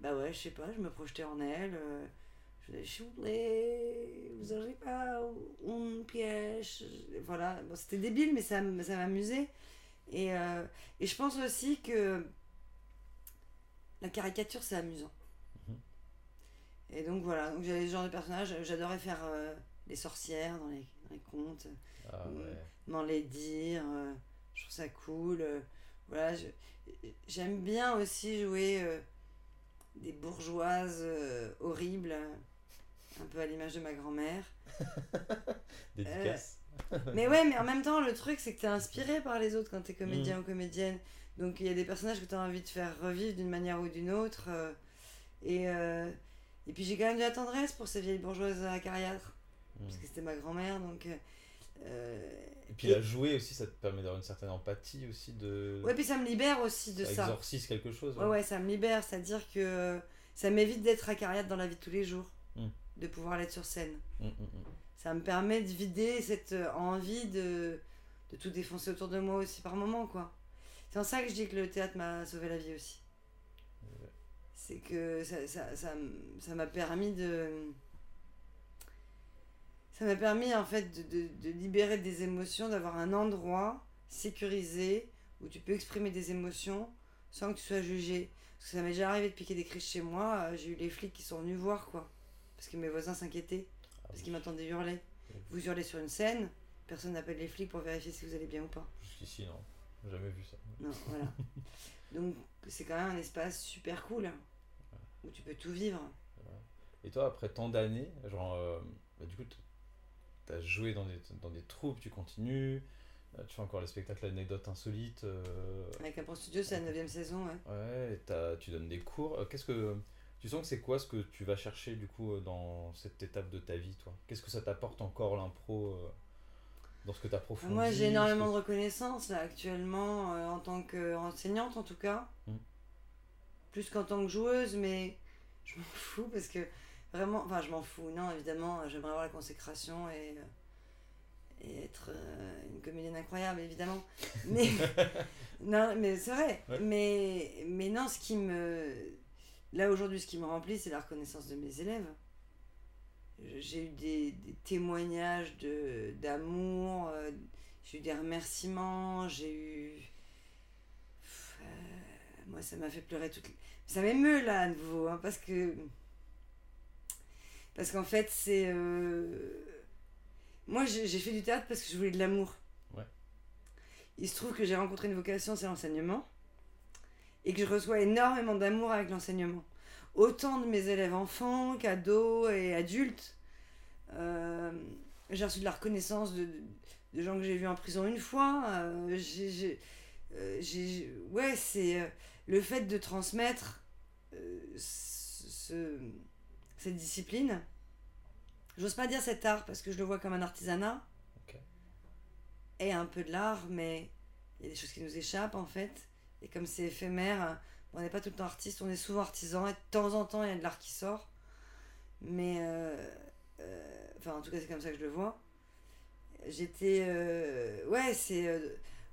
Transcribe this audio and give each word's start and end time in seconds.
Bah 0.00 0.14
ouais, 0.16 0.32
je 0.32 0.38
sais 0.38 0.50
pas, 0.50 0.70
je 0.72 0.80
me 0.80 0.90
projetais 0.90 1.24
en 1.24 1.40
elle. 1.40 1.74
euh, 1.74 2.06
je 2.60 2.72
disais, 2.72 2.84
s'il 2.84 3.06
vous 4.38 4.54
n'aurez 4.54 4.74
pas 4.74 5.20
une 5.64 6.04
pièce. 6.04 6.82
Voilà, 7.24 7.62
bon, 7.62 7.74
c'était 7.76 7.98
débile, 7.98 8.34
mais 8.34 8.42
ça, 8.42 8.60
ça 8.82 8.96
m'amusait. 8.96 9.48
Et, 10.12 10.28
et 11.00 11.06
je 11.06 11.16
pense 11.16 11.36
aussi 11.38 11.80
que 11.80 12.24
la 14.02 14.08
caricature, 14.08 14.62
c'est 14.62 14.76
amusant. 14.76 15.10
Et 16.90 17.02
donc 17.02 17.22
voilà, 17.24 17.50
donc 17.50 17.62
j'avais 17.64 17.86
ce 17.86 17.92
genre 17.92 18.04
de 18.04 18.08
personnage. 18.08 18.54
J'adorais 18.62 18.98
faire 18.98 19.20
euh, 19.24 19.54
les 19.88 19.96
sorcières 19.96 20.58
dans 20.58 20.68
les, 20.68 20.86
dans 21.04 21.10
les 21.10 21.20
contes 21.20 21.66
Ah 22.12 22.24
Mm. 22.28 22.36
ouais. 22.38 22.56
m'en 22.86 23.02
les 23.02 23.22
dire. 23.22 23.82
euh, 23.86 24.14
je 24.54 24.62
trouve 24.62 24.74
ça 24.74 24.88
cool. 24.88 25.40
euh, 25.42 25.60
voilà, 26.08 26.36
j'aime 27.26 27.60
bien 27.62 27.94
aussi 27.96 28.42
jouer 28.42 28.80
euh, 28.82 29.00
des 29.96 30.12
bourgeoises 30.12 31.00
euh, 31.02 31.52
horribles, 31.60 32.12
euh, 32.12 32.34
un 33.20 33.26
peu 33.26 33.40
à 33.40 33.46
l'image 33.46 33.74
de 33.74 33.80
ma 33.80 33.92
grand-mère. 33.92 34.44
Dédicace. 35.96 36.58
Mais 37.14 37.26
ouais, 37.26 37.44
mais 37.44 37.58
en 37.58 37.64
même 37.64 37.82
temps, 37.82 38.00
le 38.00 38.14
truc, 38.14 38.38
c'est 38.38 38.54
que 38.54 38.60
t'es 38.60 38.66
inspiré 38.66 39.20
par 39.20 39.38
les 39.38 39.56
autres 39.56 39.70
quand 39.70 39.80
t'es 39.82 39.94
comédien 39.94 40.38
ou 40.38 40.42
comédienne. 40.42 40.98
Donc 41.38 41.58
il 41.60 41.66
y 41.66 41.68
a 41.70 41.74
des 41.74 41.84
personnages 41.84 42.20
que 42.20 42.26
t'as 42.26 42.38
envie 42.46 42.62
de 42.62 42.68
faire 42.68 42.98
revivre 43.00 43.34
d'une 43.34 43.48
manière 43.48 43.80
ou 43.80 43.88
d'une 43.88 44.10
autre. 44.10 44.44
euh, 44.48 44.72
et, 45.42 45.68
euh, 45.68 46.10
et 46.66 46.72
puis 46.72 46.84
j'ai 46.84 46.96
quand 46.96 47.04
même 47.06 47.16
de 47.16 47.22
la 47.22 47.30
tendresse 47.30 47.72
pour 47.72 47.88
ces 47.88 48.00
vieilles 48.00 48.18
bourgeoises 48.18 48.64
acariâtres. 48.64 49.36
Mm. 49.78 49.84
Parce 49.84 49.96
que 49.98 50.06
c'était 50.06 50.22
ma 50.22 50.34
grand-mère, 50.36 50.80
donc... 50.80 51.06
euh, 51.06 51.14
euh, 51.82 52.30
Et 52.70 52.72
puis 52.72 52.88
la 52.88 53.00
jouer 53.00 53.36
aussi, 53.36 53.54
ça 53.54 53.66
te 53.66 53.72
permet 53.72 53.98
d'avoir 54.02 54.16
une 54.16 54.22
certaine 54.22 54.48
empathie 54.50 55.06
aussi 55.08 55.32
de. 55.34 55.82
Ouais, 55.84 55.94
puis 55.94 56.04
ça 56.04 56.16
me 56.18 56.26
libère 56.26 56.60
aussi 56.62 56.94
de 56.94 57.04
ça 57.04 57.14
ça. 57.14 57.22
exorcise 57.24 57.66
quelque 57.66 57.92
chose. 57.92 58.16
Ouais, 58.16 58.26
ouais, 58.26 58.42
ça 58.42 58.58
me 58.58 58.66
libère, 58.66 59.04
c'est-à-dire 59.04 59.40
que 59.52 60.00
ça 60.34 60.50
m'évite 60.50 60.82
d'être 60.82 61.08
acariate 61.08 61.48
dans 61.48 61.56
la 61.56 61.66
vie 61.66 61.76
de 61.76 61.80
tous 61.80 61.90
les 61.90 62.04
jours, 62.04 62.30
Mm. 62.56 62.68
de 62.96 63.06
pouvoir 63.06 63.36
l'être 63.38 63.52
sur 63.52 63.64
scène. 63.66 63.92
Mm, 64.20 64.28
mm. 64.28 64.32
Ça 64.96 65.12
me 65.14 65.20
permet 65.20 65.60
de 65.60 65.68
vider 65.68 66.20
cette 66.22 66.52
euh, 66.52 66.72
envie 66.72 67.26
de, 67.26 67.78
de 68.32 68.36
tout 68.36 68.50
défoncer 68.50 68.90
autour 68.90 69.08
de 69.08 69.18
moi 69.20 69.36
aussi 69.36 69.60
par 69.60 69.76
moment, 69.76 70.06
quoi. 70.06 70.32
C'est 70.90 70.98
en 70.98 71.04
ça 71.04 71.22
que 71.22 71.28
je 71.28 71.34
dis 71.34 71.46
que 71.46 71.56
le 71.56 71.70
théâtre 71.70 71.96
m'a 71.98 72.24
sauvé 72.24 72.48
la 72.48 72.56
vie 72.56 72.74
aussi. 72.74 73.00
C'est 74.66 74.78
que 74.78 75.22
ça 75.22 75.46
ça- 75.46 75.76
ça 75.76 75.94
ça 76.40 76.54
m'a 76.56 76.66
permis 76.66 77.12
de. 77.12 77.48
Ça 79.92 80.04
m'a 80.04 80.16
permis 80.16 80.54
en 80.54 80.64
fait 80.64 80.82
de, 80.90 81.02
de- 81.02 81.28
de 81.42 81.50
libérer 81.50 81.98
des 81.98 82.22
émotions, 82.22 82.68
d'avoir 82.68 82.96
un 82.98 83.12
endroit 83.12 83.84
sécurisé 84.08 85.08
où 85.40 85.48
tu 85.48 85.60
peux 85.60 85.72
exprimer 85.72 86.10
des 86.10 86.30
émotions 86.30 86.88
sans 87.30 87.52
que 87.52 87.58
tu 87.58 87.64
sois 87.64 87.80
jugé. 87.80 88.30
Parce 88.58 88.70
que 88.72 88.76
ça 88.78 88.82
m'est 88.82 88.90
déjà 88.90 89.10
arrivé 89.10 89.28
de 89.28 89.34
piquer 89.34 89.54
des 89.54 89.64
crises 89.64 89.84
chez 89.84 90.00
moi, 90.02 90.48
euh, 90.50 90.56
j'ai 90.56 90.70
eu 90.70 90.74
les 90.74 90.90
flics 90.90 91.12
qui 91.12 91.22
sont 91.22 91.40
venus 91.40 91.58
voir 91.58 91.86
quoi. 91.86 92.10
Parce 92.56 92.68
que 92.68 92.76
mes 92.76 92.88
voisins 92.88 93.14
s'inquiétaient, 93.14 93.66
Ah 93.68 94.08
parce 94.08 94.18
oui. 94.18 94.24
qu'ils 94.24 94.32
m'entendaient 94.32 94.66
hurler. 94.66 94.98
Oui. 95.30 95.40
Vous 95.50 95.66
hurlez 95.66 95.82
sur 95.82 95.98
une 95.98 96.08
scène, 96.08 96.48
personne 96.86 97.12
n'appelle 97.12 97.38
les 97.38 97.48
flics 97.48 97.70
pour 97.70 97.80
vérifier 97.80 98.12
si 98.12 98.26
vous 98.26 98.34
allez 98.34 98.46
bien 98.46 98.62
ou 98.64 98.68
pas. 98.68 98.86
Jusqu'ici, 99.02 99.46
non. 99.46 100.10
Jamais 100.10 100.30
vu 100.30 100.42
ça. 100.44 100.56
Non, 100.80 100.90
voilà. 101.06 101.32
Donc 102.12 102.34
c'est 102.68 102.84
quand 102.84 102.96
même 102.96 103.10
un 103.16 103.18
espace 103.18 103.62
super 103.62 104.04
cool 104.06 104.30
où 105.26 105.30
tu 105.30 105.42
peux 105.42 105.54
tout 105.54 105.72
vivre. 105.72 106.00
Et 107.04 107.10
toi, 107.10 107.26
après 107.26 107.48
tant 107.48 107.68
d'années, 107.68 108.10
genre, 108.28 108.54
euh, 108.54 108.80
bah, 109.20 109.26
du 109.26 109.36
coup, 109.36 109.44
t- 109.44 109.56
t'as 110.46 110.60
joué 110.60 110.92
dans 110.92 111.04
des, 111.04 111.20
dans 111.40 111.50
des 111.50 111.62
troupes, 111.62 112.00
tu 112.00 112.10
continues, 112.10 112.82
euh, 113.38 113.42
tu 113.46 113.54
fais 113.54 113.62
encore 113.62 113.80
les 113.80 113.86
spectacles 113.86 114.26
anecdotes 114.26 114.66
insolites, 114.66 115.22
euh, 115.24 115.88
Avec 116.00 116.18
un 116.18 116.24
pro 116.24 116.34
studio, 116.34 116.62
c'est 116.64 116.80
la 116.80 116.92
9 116.92 117.06
saison, 117.06 117.46
ouais. 117.46 117.72
ouais, 117.72 118.12
et 118.14 118.58
tu 118.58 118.70
donnes 118.70 118.88
des 118.88 119.00
cours. 119.00 119.38
Euh, 119.38 119.44
Qu'est-ce 119.44 119.64
que 119.66 119.96
tu 120.40 120.48
sens 120.48 120.62
que 120.62 120.66
c'est 120.66 120.80
quoi 120.80 120.98
ce 120.98 121.06
que 121.06 121.18
tu 121.32 121.44
vas 121.44 121.56
chercher 121.56 121.94
du 121.94 122.08
coup 122.08 122.40
dans 122.40 122.92
cette 122.94 123.22
étape 123.22 123.50
de 123.50 123.58
ta 123.60 123.76
vie, 123.76 123.94
toi? 124.02 124.12
Qu'est-ce 124.26 124.42
que 124.42 124.50
ça 124.50 124.60
t'apporte 124.62 125.00
encore 125.00 125.36
l'impro 125.36 125.90
euh, 125.92 126.08
dans 127.04 127.12
ce 127.12 127.20
que 127.20 127.28
tu 127.28 127.34
approfondis 127.36 127.72
Moi 127.72 127.90
j'ai 127.92 128.06
énormément 128.06 128.46
de 128.46 128.52
reconnaissance 128.56 129.28
là 129.28 129.38
actuellement 129.42 130.34
euh, 130.34 130.46
en 130.48 130.58
tant 130.58 130.82
qu'enseignante 130.82 131.76
en 131.76 131.82
tout 131.84 131.94
cas. 131.96 132.28
Mm. 132.48 132.56
Plus 133.76 133.90
qu'en 133.90 134.04
tant 134.04 134.22
que 134.22 134.28
joueuse, 134.32 134.74
mais 134.74 135.18
je 135.66 135.76
m'en 135.76 135.84
fous 135.92 136.30
parce 136.32 136.48
que 136.48 136.66
vraiment, 137.12 137.44
enfin 137.44 137.60
je 137.60 137.70
m'en 137.70 137.82
fous, 137.82 138.08
non 138.08 138.30
évidemment, 138.30 138.88
j'aimerais 138.88 139.10
avoir 139.10 139.24
la 139.24 139.28
consécration 139.28 140.08
et, 140.08 140.34
euh, 140.38 141.60
et 141.60 141.84
être 141.84 142.08
euh, 142.08 142.62
une 142.72 142.80
comédienne 142.80 143.16
incroyable 143.16 143.60
évidemment. 143.60 144.02
Mais, 144.46 144.70
non, 145.60 145.94
mais 145.94 146.16
c'est 146.16 146.30
vrai. 146.30 146.64
Ouais. 146.70 146.78
Mais, 146.80 147.64
mais 147.66 147.90
non, 147.90 148.08
ce 148.08 148.18
qui 148.18 148.36
me. 148.36 148.94
Là 149.74 149.90
aujourd'hui, 149.90 150.20
ce 150.20 150.26
qui 150.26 150.38
me 150.38 150.46
remplit, 150.46 150.78
c'est 150.78 150.88
la 150.88 151.00
reconnaissance 151.00 151.46
de 151.48 151.56
mes 151.56 151.78
élèves. 151.78 152.06
J'ai 153.58 153.84
eu 153.84 153.88
des, 153.90 154.32
des 154.32 154.54
témoignages 154.64 155.54
de 155.58 156.14
d'amour, 156.22 157.08
euh, 157.08 157.30
j'ai 157.84 157.98
eu 157.98 158.00
des 158.00 158.14
remerciements, 158.14 159.28
j'ai 159.28 159.52
eu. 159.52 159.90
Euh, 161.60 161.64
moi, 162.46 162.62
ça 162.62 162.76
m'a 162.76 162.88
fait 162.88 163.02
pleurer 163.02 163.28
toute. 163.28 163.44
Ça 163.86 164.02
m'émeut 164.02 164.44
là 164.44 164.62
à 164.62 164.68
nouveau, 164.68 165.08
hein, 165.08 165.18
parce 165.22 165.38
que. 165.38 165.74
Parce 167.74 167.90
qu'en 167.92 168.04
fait, 168.04 168.28
c'est. 168.30 168.66
euh, 168.68 169.26
Moi, 170.66 170.84
j'ai 170.86 171.06
fait 171.18 171.32
du 171.32 171.42
théâtre 171.42 171.66
parce 171.68 171.82
que 171.82 171.92
je 171.92 171.96
voulais 171.96 172.10
de 172.10 172.18
l'amour. 172.18 172.54
Ouais. 172.96 173.04
Il 174.18 174.28
se 174.28 174.36
trouve 174.36 174.52
que 174.54 174.64
j'ai 174.64 174.76
rencontré 174.76 175.08
une 175.08 175.14
vocation, 175.14 175.54
c'est 175.56 175.66
l'enseignement. 175.66 176.26
Et 177.44 177.52
que 177.52 177.60
je 177.60 177.66
reçois 177.66 178.00
énormément 178.00 178.56
d'amour 178.56 178.90
avec 178.90 179.08
l'enseignement. 179.10 179.62
Autant 180.14 180.58
de 180.58 180.66
mes 180.66 180.88
élèves 180.88 181.14
enfants 181.14 181.76
qu'ados 181.76 182.50
et 182.50 182.74
adultes. 182.74 183.36
Euh, 184.14 184.72
j'ai 185.30 185.44
reçu 185.44 185.60
de 185.60 185.64
la 185.64 185.70
reconnaissance 185.72 186.34
de, 186.34 186.46
de- 187.14 187.22
gens 187.22 187.36
que 187.36 187.44
j'ai 187.44 187.56
vus 187.56 187.66
en 187.66 187.74
prison 187.74 188.06
une 188.06 188.18
fois. 188.18 188.64
Euh, 188.68 189.16
j'ai- 189.18 189.78
ouais, 191.30 191.54
c'est 191.56 192.10
le 192.46 192.60
fait 192.60 192.82
de 192.82 192.98
transmettre 192.98 193.82
euh, 194.34 194.60
ce- 194.76 195.48
ce- 195.48 196.00
cette 196.78 196.96
discipline. 196.96 197.62
J'ose 198.78 198.94
pas 198.94 199.06
dire 199.06 199.20
cet 199.22 199.44
art 199.44 199.64
parce 199.64 199.82
que 199.82 199.90
je 199.92 199.98
le 199.98 200.04
vois 200.04 200.18
comme 200.18 200.32
un 200.34 200.42
artisanat. 200.42 201.04
Et 202.78 202.92
un 202.92 203.06
peu 203.06 203.24
de 203.24 203.32
l'art, 203.32 203.64
mais 203.70 204.10
il 204.60 204.64
y 204.64 204.68
a 204.68 204.70
des 204.70 204.76
choses 204.76 204.92
qui 204.92 205.00
nous 205.00 205.16
échappent 205.16 205.54
en 205.54 205.66
fait. 205.66 206.08
Et 206.42 206.48
comme 206.48 206.66
c'est 206.66 206.84
éphémère, 206.84 207.60
on 207.94 208.00
n'est 208.00 208.10
pas 208.10 208.20
tout 208.20 208.28
le 208.30 208.34
temps 208.36 208.44
artiste, 208.44 208.82
on 208.82 208.90
est 208.90 208.96
souvent 208.96 209.22
artisan. 209.22 209.66
Et 209.66 209.72
de 209.72 209.76
temps 209.90 210.14
en 210.14 210.24
temps, 210.26 210.42
il 210.42 210.50
y 210.50 210.52
a 210.52 210.56
de 210.56 210.62
l'art 210.62 210.78
qui 210.78 210.92
sort. 210.92 211.30
Mais, 212.20 212.58
euh, 212.60 212.96
euh, 213.60 214.08
enfin, 214.18 214.34
en 214.34 214.42
tout 214.42 214.50
cas, 214.50 214.58
c'est 214.60 214.66
comme 214.68 214.80
ça 214.80 214.90
que 214.90 214.96
je 214.98 215.02
le 215.04 215.10
vois. 215.10 215.40
J'étais. 216.48 217.82
ouais, 217.88 218.14
c'est. 218.14 218.60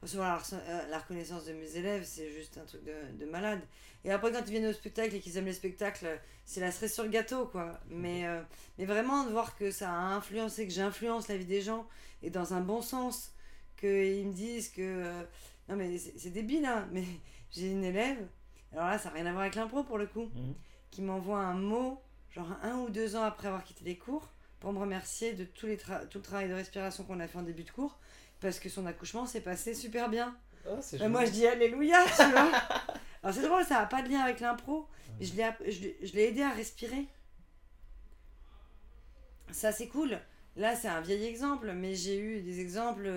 Recevoir 0.04 0.44
la, 0.52 0.58
euh, 0.58 0.88
la 0.90 1.00
reconnaissance 1.00 1.46
de 1.46 1.54
mes 1.54 1.78
élèves, 1.78 2.04
c'est 2.06 2.30
juste 2.32 2.58
un 2.58 2.66
truc 2.66 2.84
de, 2.84 2.94
de 3.18 3.26
malade. 3.30 3.62
Et 4.06 4.12
après, 4.12 4.32
quand 4.32 4.42
ils 4.46 4.52
viennent 4.52 4.66
au 4.68 4.74
spectacle 4.74 5.16
et 5.16 5.20
qu'ils 5.22 5.38
aiment 5.38 5.46
les 5.46 5.54
spectacles, 5.54 6.20
c'est 6.46 6.60
la 6.60 6.72
cerise 6.72 6.94
sur 6.94 7.04
le 7.04 7.10
gâteau, 7.10 7.46
quoi. 7.48 7.80
Mais, 7.90 8.28
euh, 8.28 8.42
mais 8.78 8.86
vraiment, 8.86 9.26
de 9.26 9.32
voir 9.32 9.56
que 9.58 9.72
ça 9.72 9.90
a 9.92 9.96
influencé, 9.96 10.68
que 10.68 10.74
j'influence 10.74 11.30
la 11.30 11.38
vie 11.38 11.46
des 11.46 11.62
gens, 11.62 11.88
et 12.22 12.30
dans 12.30 12.54
un 12.54 12.60
bon 12.62 12.82
sens, 12.82 13.32
qu'ils 13.78 14.28
me 14.28 14.34
disent 14.34 14.70
que. 14.70 14.82
euh, 14.82 15.24
non, 15.70 15.78
mais 15.78 15.98
c'est 15.98 16.30
débile, 16.32 16.66
hein, 16.66 16.88
mais 16.92 17.06
j'ai 17.52 17.72
une 17.72 17.86
élève, 17.86 18.18
alors 18.74 18.88
là, 18.88 18.98
ça 19.00 19.10
n'a 19.10 19.16
rien 19.16 19.26
à 19.28 19.32
voir 19.32 19.42
avec 19.44 19.56
l'impro 19.56 19.84
pour 19.84 19.98
le 19.98 20.08
coup, 20.08 20.26
Mhm. 20.36 20.54
qui 20.92 21.02
m'envoie 21.02 21.40
un 21.40 21.54
mot, 21.56 22.02
genre 22.36 22.52
un 22.62 22.76
ou 22.80 22.90
deux 22.90 23.16
ans 23.16 23.24
après 23.24 23.48
avoir 23.48 23.64
quitté 23.64 23.86
les 23.86 23.98
cours, 23.98 24.28
pour 24.60 24.74
me 24.74 24.80
remercier 24.80 25.34
de 25.34 25.46
tous 25.46 25.66
les 25.68 25.78
tout 25.78 26.18
le 26.18 26.22
travail 26.22 26.50
de 26.50 26.54
respiration 26.54 27.04
qu'on 27.06 27.20
a 27.22 27.28
fait 27.28 27.38
en 27.38 27.44
début 27.44 27.64
de 27.64 27.72
cours, 27.72 27.98
parce 28.44 28.60
que 28.60 28.70
son 28.70 28.86
accouchement 28.86 29.26
s'est 29.26 29.42
passé 29.42 29.74
super 29.74 30.10
bien. 30.10 30.36
Ah, 30.68 30.78
c'est 30.82 30.98
Bah, 31.00 31.10
moi, 31.10 31.26
je 31.26 31.32
dis 31.32 31.48
Alléluia, 31.48 32.04
tu 32.06 32.24
vois. 32.32 32.52
Alors, 33.24 33.34
c'est 33.36 33.42
drôle, 33.42 33.64
ça 33.64 33.80
n'a 33.80 33.86
pas 33.88 34.02
de 34.04 34.10
lien 34.10 34.20
avec 34.20 34.40
l'impro. 34.42 34.86
mais 35.20 35.26
Je 35.26 35.34
l'ai 35.36 35.44
app- 35.44 35.64
je 35.66 35.80
l'ai- 35.82 35.98
je 36.04 36.14
l'ai 36.14 36.24
aidé 36.28 36.42
à 36.44 36.52
respirer. 36.52 37.08
Ça, 39.52 39.72
c'est 39.72 39.88
cool. 39.88 40.20
Là, 40.56 40.76
c'est 40.76 40.88
un 40.88 41.02
vieil 41.02 41.26
exemple, 41.26 41.72
mais 41.74 41.96
j'ai 41.96 42.18
eu 42.20 42.42
des 42.42 42.60
exemples 42.60 43.10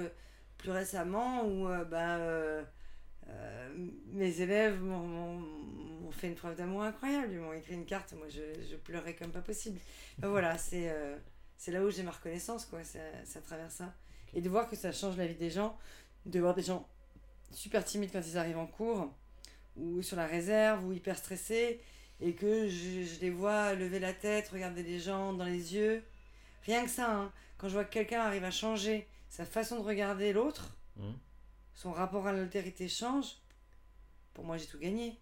plus 0.58 0.70
récemment 0.70 1.44
où 1.44 1.68
euh, 1.68 1.84
bah, 1.84 2.16
euh, 2.16 2.62
euh, 3.28 3.68
mes 4.12 4.40
élèves 4.40 4.80
m'ont- 4.80 5.42
fait 6.12 6.28
une 6.28 6.34
preuve 6.36 6.56
d'amour 6.56 6.82
incroyable. 6.82 7.28
Ils 7.32 7.38
m'ont 7.40 7.52
écrit 7.52 7.74
une 7.74 7.84
carte, 7.84 8.14
moi, 8.14 8.26
je, 8.30 8.40
je 8.70 8.76
pleurais 8.76 9.14
comme 9.14 9.32
pas 9.32 9.42
possible. 9.42 9.78
Voilà, 10.18 10.56
c'est 10.56 10.88
euh, 10.88 11.16
c'est 11.58 11.72
là 11.72 11.82
où 11.82 11.90
j'ai 11.90 12.02
ma 12.04 12.12
reconnaissance, 12.12 12.64
quoi. 12.64 12.82
Ça, 12.84 13.00
ça 13.24 13.40
traverse 13.40 13.74
ça. 13.74 13.92
Et 14.36 14.40
de 14.40 14.48
voir 14.48 14.68
que 14.70 14.76
ça 14.76 14.92
change 14.92 15.16
la 15.16 15.26
vie 15.26 15.34
des 15.34 15.50
gens, 15.50 15.76
de 16.26 16.38
voir 16.38 16.54
des 16.54 16.62
gens 16.62 16.88
super 17.50 17.84
timides 17.84 18.12
quand 18.12 18.20
ils 18.24 18.38
arrivent 18.38 18.58
en 18.58 18.66
cours, 18.68 19.12
ou 19.76 20.02
sur 20.02 20.16
la 20.16 20.26
réserve, 20.26 20.84
ou 20.86 20.92
hyper 20.92 21.18
stressés, 21.18 21.80
et 22.20 22.34
que 22.34 22.68
je, 22.68 23.02
je 23.02 23.20
les 23.20 23.30
vois 23.30 23.74
lever 23.74 23.98
la 23.98 24.12
tête, 24.12 24.48
regarder 24.48 24.84
les 24.84 25.00
gens 25.00 25.32
dans 25.32 25.44
les 25.44 25.74
yeux. 25.74 26.04
Rien 26.64 26.84
que 26.84 26.90
ça, 26.90 27.10
hein. 27.12 27.32
quand 27.58 27.68
je 27.68 27.72
vois 27.74 27.84
que 27.84 27.92
quelqu'un 27.92 28.20
arrive 28.20 28.44
à 28.44 28.50
changer 28.52 29.08
sa 29.28 29.44
façon 29.44 29.76
de 29.80 29.84
regarder 29.84 30.32
l'autre, 30.32 30.76
Mhm. 30.96 31.12
son 31.74 31.92
rapport 31.92 32.26
à 32.26 32.32
l'altérité 32.32 32.88
change, 32.88 33.36
pour 34.32 34.44
moi 34.44 34.56
j'ai 34.56 34.66
tout 34.66 34.78
gagné. 34.78 35.18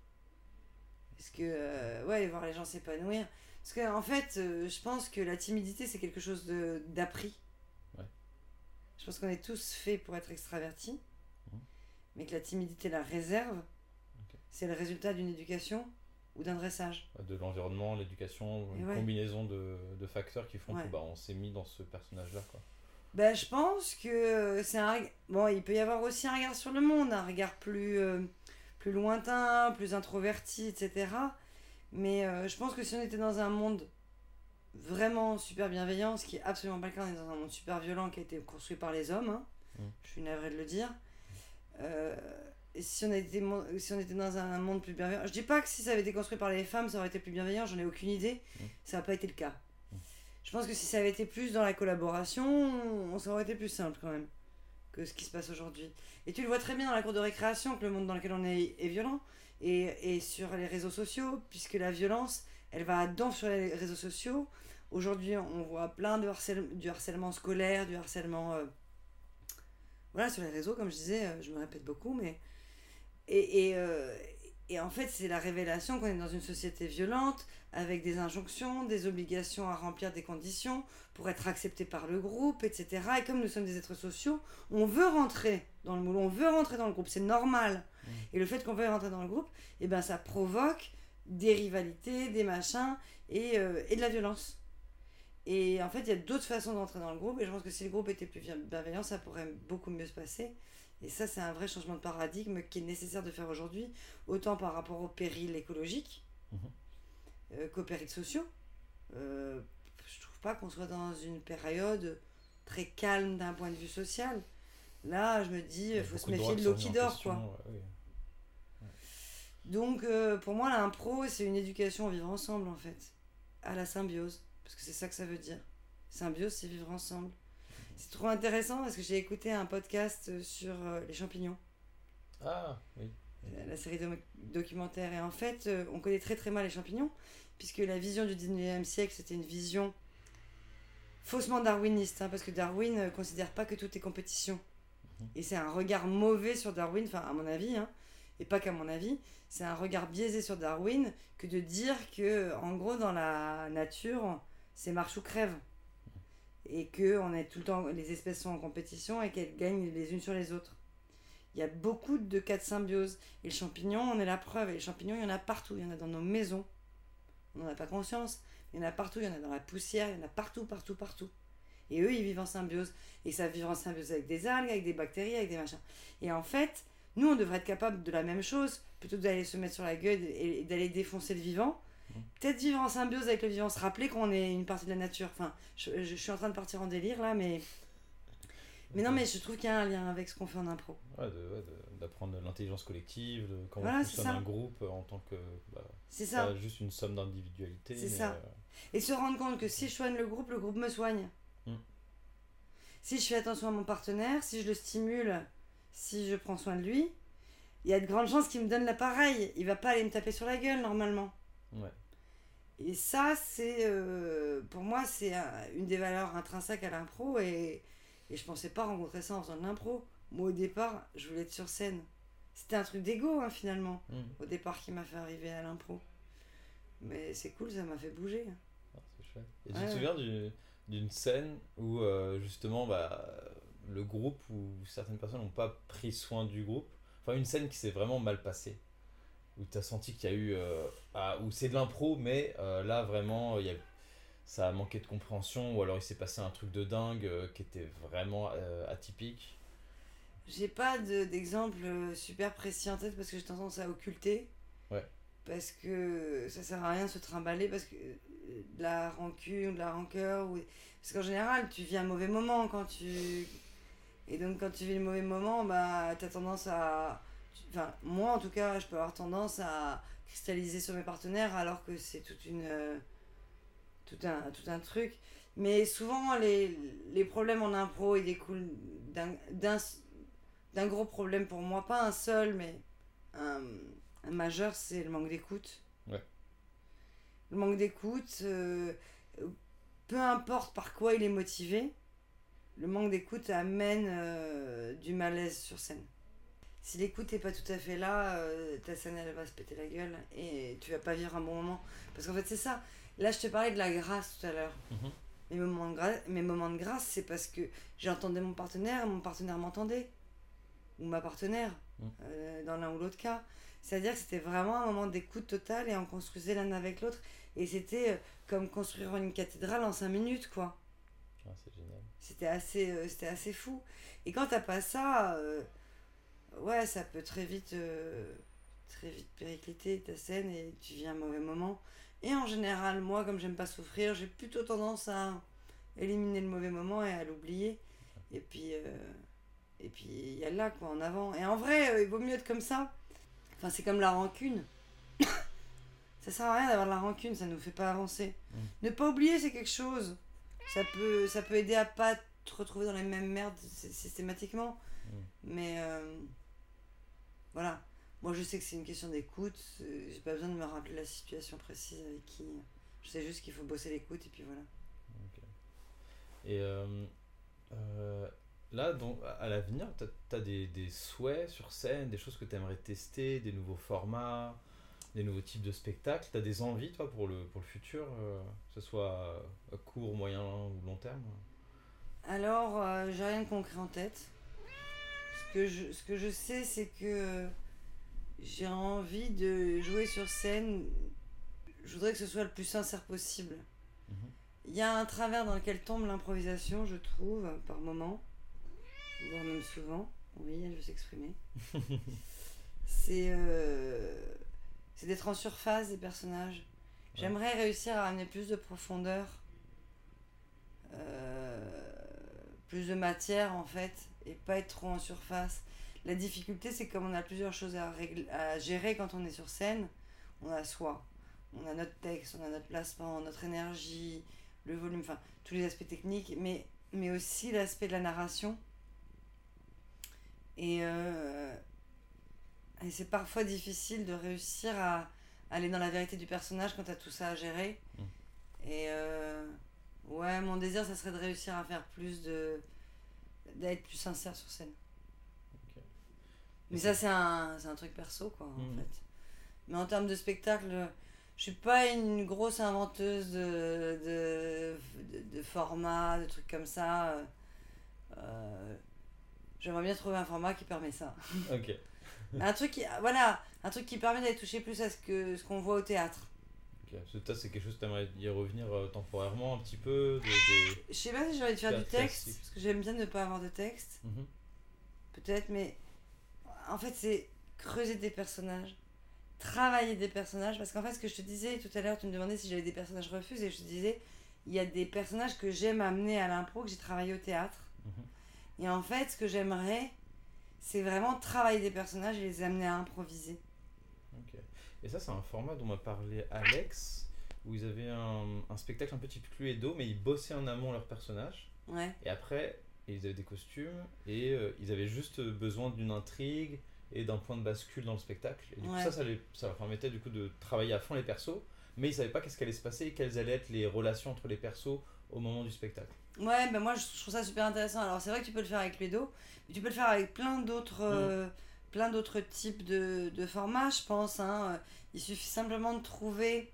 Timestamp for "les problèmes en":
277.13-277.73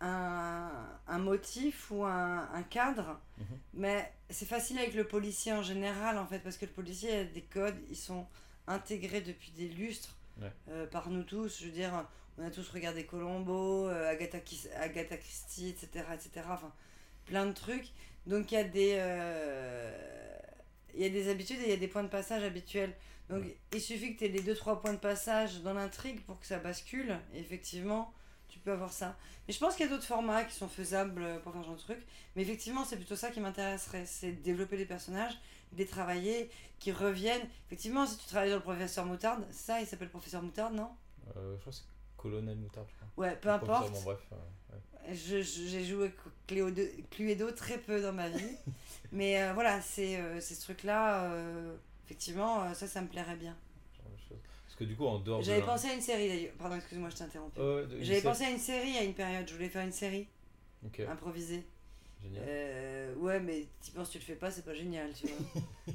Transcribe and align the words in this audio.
un, 0.00 0.70
un 1.08 1.18
motif 1.18 1.90
ou 1.90 2.04
un, 2.04 2.48
un 2.52 2.62
cadre. 2.62 3.18
Mhm. 3.38 3.46
Mais 3.74 4.12
c'est 4.30 4.46
facile 4.46 4.78
avec 4.78 4.94
le 4.94 5.04
policier 5.04 5.52
en 5.52 5.62
général, 5.62 6.18
en 6.18 6.26
fait, 6.26 6.38
parce 6.38 6.56
que 6.56 6.66
le 6.66 6.70
policier 6.72 7.18
a 7.20 7.24
des 7.24 7.42
codes, 7.42 7.76
ils 7.90 7.96
sont 7.96 8.26
intégrés 8.66 9.20
depuis 9.22 9.50
des 9.52 9.68
lustres 9.68 10.14
Ouais. 10.40 10.52
euh, 10.70 10.86
par 10.86 11.10
nous 11.10 11.24
tous. 11.24 11.58
Je 11.60 11.64
veux 11.66 11.72
dire, 11.72 11.90
on 12.38 12.46
a 12.46 12.50
tous 12.52 12.68
regardé 12.70 13.04
Colombo, 13.04 13.88
euh, 13.88 14.08
Agatha, 14.08 14.38
Agatha 14.80 15.16
Christie, 15.16 15.70
etc., 15.70 16.04
etc. 16.14 16.46
Enfin, 16.48 16.72
plein 17.28 17.46
de 17.46 17.52
trucs. 17.52 17.92
Donc 18.26 18.50
il 18.52 18.54
y 18.54 18.58
a 18.58 18.64
des 18.64 18.94
euh, 18.98 20.36
il 20.94 21.00
y 21.02 21.06
a 21.06 21.08
des 21.10 21.28
habitudes 21.30 21.58
et 21.60 21.64
il 21.64 21.70
y 21.70 21.72
a 21.72 21.76
des 21.76 21.88
points 21.88 22.02
de 22.02 22.08
passage 22.08 22.42
habituels. 22.42 22.94
Donc 23.30 23.42
Ouais. 23.44 23.56
il 23.72 23.80
suffit 23.80 24.14
que 24.14 24.18
tu 24.20 24.24
aies 24.24 24.28
les 24.28 24.40
deux 24.42 24.54
trois 24.54 24.80
points 24.80 24.92
de 24.94 24.98
passage 24.98 25.60
dans 25.60 25.74
l'intrigue 25.74 26.20
pour 26.24 26.38
que 26.40 26.46
ça 26.46 26.58
bascule. 26.58 27.18
Et 27.34 27.40
effectivement, 27.40 28.12
tu 28.48 28.58
peux 28.58 28.72
avoir 28.72 28.92
ça. 28.92 29.16
Mais 29.46 29.52
je 29.54 29.58
pense 29.58 29.76
qu'il 29.76 29.84
y 29.86 29.88
a 29.88 29.92
d'autres 29.92 30.06
formats 30.06 30.44
qui 30.44 30.54
sont 30.54 30.68
faisables 30.68 31.40
pour 31.42 31.52
faire 31.52 31.62
ce 31.62 31.66
genre 31.66 31.76
de 31.76 31.80
truc. 31.80 31.98
Mais 32.34 32.42
effectivement, 32.42 32.84
c'est 32.84 32.96
plutôt 32.96 33.16
ça 33.16 33.30
qui 33.30 33.40
m'intéresserait, 33.40 34.06
c'est 34.06 34.32
de 34.32 34.40
développer 34.42 34.76
les 34.78 34.86
personnages, 34.86 35.34
de 35.72 35.78
les 35.78 35.86
travailler, 35.86 36.50
qui 36.78 36.90
reviennent. 36.92 37.46
Effectivement, 37.66 38.06
si 38.06 38.16
tu 38.18 38.26
travailles 38.26 38.48
sur 38.50 38.58
le 38.58 38.62
professeur 38.62 39.04
Moutarde, 39.04 39.44
ça, 39.50 39.80
il 39.80 39.86
s'appelle 39.86 40.08
professeur 40.10 40.42
Moutarde, 40.42 40.74
non? 40.74 40.90
Euh, 41.36 41.54
je 41.56 41.60
crois 41.60 41.72
que 41.72 41.78
c'est 41.78 41.84
Colonel 42.16 42.56
Moutarde, 42.56 42.86
je 42.90 42.94
crois. 42.96 43.08
Ouais, 43.26 43.36
peu 43.36 43.48
Le 43.48 43.54
importe. 43.54 43.92
Bon, 43.92 44.02
bref, 44.02 44.18
euh, 44.32 44.36
ouais. 44.74 44.80
J'ai 45.12 45.84
joué 45.84 46.12
Cluedo, 46.46 46.82
Cluedo 47.10 47.50
très 47.52 47.78
peu 47.78 48.00
dans 48.02 48.12
ma 48.12 48.28
vie. 48.28 48.56
mais 49.12 49.42
euh, 49.42 49.52
voilà, 49.54 49.80
c'est 49.80 50.16
euh, 50.16 50.40
ce 50.40 50.60
truc-là, 50.60 51.32
euh, 51.32 51.76
effectivement, 52.04 52.62
euh, 52.64 52.74
ça, 52.74 52.86
ça 52.86 53.00
me 53.00 53.08
plairait 53.08 53.36
bien. 53.36 53.52
de. 54.30 54.36
Parce 54.66 54.76
que 54.76 54.84
du 54.84 54.96
coup, 54.96 55.06
en 55.06 55.18
dehors 55.18 55.40
de. 55.40 55.44
J'avais 55.44 55.62
pensé 55.62 55.88
à 55.88 55.94
une 55.94 56.00
série 56.00 56.28
d'ailleurs. 56.28 56.54
Pardon, 56.58 56.76
excuse-moi, 56.76 57.10
je 57.10 57.16
t'ai 57.16 57.24
interrompu. 57.24 57.58
Ouais, 57.60 57.86
de- 57.86 57.96
une 57.98 58.04
J'avais 58.04 58.22
pensé 58.22 58.44
à 58.44 58.50
une 58.50 58.58
série 58.58 58.96
à 58.96 59.02
une 59.02 59.14
période, 59.14 59.48
je 59.48 59.54
voulais 59.54 59.68
faire 59.68 59.84
une 59.84 59.92
série 59.92 60.28
Ok, 60.84 61.00
improvisée. 61.00 61.64
génial. 62.22 62.44
Euh, 62.46 63.14
ouais, 63.16 63.40
mais 63.40 63.66
tu 63.82 63.90
penses 63.92 64.10
tu 64.10 64.18
le 64.18 64.24
fais 64.24 64.36
pas, 64.36 64.50
c'est 64.50 64.64
pas 64.64 64.74
génial, 64.74 65.12
tu 65.14 65.26
vois. 65.26 65.62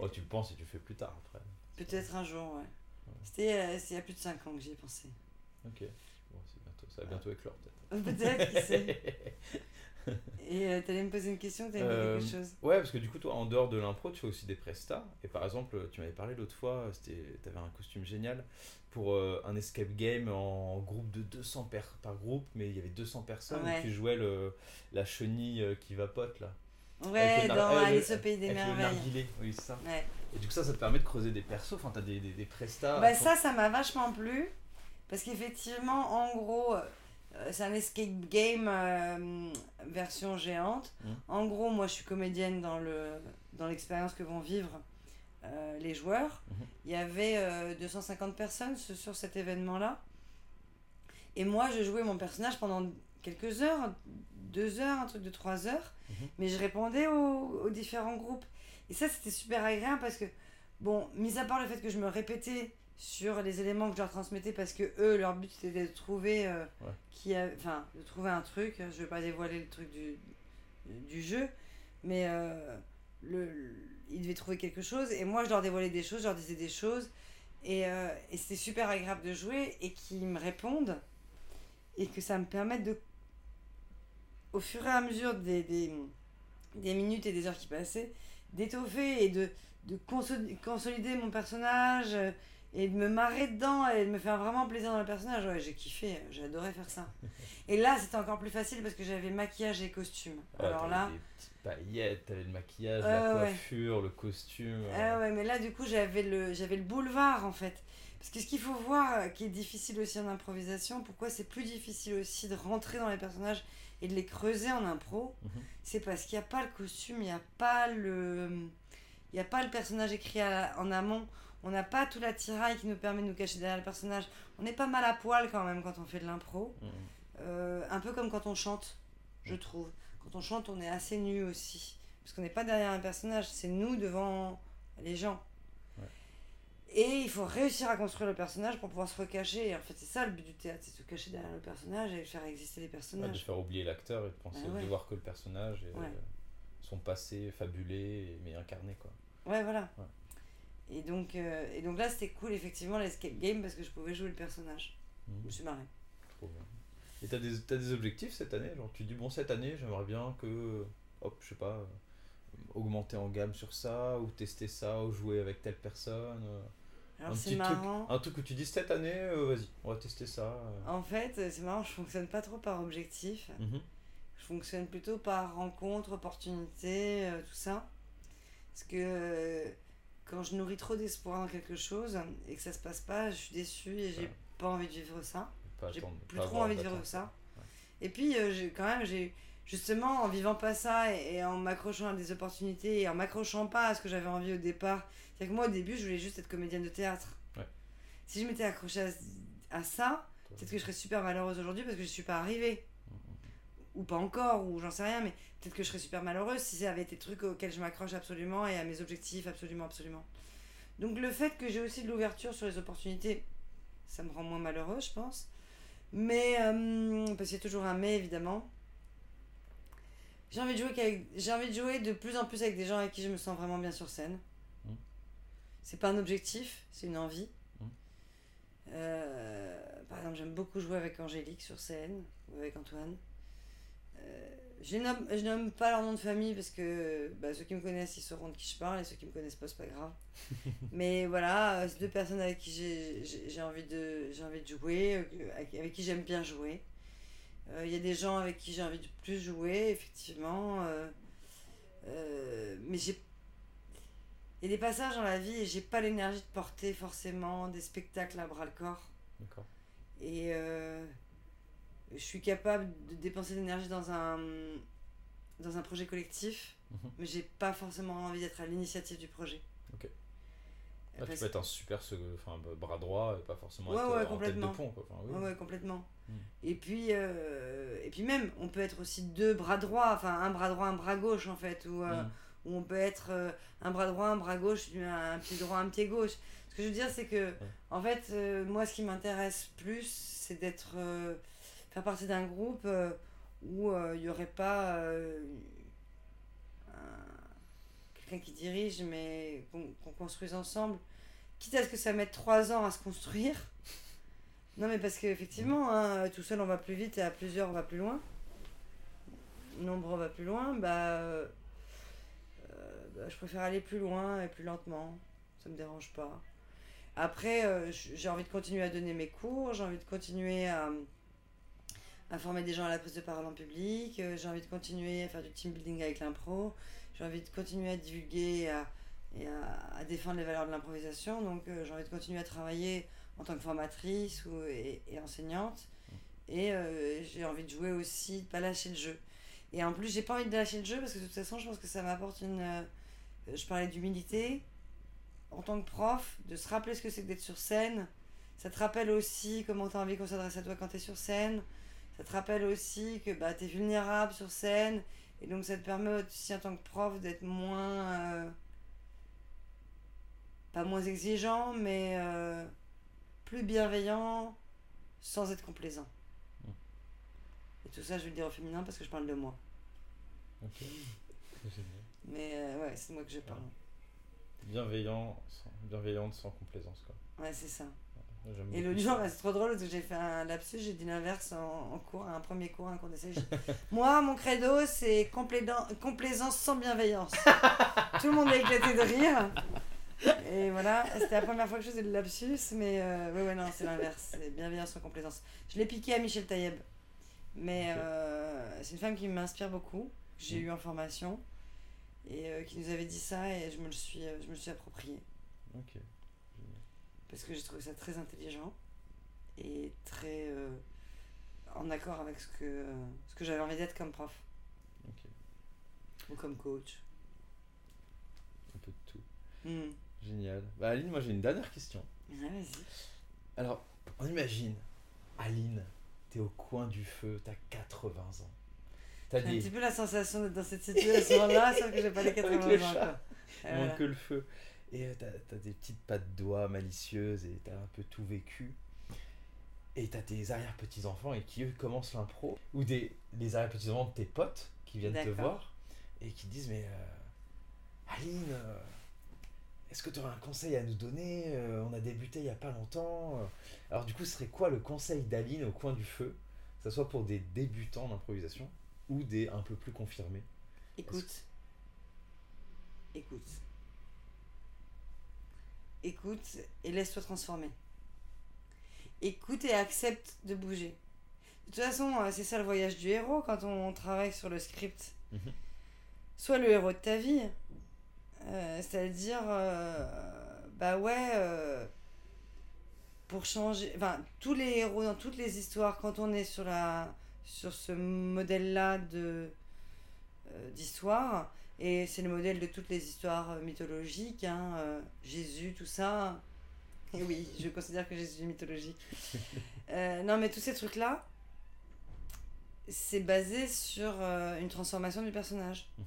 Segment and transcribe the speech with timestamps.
[0.00, 1.44] Oh, tu le penses et tu le fais plus tard après.
[1.76, 3.12] Peut-être un jour, ouais.
[3.22, 5.08] C'était euh, c'est il y a plus de 5 ans que j'y ai pensé.
[5.64, 5.80] Ok.
[6.32, 7.75] Bon, c'est bientôt, ça va bientôt éclore peut-être.
[7.90, 9.02] Peut-être, qui sait.
[10.48, 12.92] Et euh, t'allais me poser une question, t'allais me dire Euh, quelque chose Ouais, parce
[12.92, 15.04] que du coup, toi, en dehors de l'impro, tu fais aussi des prestats.
[15.24, 16.88] Et par exemple, tu m'avais parlé l'autre fois,
[17.42, 18.44] t'avais un costume génial
[18.92, 22.78] pour euh, un escape game en groupe de 200 per par groupe, mais il y
[22.78, 23.80] avait 200 personnes Ouais.
[23.80, 24.54] et tu jouais le,
[24.92, 26.52] la chenille euh, qui vapote là.
[27.10, 29.26] Ouais, dans euh, Alice au Pays des Merveilles.
[29.40, 29.78] oui, ça.
[29.84, 30.06] Ouais.
[30.34, 32.30] Et du coup, ça, ça te permet de creuser des persos, enfin, t'as des, des,
[32.32, 33.00] des prestats.
[33.00, 34.48] Bah ça, ça m'a vachement plu.
[35.08, 36.80] Parce qu'effectivement, en gros, euh,
[37.50, 39.50] c'est un escape game euh,
[39.86, 40.92] version géante.
[41.04, 41.16] Mhm.
[41.28, 43.12] En gros, moi, je suis comédienne dans le
[43.54, 44.68] dans l'expérience que vont vivre
[45.44, 46.42] euh, les joueurs.
[46.50, 46.66] Mhm.
[46.84, 50.00] Il y avait euh, 250 personnes sur cet événement-là.
[51.36, 52.86] Et moi, je jouais mon personnage pendant
[53.22, 53.92] quelques heures,
[54.34, 55.92] deux heures, un truc de trois heures.
[56.08, 56.28] Mhm.
[56.38, 58.44] Mais je répondais aux, aux différents groupes.
[58.88, 60.26] Et ça, c'était super agréable parce que,
[60.80, 64.02] bon, mis à part le fait que je me répétais sur les éléments que je
[64.02, 66.92] leur transmettais parce que eux, leur but c'était de trouver, euh, Ouais.
[67.10, 68.76] qui a, enfin, de trouver un truc.
[68.78, 70.16] Je vais pas dévoiler le truc du,
[71.08, 71.48] du jeu,
[72.04, 72.76] mais euh,
[73.22, 73.74] le, le-
[74.08, 76.54] ils devaient trouver quelque chose et moi je leur dévoilais des choses, je leur disais
[76.54, 77.10] des choses
[77.64, 81.00] et, euh, et c'était super agréable de jouer et qu'ils me répondent
[81.98, 82.96] et que ça me permette de,
[84.52, 85.92] au fur et à mesure des, des,
[86.76, 88.12] des minutes et des heures qui passaient,
[88.52, 89.50] d'étoffer et de,
[89.86, 92.16] de consoli- consolider mon personnage
[92.76, 95.44] et de me marrer dedans et de me faire vraiment plaisir dans le personnage.
[95.46, 97.06] Ouais, j'ai kiffé, j'ai adoré faire ça.
[97.68, 100.36] Et là, c'était encore plus facile parce que j'avais maquillage et costume.
[100.60, 103.40] Ouais, Alors là, des petites paillettes, t'avais le maquillage, Ouais, la ouais.
[103.40, 104.84] coiffure, le costume.
[104.84, 107.82] euh, Ah ouais, mais là, du coup, j'avais le, j'avais le boulevard, en fait.
[108.20, 111.48] Parce que ce qu'il faut voir, euh, qui est difficile aussi en improvisation, pourquoi c'est
[111.48, 113.64] plus difficile aussi de rentrer dans les personnages
[114.00, 115.50] et de les creuser en impro, Mhm.
[115.82, 118.48] c'est parce qu'il n'y a pas le costume, il n'y a pas le...
[119.32, 121.26] Il n'y a pas le personnage écrit à en amont,
[121.66, 124.24] on n'a pas tout l'attirail qui nous permet de nous cacher derrière le personnage.
[124.58, 126.74] On est pas mal à poil quand même quand on fait de l'impro.
[126.80, 126.88] Mhm.
[127.40, 128.96] Euh, un peu comme quand on chante,
[129.44, 129.90] je trouve.
[130.22, 131.98] Quand on chante, on est assez nu aussi.
[132.22, 134.60] Parce qu'on n'est pas derrière un personnage, c'est nous devant
[135.02, 135.40] les gens.
[135.98, 136.04] Ouais.
[136.90, 139.68] Et il faut réussir à construire le personnage pour pouvoir se recacher.
[139.70, 142.12] Et en fait, c'est ça le but du théâtre, c'est se cacher derrière le personnage
[142.12, 143.44] et faire exister les Ouais, de personnages.
[143.44, 144.82] faire oublier l'acteur et de penser Ah ouais.
[144.82, 146.08] de voir que le personnage et euh,
[146.80, 149.10] son passé fabulé mais incarné quoi.
[149.52, 149.88] Ouais, voilà.
[150.90, 154.14] Et, donc, euh, et donc là, c'était cool, effectivement, l'escape game, parce que je pouvais
[154.14, 154.98] jouer le personnage.
[155.28, 155.50] Je me Mhm.
[155.50, 155.64] suis.
[156.38, 156.62] Trop bien.
[157.22, 160.04] Et t'as des, t'as des objectifs cette année Genre tu dis bon cette année j'aimerais
[160.04, 160.84] bien que
[161.22, 161.84] hop je sais pas euh,
[162.74, 166.42] augmenter en gamme sur ça ou tester ça ou jouer avec telle personne.
[166.46, 166.60] euh,
[167.20, 168.06] Alors, c'est petit truc, marrant.
[168.10, 170.60] un truc où tu dis cette année vas-y on va tester ça.
[170.86, 173.50] En fait, c'est marrant, je fonctionne pas trop par objectif.
[173.58, 173.80] Mhm.
[174.38, 177.88] Je fonctionne plutôt par rencontre, opportunité, tout ça.
[178.74, 179.64] Parce que
[180.30, 182.18] quand je nourris trop d'espoir dans quelque chose
[182.48, 184.30] et que ça se passe pas, je suis déçue et j'ai Ouais.
[184.58, 185.52] pas envie de vivre ça.
[185.92, 187.32] J'ai plus trop envie de vivre ça.
[188.00, 191.56] Et puis, euh, j'ai quand même, j'ai justement en vivant pas ça et, et en
[191.56, 195.08] m'accrochant à des opportunités et en m'accrochant pas à ce que j'avais envie au départ.
[195.36, 197.28] C'est-à-dire que moi, au début, je voulais juste être comédienne de théâtre.
[197.56, 197.66] Ouais.
[198.26, 199.02] Si je m'étais accrochée
[199.70, 202.38] à, à ça, peut-être que je serais super malheureuse aujourd'hui parce que je suis pas
[202.38, 202.86] arrivée.
[203.96, 206.76] Ou pas encore, ou j'en sais rien, mais peut-être que je serais super malheureuse si
[206.76, 210.24] ça avait été des trucs auxquels je m'accroche absolument et à mes objectifs absolument, absolument.
[210.98, 213.44] Donc le fait que j'ai aussi de l'ouverture sur les opportunités,
[214.06, 215.50] ça me rend moins malheureuse, je pense.
[216.12, 218.70] Mais, euh, parce qu'il y a toujours un mais, évidemment.
[220.50, 222.86] J'ai envie, de jouer qu'avec- j'ai envie de jouer de plus en plus avec des
[222.86, 224.38] gens avec qui je me sens vraiment bien sur scène.
[224.84, 224.94] Mm.
[225.82, 227.48] C'est pas un objectif, c'est une envie.
[227.80, 227.86] Mm.
[228.92, 233.16] Euh, par exemple, j'aime beaucoup jouer avec Angélique sur scène ou avec Antoine.
[234.20, 234.48] Euh,
[234.82, 237.80] je, nomme, je nomme pas leur nom de famille parce que bah, ceux qui me
[237.80, 239.86] connaissent ils sauront de qui je parle et ceux qui me connaissent pas c'est pas
[239.86, 240.12] grave.
[240.92, 245.50] Mais voilà, euh, c'est deux personnes avec qui j'ai- envie, de- envie de jouer, euh,
[245.56, 246.82] avec, qui j'aime bien jouer.
[247.70, 250.84] Euh, Il y a des gens avec qui j'ai envie de plus jouer, effectivement.
[250.86, 251.08] euh,
[252.06, 253.20] euh, mais j'ai.
[254.62, 257.68] Il y a des passages dans la vie et j'ai pas l'énergie de porter forcément
[257.68, 259.10] des spectacles à bras le corps.
[259.40, 259.66] D'accord.
[260.20, 260.54] Et
[262.14, 264.38] je suis capable de dépenser de l'énergie dans un,
[265.60, 267.10] dans un projet collectif, Mhm.
[267.18, 269.60] mais j'ai pas forcément envie d'être à l'initiative du projet.
[269.94, 270.04] Ok.
[270.04, 270.08] Euh,
[271.22, 271.98] Ah, tu peux être un super
[272.34, 274.90] enfin, bras droit et pas forcément Ouais, être ouais, euh, en tête de pont.
[274.90, 275.06] Quoi.
[275.10, 275.34] Enfin, oui.
[275.36, 276.04] Ouais, ouais, complètement.
[276.28, 276.32] Mm.
[276.62, 280.50] Et puis, euh, et puis même, on peut être aussi deux bras droits, enfin un
[280.50, 282.30] bras droit, un bras gauche en fait, ou euh, Mm.
[282.66, 283.50] où on peut être euh,
[283.82, 286.32] un bras droit, un bras gauche, un, pied droit, un pied gauche.
[286.70, 287.54] Ce que je veux dire, c'est que,
[287.90, 288.30] en fait,
[288.66, 290.94] moi, ce qui m'intéresse plus, c'est d'être.
[291.96, 293.10] Euh, faire partie d'un groupe euh,
[293.62, 295.40] où euh, il n'y aurait pas euh,
[296.92, 300.98] un- quelqu'un qui dirige, mais qu'on qu'on construise ensemble.
[301.58, 303.56] Quitte à ce que ça mette trois ans à se construire.
[304.76, 307.72] Non, mais parce qu'effectivement, hein, tout seul on va plus vite et à plusieurs on
[307.72, 308.20] va plus loin.
[309.78, 311.46] Nombre on va plus loin, bah, euh,
[312.72, 315.18] euh, bah, je préfère aller plus loin et plus lentement.
[315.62, 316.42] Ça me dérange pas.
[317.16, 320.90] Après, euh, j'ai envie de continuer à donner mes cours, j'ai envie de continuer à,
[322.30, 324.66] à former des gens à la prise de parole en public, euh, j'ai envie de
[324.66, 326.74] continuer à faire du team building avec l'impro,
[327.14, 328.90] j'ai envie de continuer à divulguer et à,
[329.38, 331.40] et à, défendre les valeurs de l'improvisation.
[331.42, 333.06] Donc, euh, j'ai envie de continuer à travailler
[333.38, 335.88] en tant que formatrice ou, et, enseignante.
[336.48, 339.18] Et euh, j'ai envie de jouer aussi, de pas lâcher le jeu.
[339.72, 341.58] Et en plus, j'ai pas envie de lâcher le jeu parce que de toute façon,
[341.58, 342.86] je pense que ça m'apporte une.
[343.52, 344.62] je parlais d'humilité
[345.50, 348.06] en tant que prof, de se rappeler ce que c'est que d'être sur scène.
[348.58, 351.00] Ça te rappelle aussi comment tu as envie qu'on s'adresse à toi quand tu es
[351.00, 351.62] sur scène.
[352.16, 355.02] Ça te rappelle aussi que bah, tu es vulnérable sur scène.
[355.42, 358.12] Et donc, ça te permet aussi en tant que prof d'être moins.
[358.12, 358.50] euh,
[360.76, 362.66] pas moins exigeant, mais euh,
[363.46, 364.54] plus bienveillant
[365.22, 366.06] sans être complaisant.
[366.64, 366.70] Mm.
[367.86, 369.56] Et tout ça, je vais le dire au féminin parce que je parle de moi.
[370.62, 370.84] Ok.
[372.26, 373.62] Mais euh, ouais, c'est de moi que je parle.
[374.64, 377.02] Bienveillant, sans, bienveillante sans complaisance.
[377.06, 377.44] Quoi.
[377.44, 377.86] Ouais, c'est ça.
[378.72, 381.04] Et l'autre jour, bah, c'est trop drôle parce que j'ai fait un lapsus, j'ai dit
[381.04, 383.32] l'inverse en, en cours, un premier cours, un cours d'essai.
[383.90, 385.30] Moi, mon credo, c'est
[386.00, 387.32] complaisance sans bienveillance.
[388.20, 389.50] Tout le monde a éclaté de rire.
[390.50, 393.54] Et voilà, c'était la première fois que je faisais le lapsus, mais euh, ouais, ouais,
[393.54, 394.28] non, c'est l'inverse.
[394.30, 395.42] C'est bienveillance sans complaisance.
[395.68, 396.74] Je l'ai piqué à Michel Taïeb.
[397.56, 400.64] Mais euh, c'est une femme qui m'inspire beaucoup, que j'ai Mm.
[400.66, 401.40] eu en formation,
[402.30, 404.52] et euh, qui nous avait dit ça, et je me le suis, euh, je me
[404.52, 405.18] le suis approprié.
[405.74, 405.94] Ok.
[407.36, 408.72] Parce que j'ai trouvé ça très intelligent
[409.58, 410.70] et très euh,
[411.74, 412.94] en accord avec ce que, euh,
[413.28, 414.32] ce que j'avais envie d'être comme prof
[416.30, 416.98] ou comme coach.
[418.74, 419.20] Un peu de tout.
[419.68, 419.92] Hmm.
[420.24, 420.62] Génial.
[420.78, 422.02] Bah, Aline, moi j'ai une dernière question.
[422.30, 422.66] Ouais, vas-y.
[423.58, 423.84] Alors,
[424.18, 424.74] on imagine,
[425.38, 425.84] Aline,
[426.30, 428.50] t'es au coin du feu, t'as 80 ans.
[429.28, 432.22] T'as J'ai un petit peu la sensation d'être dans cette situation-là, sauf que j'ai pas
[432.22, 432.92] les 80 Avec le ans.
[432.94, 433.00] chat.
[433.04, 433.20] quoi.
[433.64, 433.94] Il Ouais, manque voilà.
[433.94, 434.46] que le feu.
[434.92, 435.14] Et euh,
[435.48, 438.72] t'as des petites pattes doigts malicieuses et t'as un peu tout vécu.
[439.96, 442.58] Et t'as tes arrière-petits-enfants et qui eux commencent l'impro.
[442.74, 445.72] Ou des, les arrière-petits-enfants de tes potes qui viennent te voir
[446.20, 448.78] et qui disent Mais euh, Aline, euh,
[449.90, 452.50] est-ce que tu aurais un conseil à nous donner Euh, On a débuté il y
[452.50, 453.40] a pas longtemps.
[453.90, 456.36] Alors, du coup, ce serait quoi le conseil d'Aline au coin du feu
[456.82, 458.68] Que ce soit pour des débutants d'improvisation
[459.08, 460.42] ou des un peu plus confirmés?
[460.98, 461.42] Écoute.
[463.14, 463.48] Écoute.
[466.02, 467.70] Écoute et laisse-toi transformer.
[469.22, 470.94] Écoute et accepte de bouger.
[471.66, 474.58] De toute façon, euh, c'est ça le voyage du héros quand on travaille sur le
[474.58, 475.14] script.
[475.32, 475.52] Mhm.
[476.36, 477.42] Sois le héros de ta vie.
[478.48, 480.06] Euh, C'est-à-dire, euh,
[480.78, 481.84] bah ouais, euh,
[483.28, 483.92] pour changer.
[483.96, 487.12] Enfin, tous les héros dans toutes les histoires, quand on est sur, la,
[487.44, 489.50] sur ce modèle-là de
[490.74, 495.86] d'histoire, et c'est le modèle de toutes les histoires euh, mythologiques, hein, euh, Jésus, tout
[495.86, 496.40] ça.
[497.12, 498.96] Et oui, je considère que Jésus est mythologique.
[499.90, 501.26] Euh, non, mais tous ces trucs-là,
[502.88, 505.88] c'est basé sur euh, une transformation du personnage.
[505.98, 506.04] Mhm.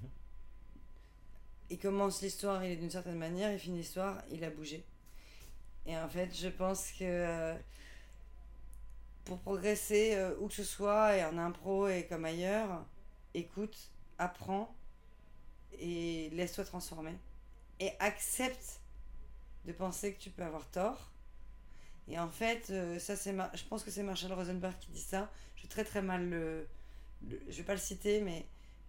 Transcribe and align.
Il 1.71 1.77
commence 1.77 2.21
l'histoire, 2.23 2.65
il 2.65 2.71
est 2.71 2.75
d'une 2.77 2.89
certaine 2.89 3.17
manière, 3.17 3.53
il 3.53 3.59
finit 3.59 3.77
l'histoire, 3.77 4.23
il 4.31 4.43
a 4.43 4.49
bougé. 4.49 4.83
Et 5.85 5.95
en 5.95 6.09
fait, 6.09 6.35
je 6.35 6.47
pense 6.49 6.91
que 6.93 7.53
pour 9.23 9.37
progresser, 9.39 10.17
où 10.39 10.47
que 10.47 10.55
ce 10.55 10.63
soit, 10.63 11.15
et 11.15 11.23
en 11.23 11.37
impro 11.37 11.87
et 11.87 12.07
comme 12.07 12.25
ailleurs, 12.25 12.83
écoute 13.35 13.91
apprends 14.17 14.75
et 15.77 16.29
laisse-toi 16.31 16.65
transformer. 16.65 17.15
Et 17.79 17.91
accepte 17.99 18.81
de 19.65 19.71
penser 19.73 20.13
que 20.13 20.19
tu 20.19 20.29
peux 20.29 20.43
avoir 20.43 20.69
tort. 20.69 21.11
Et 22.07 22.17
en 22.19 22.29
fait, 22.29 22.69
euh, 22.71 22.97
ça 22.99 23.15
c'est 23.15 23.33
ma... 23.33 23.51
je 23.53 23.63
pense 23.63 23.83
que 23.83 23.91
c'est 23.91 24.03
Marshall 24.03 24.33
Rosenberg 24.33 24.73
qui 24.79 24.91
dit 24.91 25.01
ça. 25.01 25.29
Je 25.55 25.63
vais 25.63 25.69
très 25.69 25.83
très 25.83 26.01
mal 26.01 26.27
le, 26.29 26.67
le- 27.27 27.41
je 27.47 27.57
vais 27.57 27.63
pas 27.63 27.73
le 27.73 27.79
citer, 27.79 28.21
mais, 28.21 28.45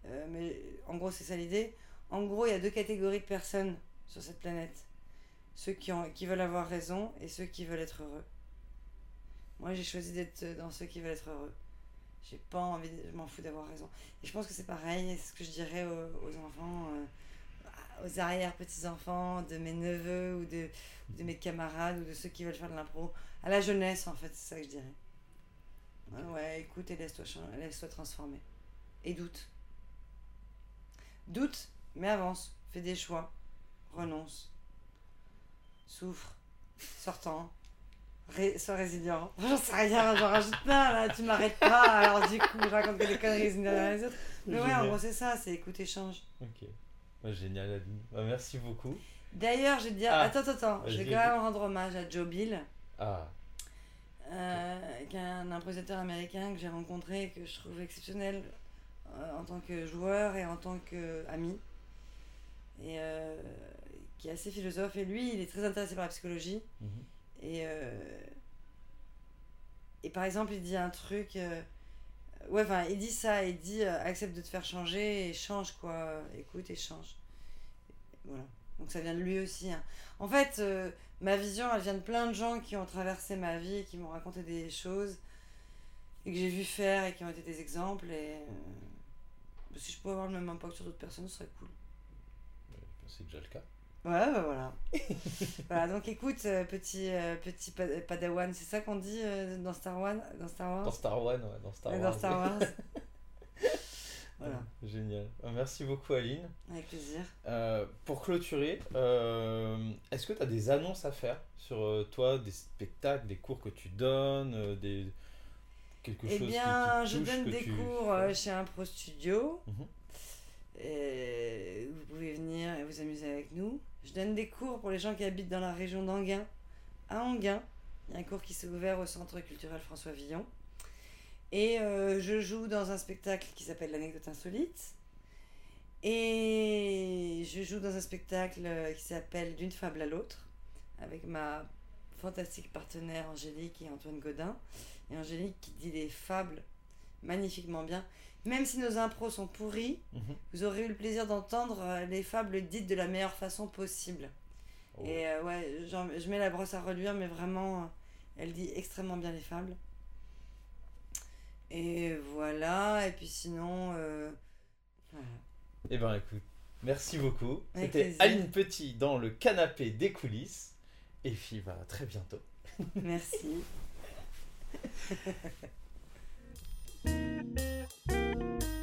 euh, 0.06 0.26
mais 0.30 0.60
en 0.86 0.96
gros 0.96 1.10
c'est 1.10 1.24
ça 1.24 1.36
l'idée. 1.36 1.74
En 2.10 2.24
gros, 2.24 2.46
il 2.46 2.50
y 2.50 2.54
a 2.54 2.58
deux 2.58 2.70
catégories 2.70 3.20
de 3.20 3.24
personnes 3.24 3.76
sur 4.08 4.22
cette 4.22 4.40
planète. 4.40 4.84
Ceux 5.54 5.72
qui, 5.74 5.92
ont, 5.92 6.10
qui 6.10 6.26
veulent 6.26 6.40
avoir 6.40 6.68
raison 6.68 7.12
et 7.20 7.28
ceux 7.28 7.44
qui 7.44 7.64
veulent 7.64 7.80
être 7.80 8.02
heureux. 8.02 8.24
Moi, 9.60 9.74
j'ai 9.74 9.84
choisi 9.84 10.12
d'être 10.12 10.56
dans 10.56 10.70
ceux 10.70 10.86
qui 10.86 11.00
veulent 11.00 11.12
être 11.12 11.28
heureux. 11.30 11.52
J'ai 12.22 12.38
pas 12.50 12.60
envie, 12.60 12.88
de- 12.90 13.10
je 13.10 13.16
m'en 13.16 13.26
fous 13.26 13.42
d'avoir 13.42 13.66
raison. 13.68 13.88
Et 14.22 14.26
je 14.26 14.32
pense 14.32 14.46
que 14.46 14.52
c'est 14.52 14.66
pareil, 14.66 15.16
c'est 15.18 15.28
ce 15.28 15.32
que 15.32 15.44
je 15.44 15.50
dirais 15.50 15.84
aux, 15.86 16.26
aux 16.28 16.36
enfants, 16.46 16.88
euh, 16.94 18.06
aux 18.06 18.20
arrière-petits-enfants, 18.20 19.42
de 19.42 19.56
mes 19.58 19.72
neveux 19.72 20.36
ou 20.36 20.44
de, 20.44 20.68
de 21.10 21.22
mes 21.24 21.36
camarades 21.36 21.98
ou 22.00 22.04
de 22.04 22.14
ceux 22.14 22.28
qui 22.28 22.44
veulent 22.44 22.54
faire 22.54 22.70
de 22.70 22.74
l'impro. 22.76 23.12
À 23.42 23.50
la 23.50 23.60
jeunesse, 23.60 24.06
en 24.06 24.14
fait, 24.14 24.30
c'est 24.34 24.54
ça 24.54 24.56
que 24.56 24.64
je 24.64 24.68
dirais. 24.68 24.92
Ouais, 26.12 26.22
ouais, 26.24 26.60
écoute 26.62 26.90
et 26.90 26.96
laisse-toi 26.96 27.24
laisse-toi 27.58 27.88
transformer. 27.88 28.40
Et 29.04 29.14
doute. 29.14 29.48
Doute, 31.28 31.68
mais 31.96 32.08
avance. 32.08 32.54
Fais 32.72 32.80
des 32.82 32.94
choix. 32.96 33.32
Renonce. 33.94 34.50
Souffre. 35.86 36.34
Sortant. 36.78 37.50
Ré- 38.36 38.58
sois 38.58 38.76
résilient. 38.76 39.30
J'en 39.38 39.56
sais 39.56 39.74
rien, 39.74 40.14
j'en 40.16 40.28
rajoute 40.28 40.56
plein 40.62 40.92
là, 40.92 41.08
tu 41.08 41.22
m'arrêtes 41.22 41.58
pas. 41.58 41.82
Alors 41.82 42.28
du 42.28 42.38
coup, 42.38 42.58
je 42.62 42.68
raconte 42.68 42.98
que 42.98 43.06
des 43.06 43.18
conneries 43.18 43.42
les 43.42 43.54
unes 43.56 43.62
derrière 43.64 43.96
les 43.96 44.04
autres. 44.04 44.16
Mais 44.46 44.60
ouais, 44.60 44.74
en 44.74 44.86
gros, 44.86 44.98
c'est 44.98 45.12
ça, 45.12 45.36
c'est 45.36 45.52
écoute, 45.52 45.78
échange. 45.80 46.22
Ok. 46.40 46.68
Génial, 47.34 47.70
Aline. 47.70 48.00
Bah, 48.12 48.22
merci 48.24 48.58
beaucoup. 48.58 48.96
D'ailleurs, 49.32 49.78
je 49.78 49.84
vais 49.84 49.90
te 49.90 49.96
dire, 49.96 50.10
Ah, 50.12 50.22
attends, 50.22 50.40
attends, 50.48 50.82
je 50.86 50.96
vais 50.96 51.04
quand 51.04 51.16
même 51.18 51.40
rendre 51.40 51.60
hommage 51.62 51.94
à 51.96 52.08
Joe 52.08 52.26
Bill, 52.26 52.58
Ah, 52.98 53.28
euh, 54.32 54.78
qui 55.08 55.16
est 55.16 55.20
un 55.20 55.50
improvisateur 55.50 55.98
américain 55.98 56.52
que 56.54 56.58
j'ai 56.60 56.68
rencontré 56.68 57.24
et 57.24 57.28
que 57.30 57.44
je 57.44 57.54
trouve 57.58 57.80
exceptionnel 57.80 58.42
euh, 59.18 59.38
en 59.38 59.44
tant 59.44 59.60
que 59.60 59.86
joueur 59.86 60.36
et 60.36 60.44
en 60.46 60.56
tant 60.56 60.78
qu'ami. 60.78 61.58
Et 62.82 62.96
euh, 62.98 63.36
qui 64.18 64.28
est 64.28 64.32
assez 64.32 64.50
philosophe. 64.50 64.96
Et 64.96 65.04
lui, 65.04 65.34
il 65.34 65.40
est 65.40 65.50
très 65.50 65.64
intéressé 65.64 65.94
par 65.94 66.04
la 66.04 66.10
psychologie. 66.10 66.62
mhm. 66.80 66.88
Et, 67.42 67.62
euh, 67.66 68.20
et 70.02 70.10
par 70.10 70.24
exemple, 70.24 70.52
il 70.52 70.62
dit 70.62 70.76
un 70.76 70.90
truc. 70.90 71.36
euh, 71.36 71.62
ouais, 72.48 72.62
enfin, 72.62 72.84
il 72.84 72.98
dit 72.98 73.10
ça, 73.10 73.44
il 73.44 73.58
dit 73.60 73.82
euh, 73.82 74.00
accepte 74.02 74.34
de 74.36 74.42
te 74.42 74.48
faire 74.48 74.64
changer 74.64 75.28
et 75.30 75.34
change, 75.34 75.72
quoi. 75.80 76.22
Écoute 76.38 76.70
et 76.70 76.76
change. 76.76 77.16
Voilà. 78.24 78.44
Donc 78.78 78.90
ça 78.90 79.00
vient 79.00 79.14
de 79.14 79.20
lui 79.20 79.38
aussi. 79.40 79.70
hein. 79.72 79.82
En 80.18 80.28
fait, 80.28 80.62
ma 81.20 81.36
vision, 81.36 81.66
elle 81.74 81.82
vient 81.82 81.94
de 81.94 82.00
plein 82.00 82.26
de 82.28 82.32
gens 82.32 82.60
qui 82.60 82.76
ont 82.76 82.86
traversé 82.86 83.36
ma 83.36 83.58
vie, 83.58 83.84
qui 83.84 83.96
m'ont 83.96 84.08
raconté 84.10 84.42
des 84.42 84.70
choses 84.70 85.18
et 86.26 86.32
que 86.32 86.38
j'ai 86.38 86.48
vu 86.48 86.64
faire 86.64 87.04
et 87.04 87.14
qui 87.14 87.24
ont 87.24 87.30
été 87.30 87.42
des 87.42 87.60
exemples. 87.60 88.06
Et 88.10 88.36
si 89.76 89.92
je 89.92 89.98
pouvais 89.98 90.12
avoir 90.14 90.28
le 90.28 90.34
même 90.34 90.48
impact 90.48 90.74
sur 90.74 90.84
d'autres 90.84 90.98
personnes, 90.98 91.28
ce 91.28 91.36
serait 91.38 91.50
cool. 91.58 91.68
c'est 93.06 93.24
déjà 93.26 93.40
le 93.40 93.46
cas. 93.48 93.62
Ouais, 94.04 94.32
bah 94.32 94.42
voilà. 94.46 94.72
voilà, 95.68 95.88
donc 95.92 96.08
écoute, 96.08 96.40
euh, 96.46 96.64
petit, 96.64 97.10
euh, 97.10 97.36
petit 97.36 97.70
pa- 97.70 97.86
padawan, 98.08 98.52
c'est 98.54 98.64
ça 98.64 98.80
qu'on 98.80 98.96
dit 98.96 99.20
euh, 99.22 99.58
dans 99.58 99.74
Star 99.74 100.00
Wars 100.00 100.16
Dans 100.38 100.48
Star 100.48 100.70
Wars? 100.70 100.84
Dans 100.84 100.90
Star 100.92 101.22
Wars, 101.22 101.34
ouais, 101.34 101.40
dans 101.62 101.72
Star 101.74 101.92
Ouais, 101.92 101.98
Wars. 101.98 102.12
Dans 102.12 102.18
Star 102.18 102.38
Wars. 102.40 102.58
voilà, 104.38 104.62
Génial. 104.82 105.26
Merci 105.54 105.84
beaucoup, 105.84 106.14
Aline. 106.14 106.48
avec 106.70 106.88
plaisir. 106.88 107.20
Pour 108.06 108.22
clôturer, 108.22 108.80
est-ce 110.10 110.26
que 110.26 110.32
tu 110.32 110.42
as 110.42 110.46
des 110.46 110.70
annonces 110.70 111.04
à 111.04 111.12
faire 111.12 111.38
sur 111.58 112.06
toi, 112.10 112.38
des 112.38 112.50
spectacles, 112.50 113.26
des 113.26 113.36
cours 113.36 113.60
que 113.60 113.68
tu 113.68 113.90
donnes, 113.90 114.76
des... 114.80 115.06
quelque 116.02 116.26
Eh 116.26 116.38
chose 116.38 116.48
bien, 116.48 117.02
qui, 117.04 117.10
je 117.12 117.18
touche, 117.18 117.26
donne 117.28 117.44
que 117.44 117.50
des 117.50 117.64
tu 117.64 117.74
cours 117.76 118.14
chez 118.34 118.50
un 118.50 118.64
pro 118.64 118.84
studio. 118.86 119.60
Mhm. 119.66 119.86
Et 120.82 121.86
vous 121.92 122.06
pouvez 122.06 122.32
venir 122.32 122.74
et 122.78 122.84
vous 122.84 122.98
amuser 123.02 123.30
avec 123.30 123.52
nous. 123.52 123.78
Je 124.04 124.12
donne 124.12 124.34
des 124.34 124.48
cours 124.48 124.80
pour 124.80 124.90
les 124.90 124.98
gens 124.98 125.14
qui 125.14 125.24
habitent 125.24 125.48
dans 125.48 125.60
la 125.60 125.72
région 125.72 126.04
d'Anguin. 126.04 126.46
À 127.08 127.22
Anguin, 127.22 127.62
il 128.08 128.14
y 128.14 128.16
a 128.16 128.20
un 128.20 128.22
cours 128.24 128.42
qui 128.42 128.54
s'est 128.54 128.68
ouvert 128.68 128.98
au 128.98 129.06
Centre 129.06 129.40
culturel 129.40 129.80
François 129.80 130.12
Villon. 130.12 130.44
Et 131.52 131.80
euh, 131.80 132.20
je 132.20 132.40
joue 132.40 132.66
dans 132.66 132.90
un 132.90 132.98
spectacle 132.98 133.46
qui 133.54 133.64
s'appelle 133.64 133.90
L'anecdote 133.90 134.26
insolite. 134.28 134.94
Et 136.02 137.42
je 137.44 137.62
joue 137.62 137.78
dans 137.78 137.94
un 137.94 138.00
spectacle 138.00 138.62
euh, 138.64 138.92
qui 138.92 139.02
s'appelle 139.02 139.54
D'une 139.56 139.72
fable 139.72 140.00
à 140.00 140.06
l'autre, 140.06 140.46
avec 141.02 141.24
ma 141.24 141.68
fantastique 142.18 142.72
partenaire 142.72 143.28
Angélique 143.30 143.82
et 143.82 143.88
Antoine 143.88 144.18
Godin. 144.18 144.56
Et 145.12 145.16
Angélique 145.16 145.56
qui 145.60 145.72
dit 145.72 145.90
des 145.90 146.08
fables 146.08 146.62
magnifiquement 147.22 147.82
bien. 147.82 148.04
Même 148.44 148.64
si 148.64 148.78
nos 148.78 148.96
impros 148.98 149.30
sont 149.30 149.46
pourris, 149.46 150.00
Mhm. 150.12 150.34
vous 150.52 150.64
aurez 150.64 150.84
eu 150.84 150.88
le 150.88 150.94
plaisir 150.94 151.26
d'entendre 151.26 151.80
euh, 151.82 152.06
les 152.06 152.22
fables 152.22 152.62
dites 152.68 152.86
de 152.86 152.94
la 152.94 153.06
meilleure 153.06 153.34
façon 153.34 153.66
possible. 153.66 154.28
Oh. 154.98 155.04
Et 155.04 155.26
euh, 155.26 155.42
ouais, 155.42 155.82
je 155.86 156.28
mets 156.30 156.38
la 156.38 156.50
brosse 156.50 156.72
à 156.74 156.80
reluire, 156.80 157.12
mais 157.14 157.26
vraiment, 157.26 157.82
euh, 157.82 157.86
elle 158.38 158.52
dit 158.52 158.70
extrêmement 158.74 159.16
bien 159.18 159.32
les 159.32 159.40
fables. 159.40 159.76
Et 161.70 162.16
voilà, 162.34 163.06
et 163.06 163.12
puis 163.12 163.28
sinon, 163.28 163.92
euh, 163.96 164.30
voilà. 165.12 165.26
Eh 165.90 165.98
ben 165.98 166.14
écoute, 166.14 166.42
merci 166.82 167.18
beaucoup. 167.18 167.60
C'était. 167.74 168.16
Aline 168.18 168.50
Petit 168.50 168.94
dans 168.94 169.18
le 169.18 169.30
canapé 169.30 169.90
des 169.90 170.12
coulisses. 170.12 170.74
Et 171.24 171.30
puis 171.32 171.60
bah, 171.60 171.76
à 171.80 171.84
très 171.84 172.06
bientôt. 172.06 172.40
merci. 172.96 173.62
Thank 178.08 178.42
you. 178.42 178.79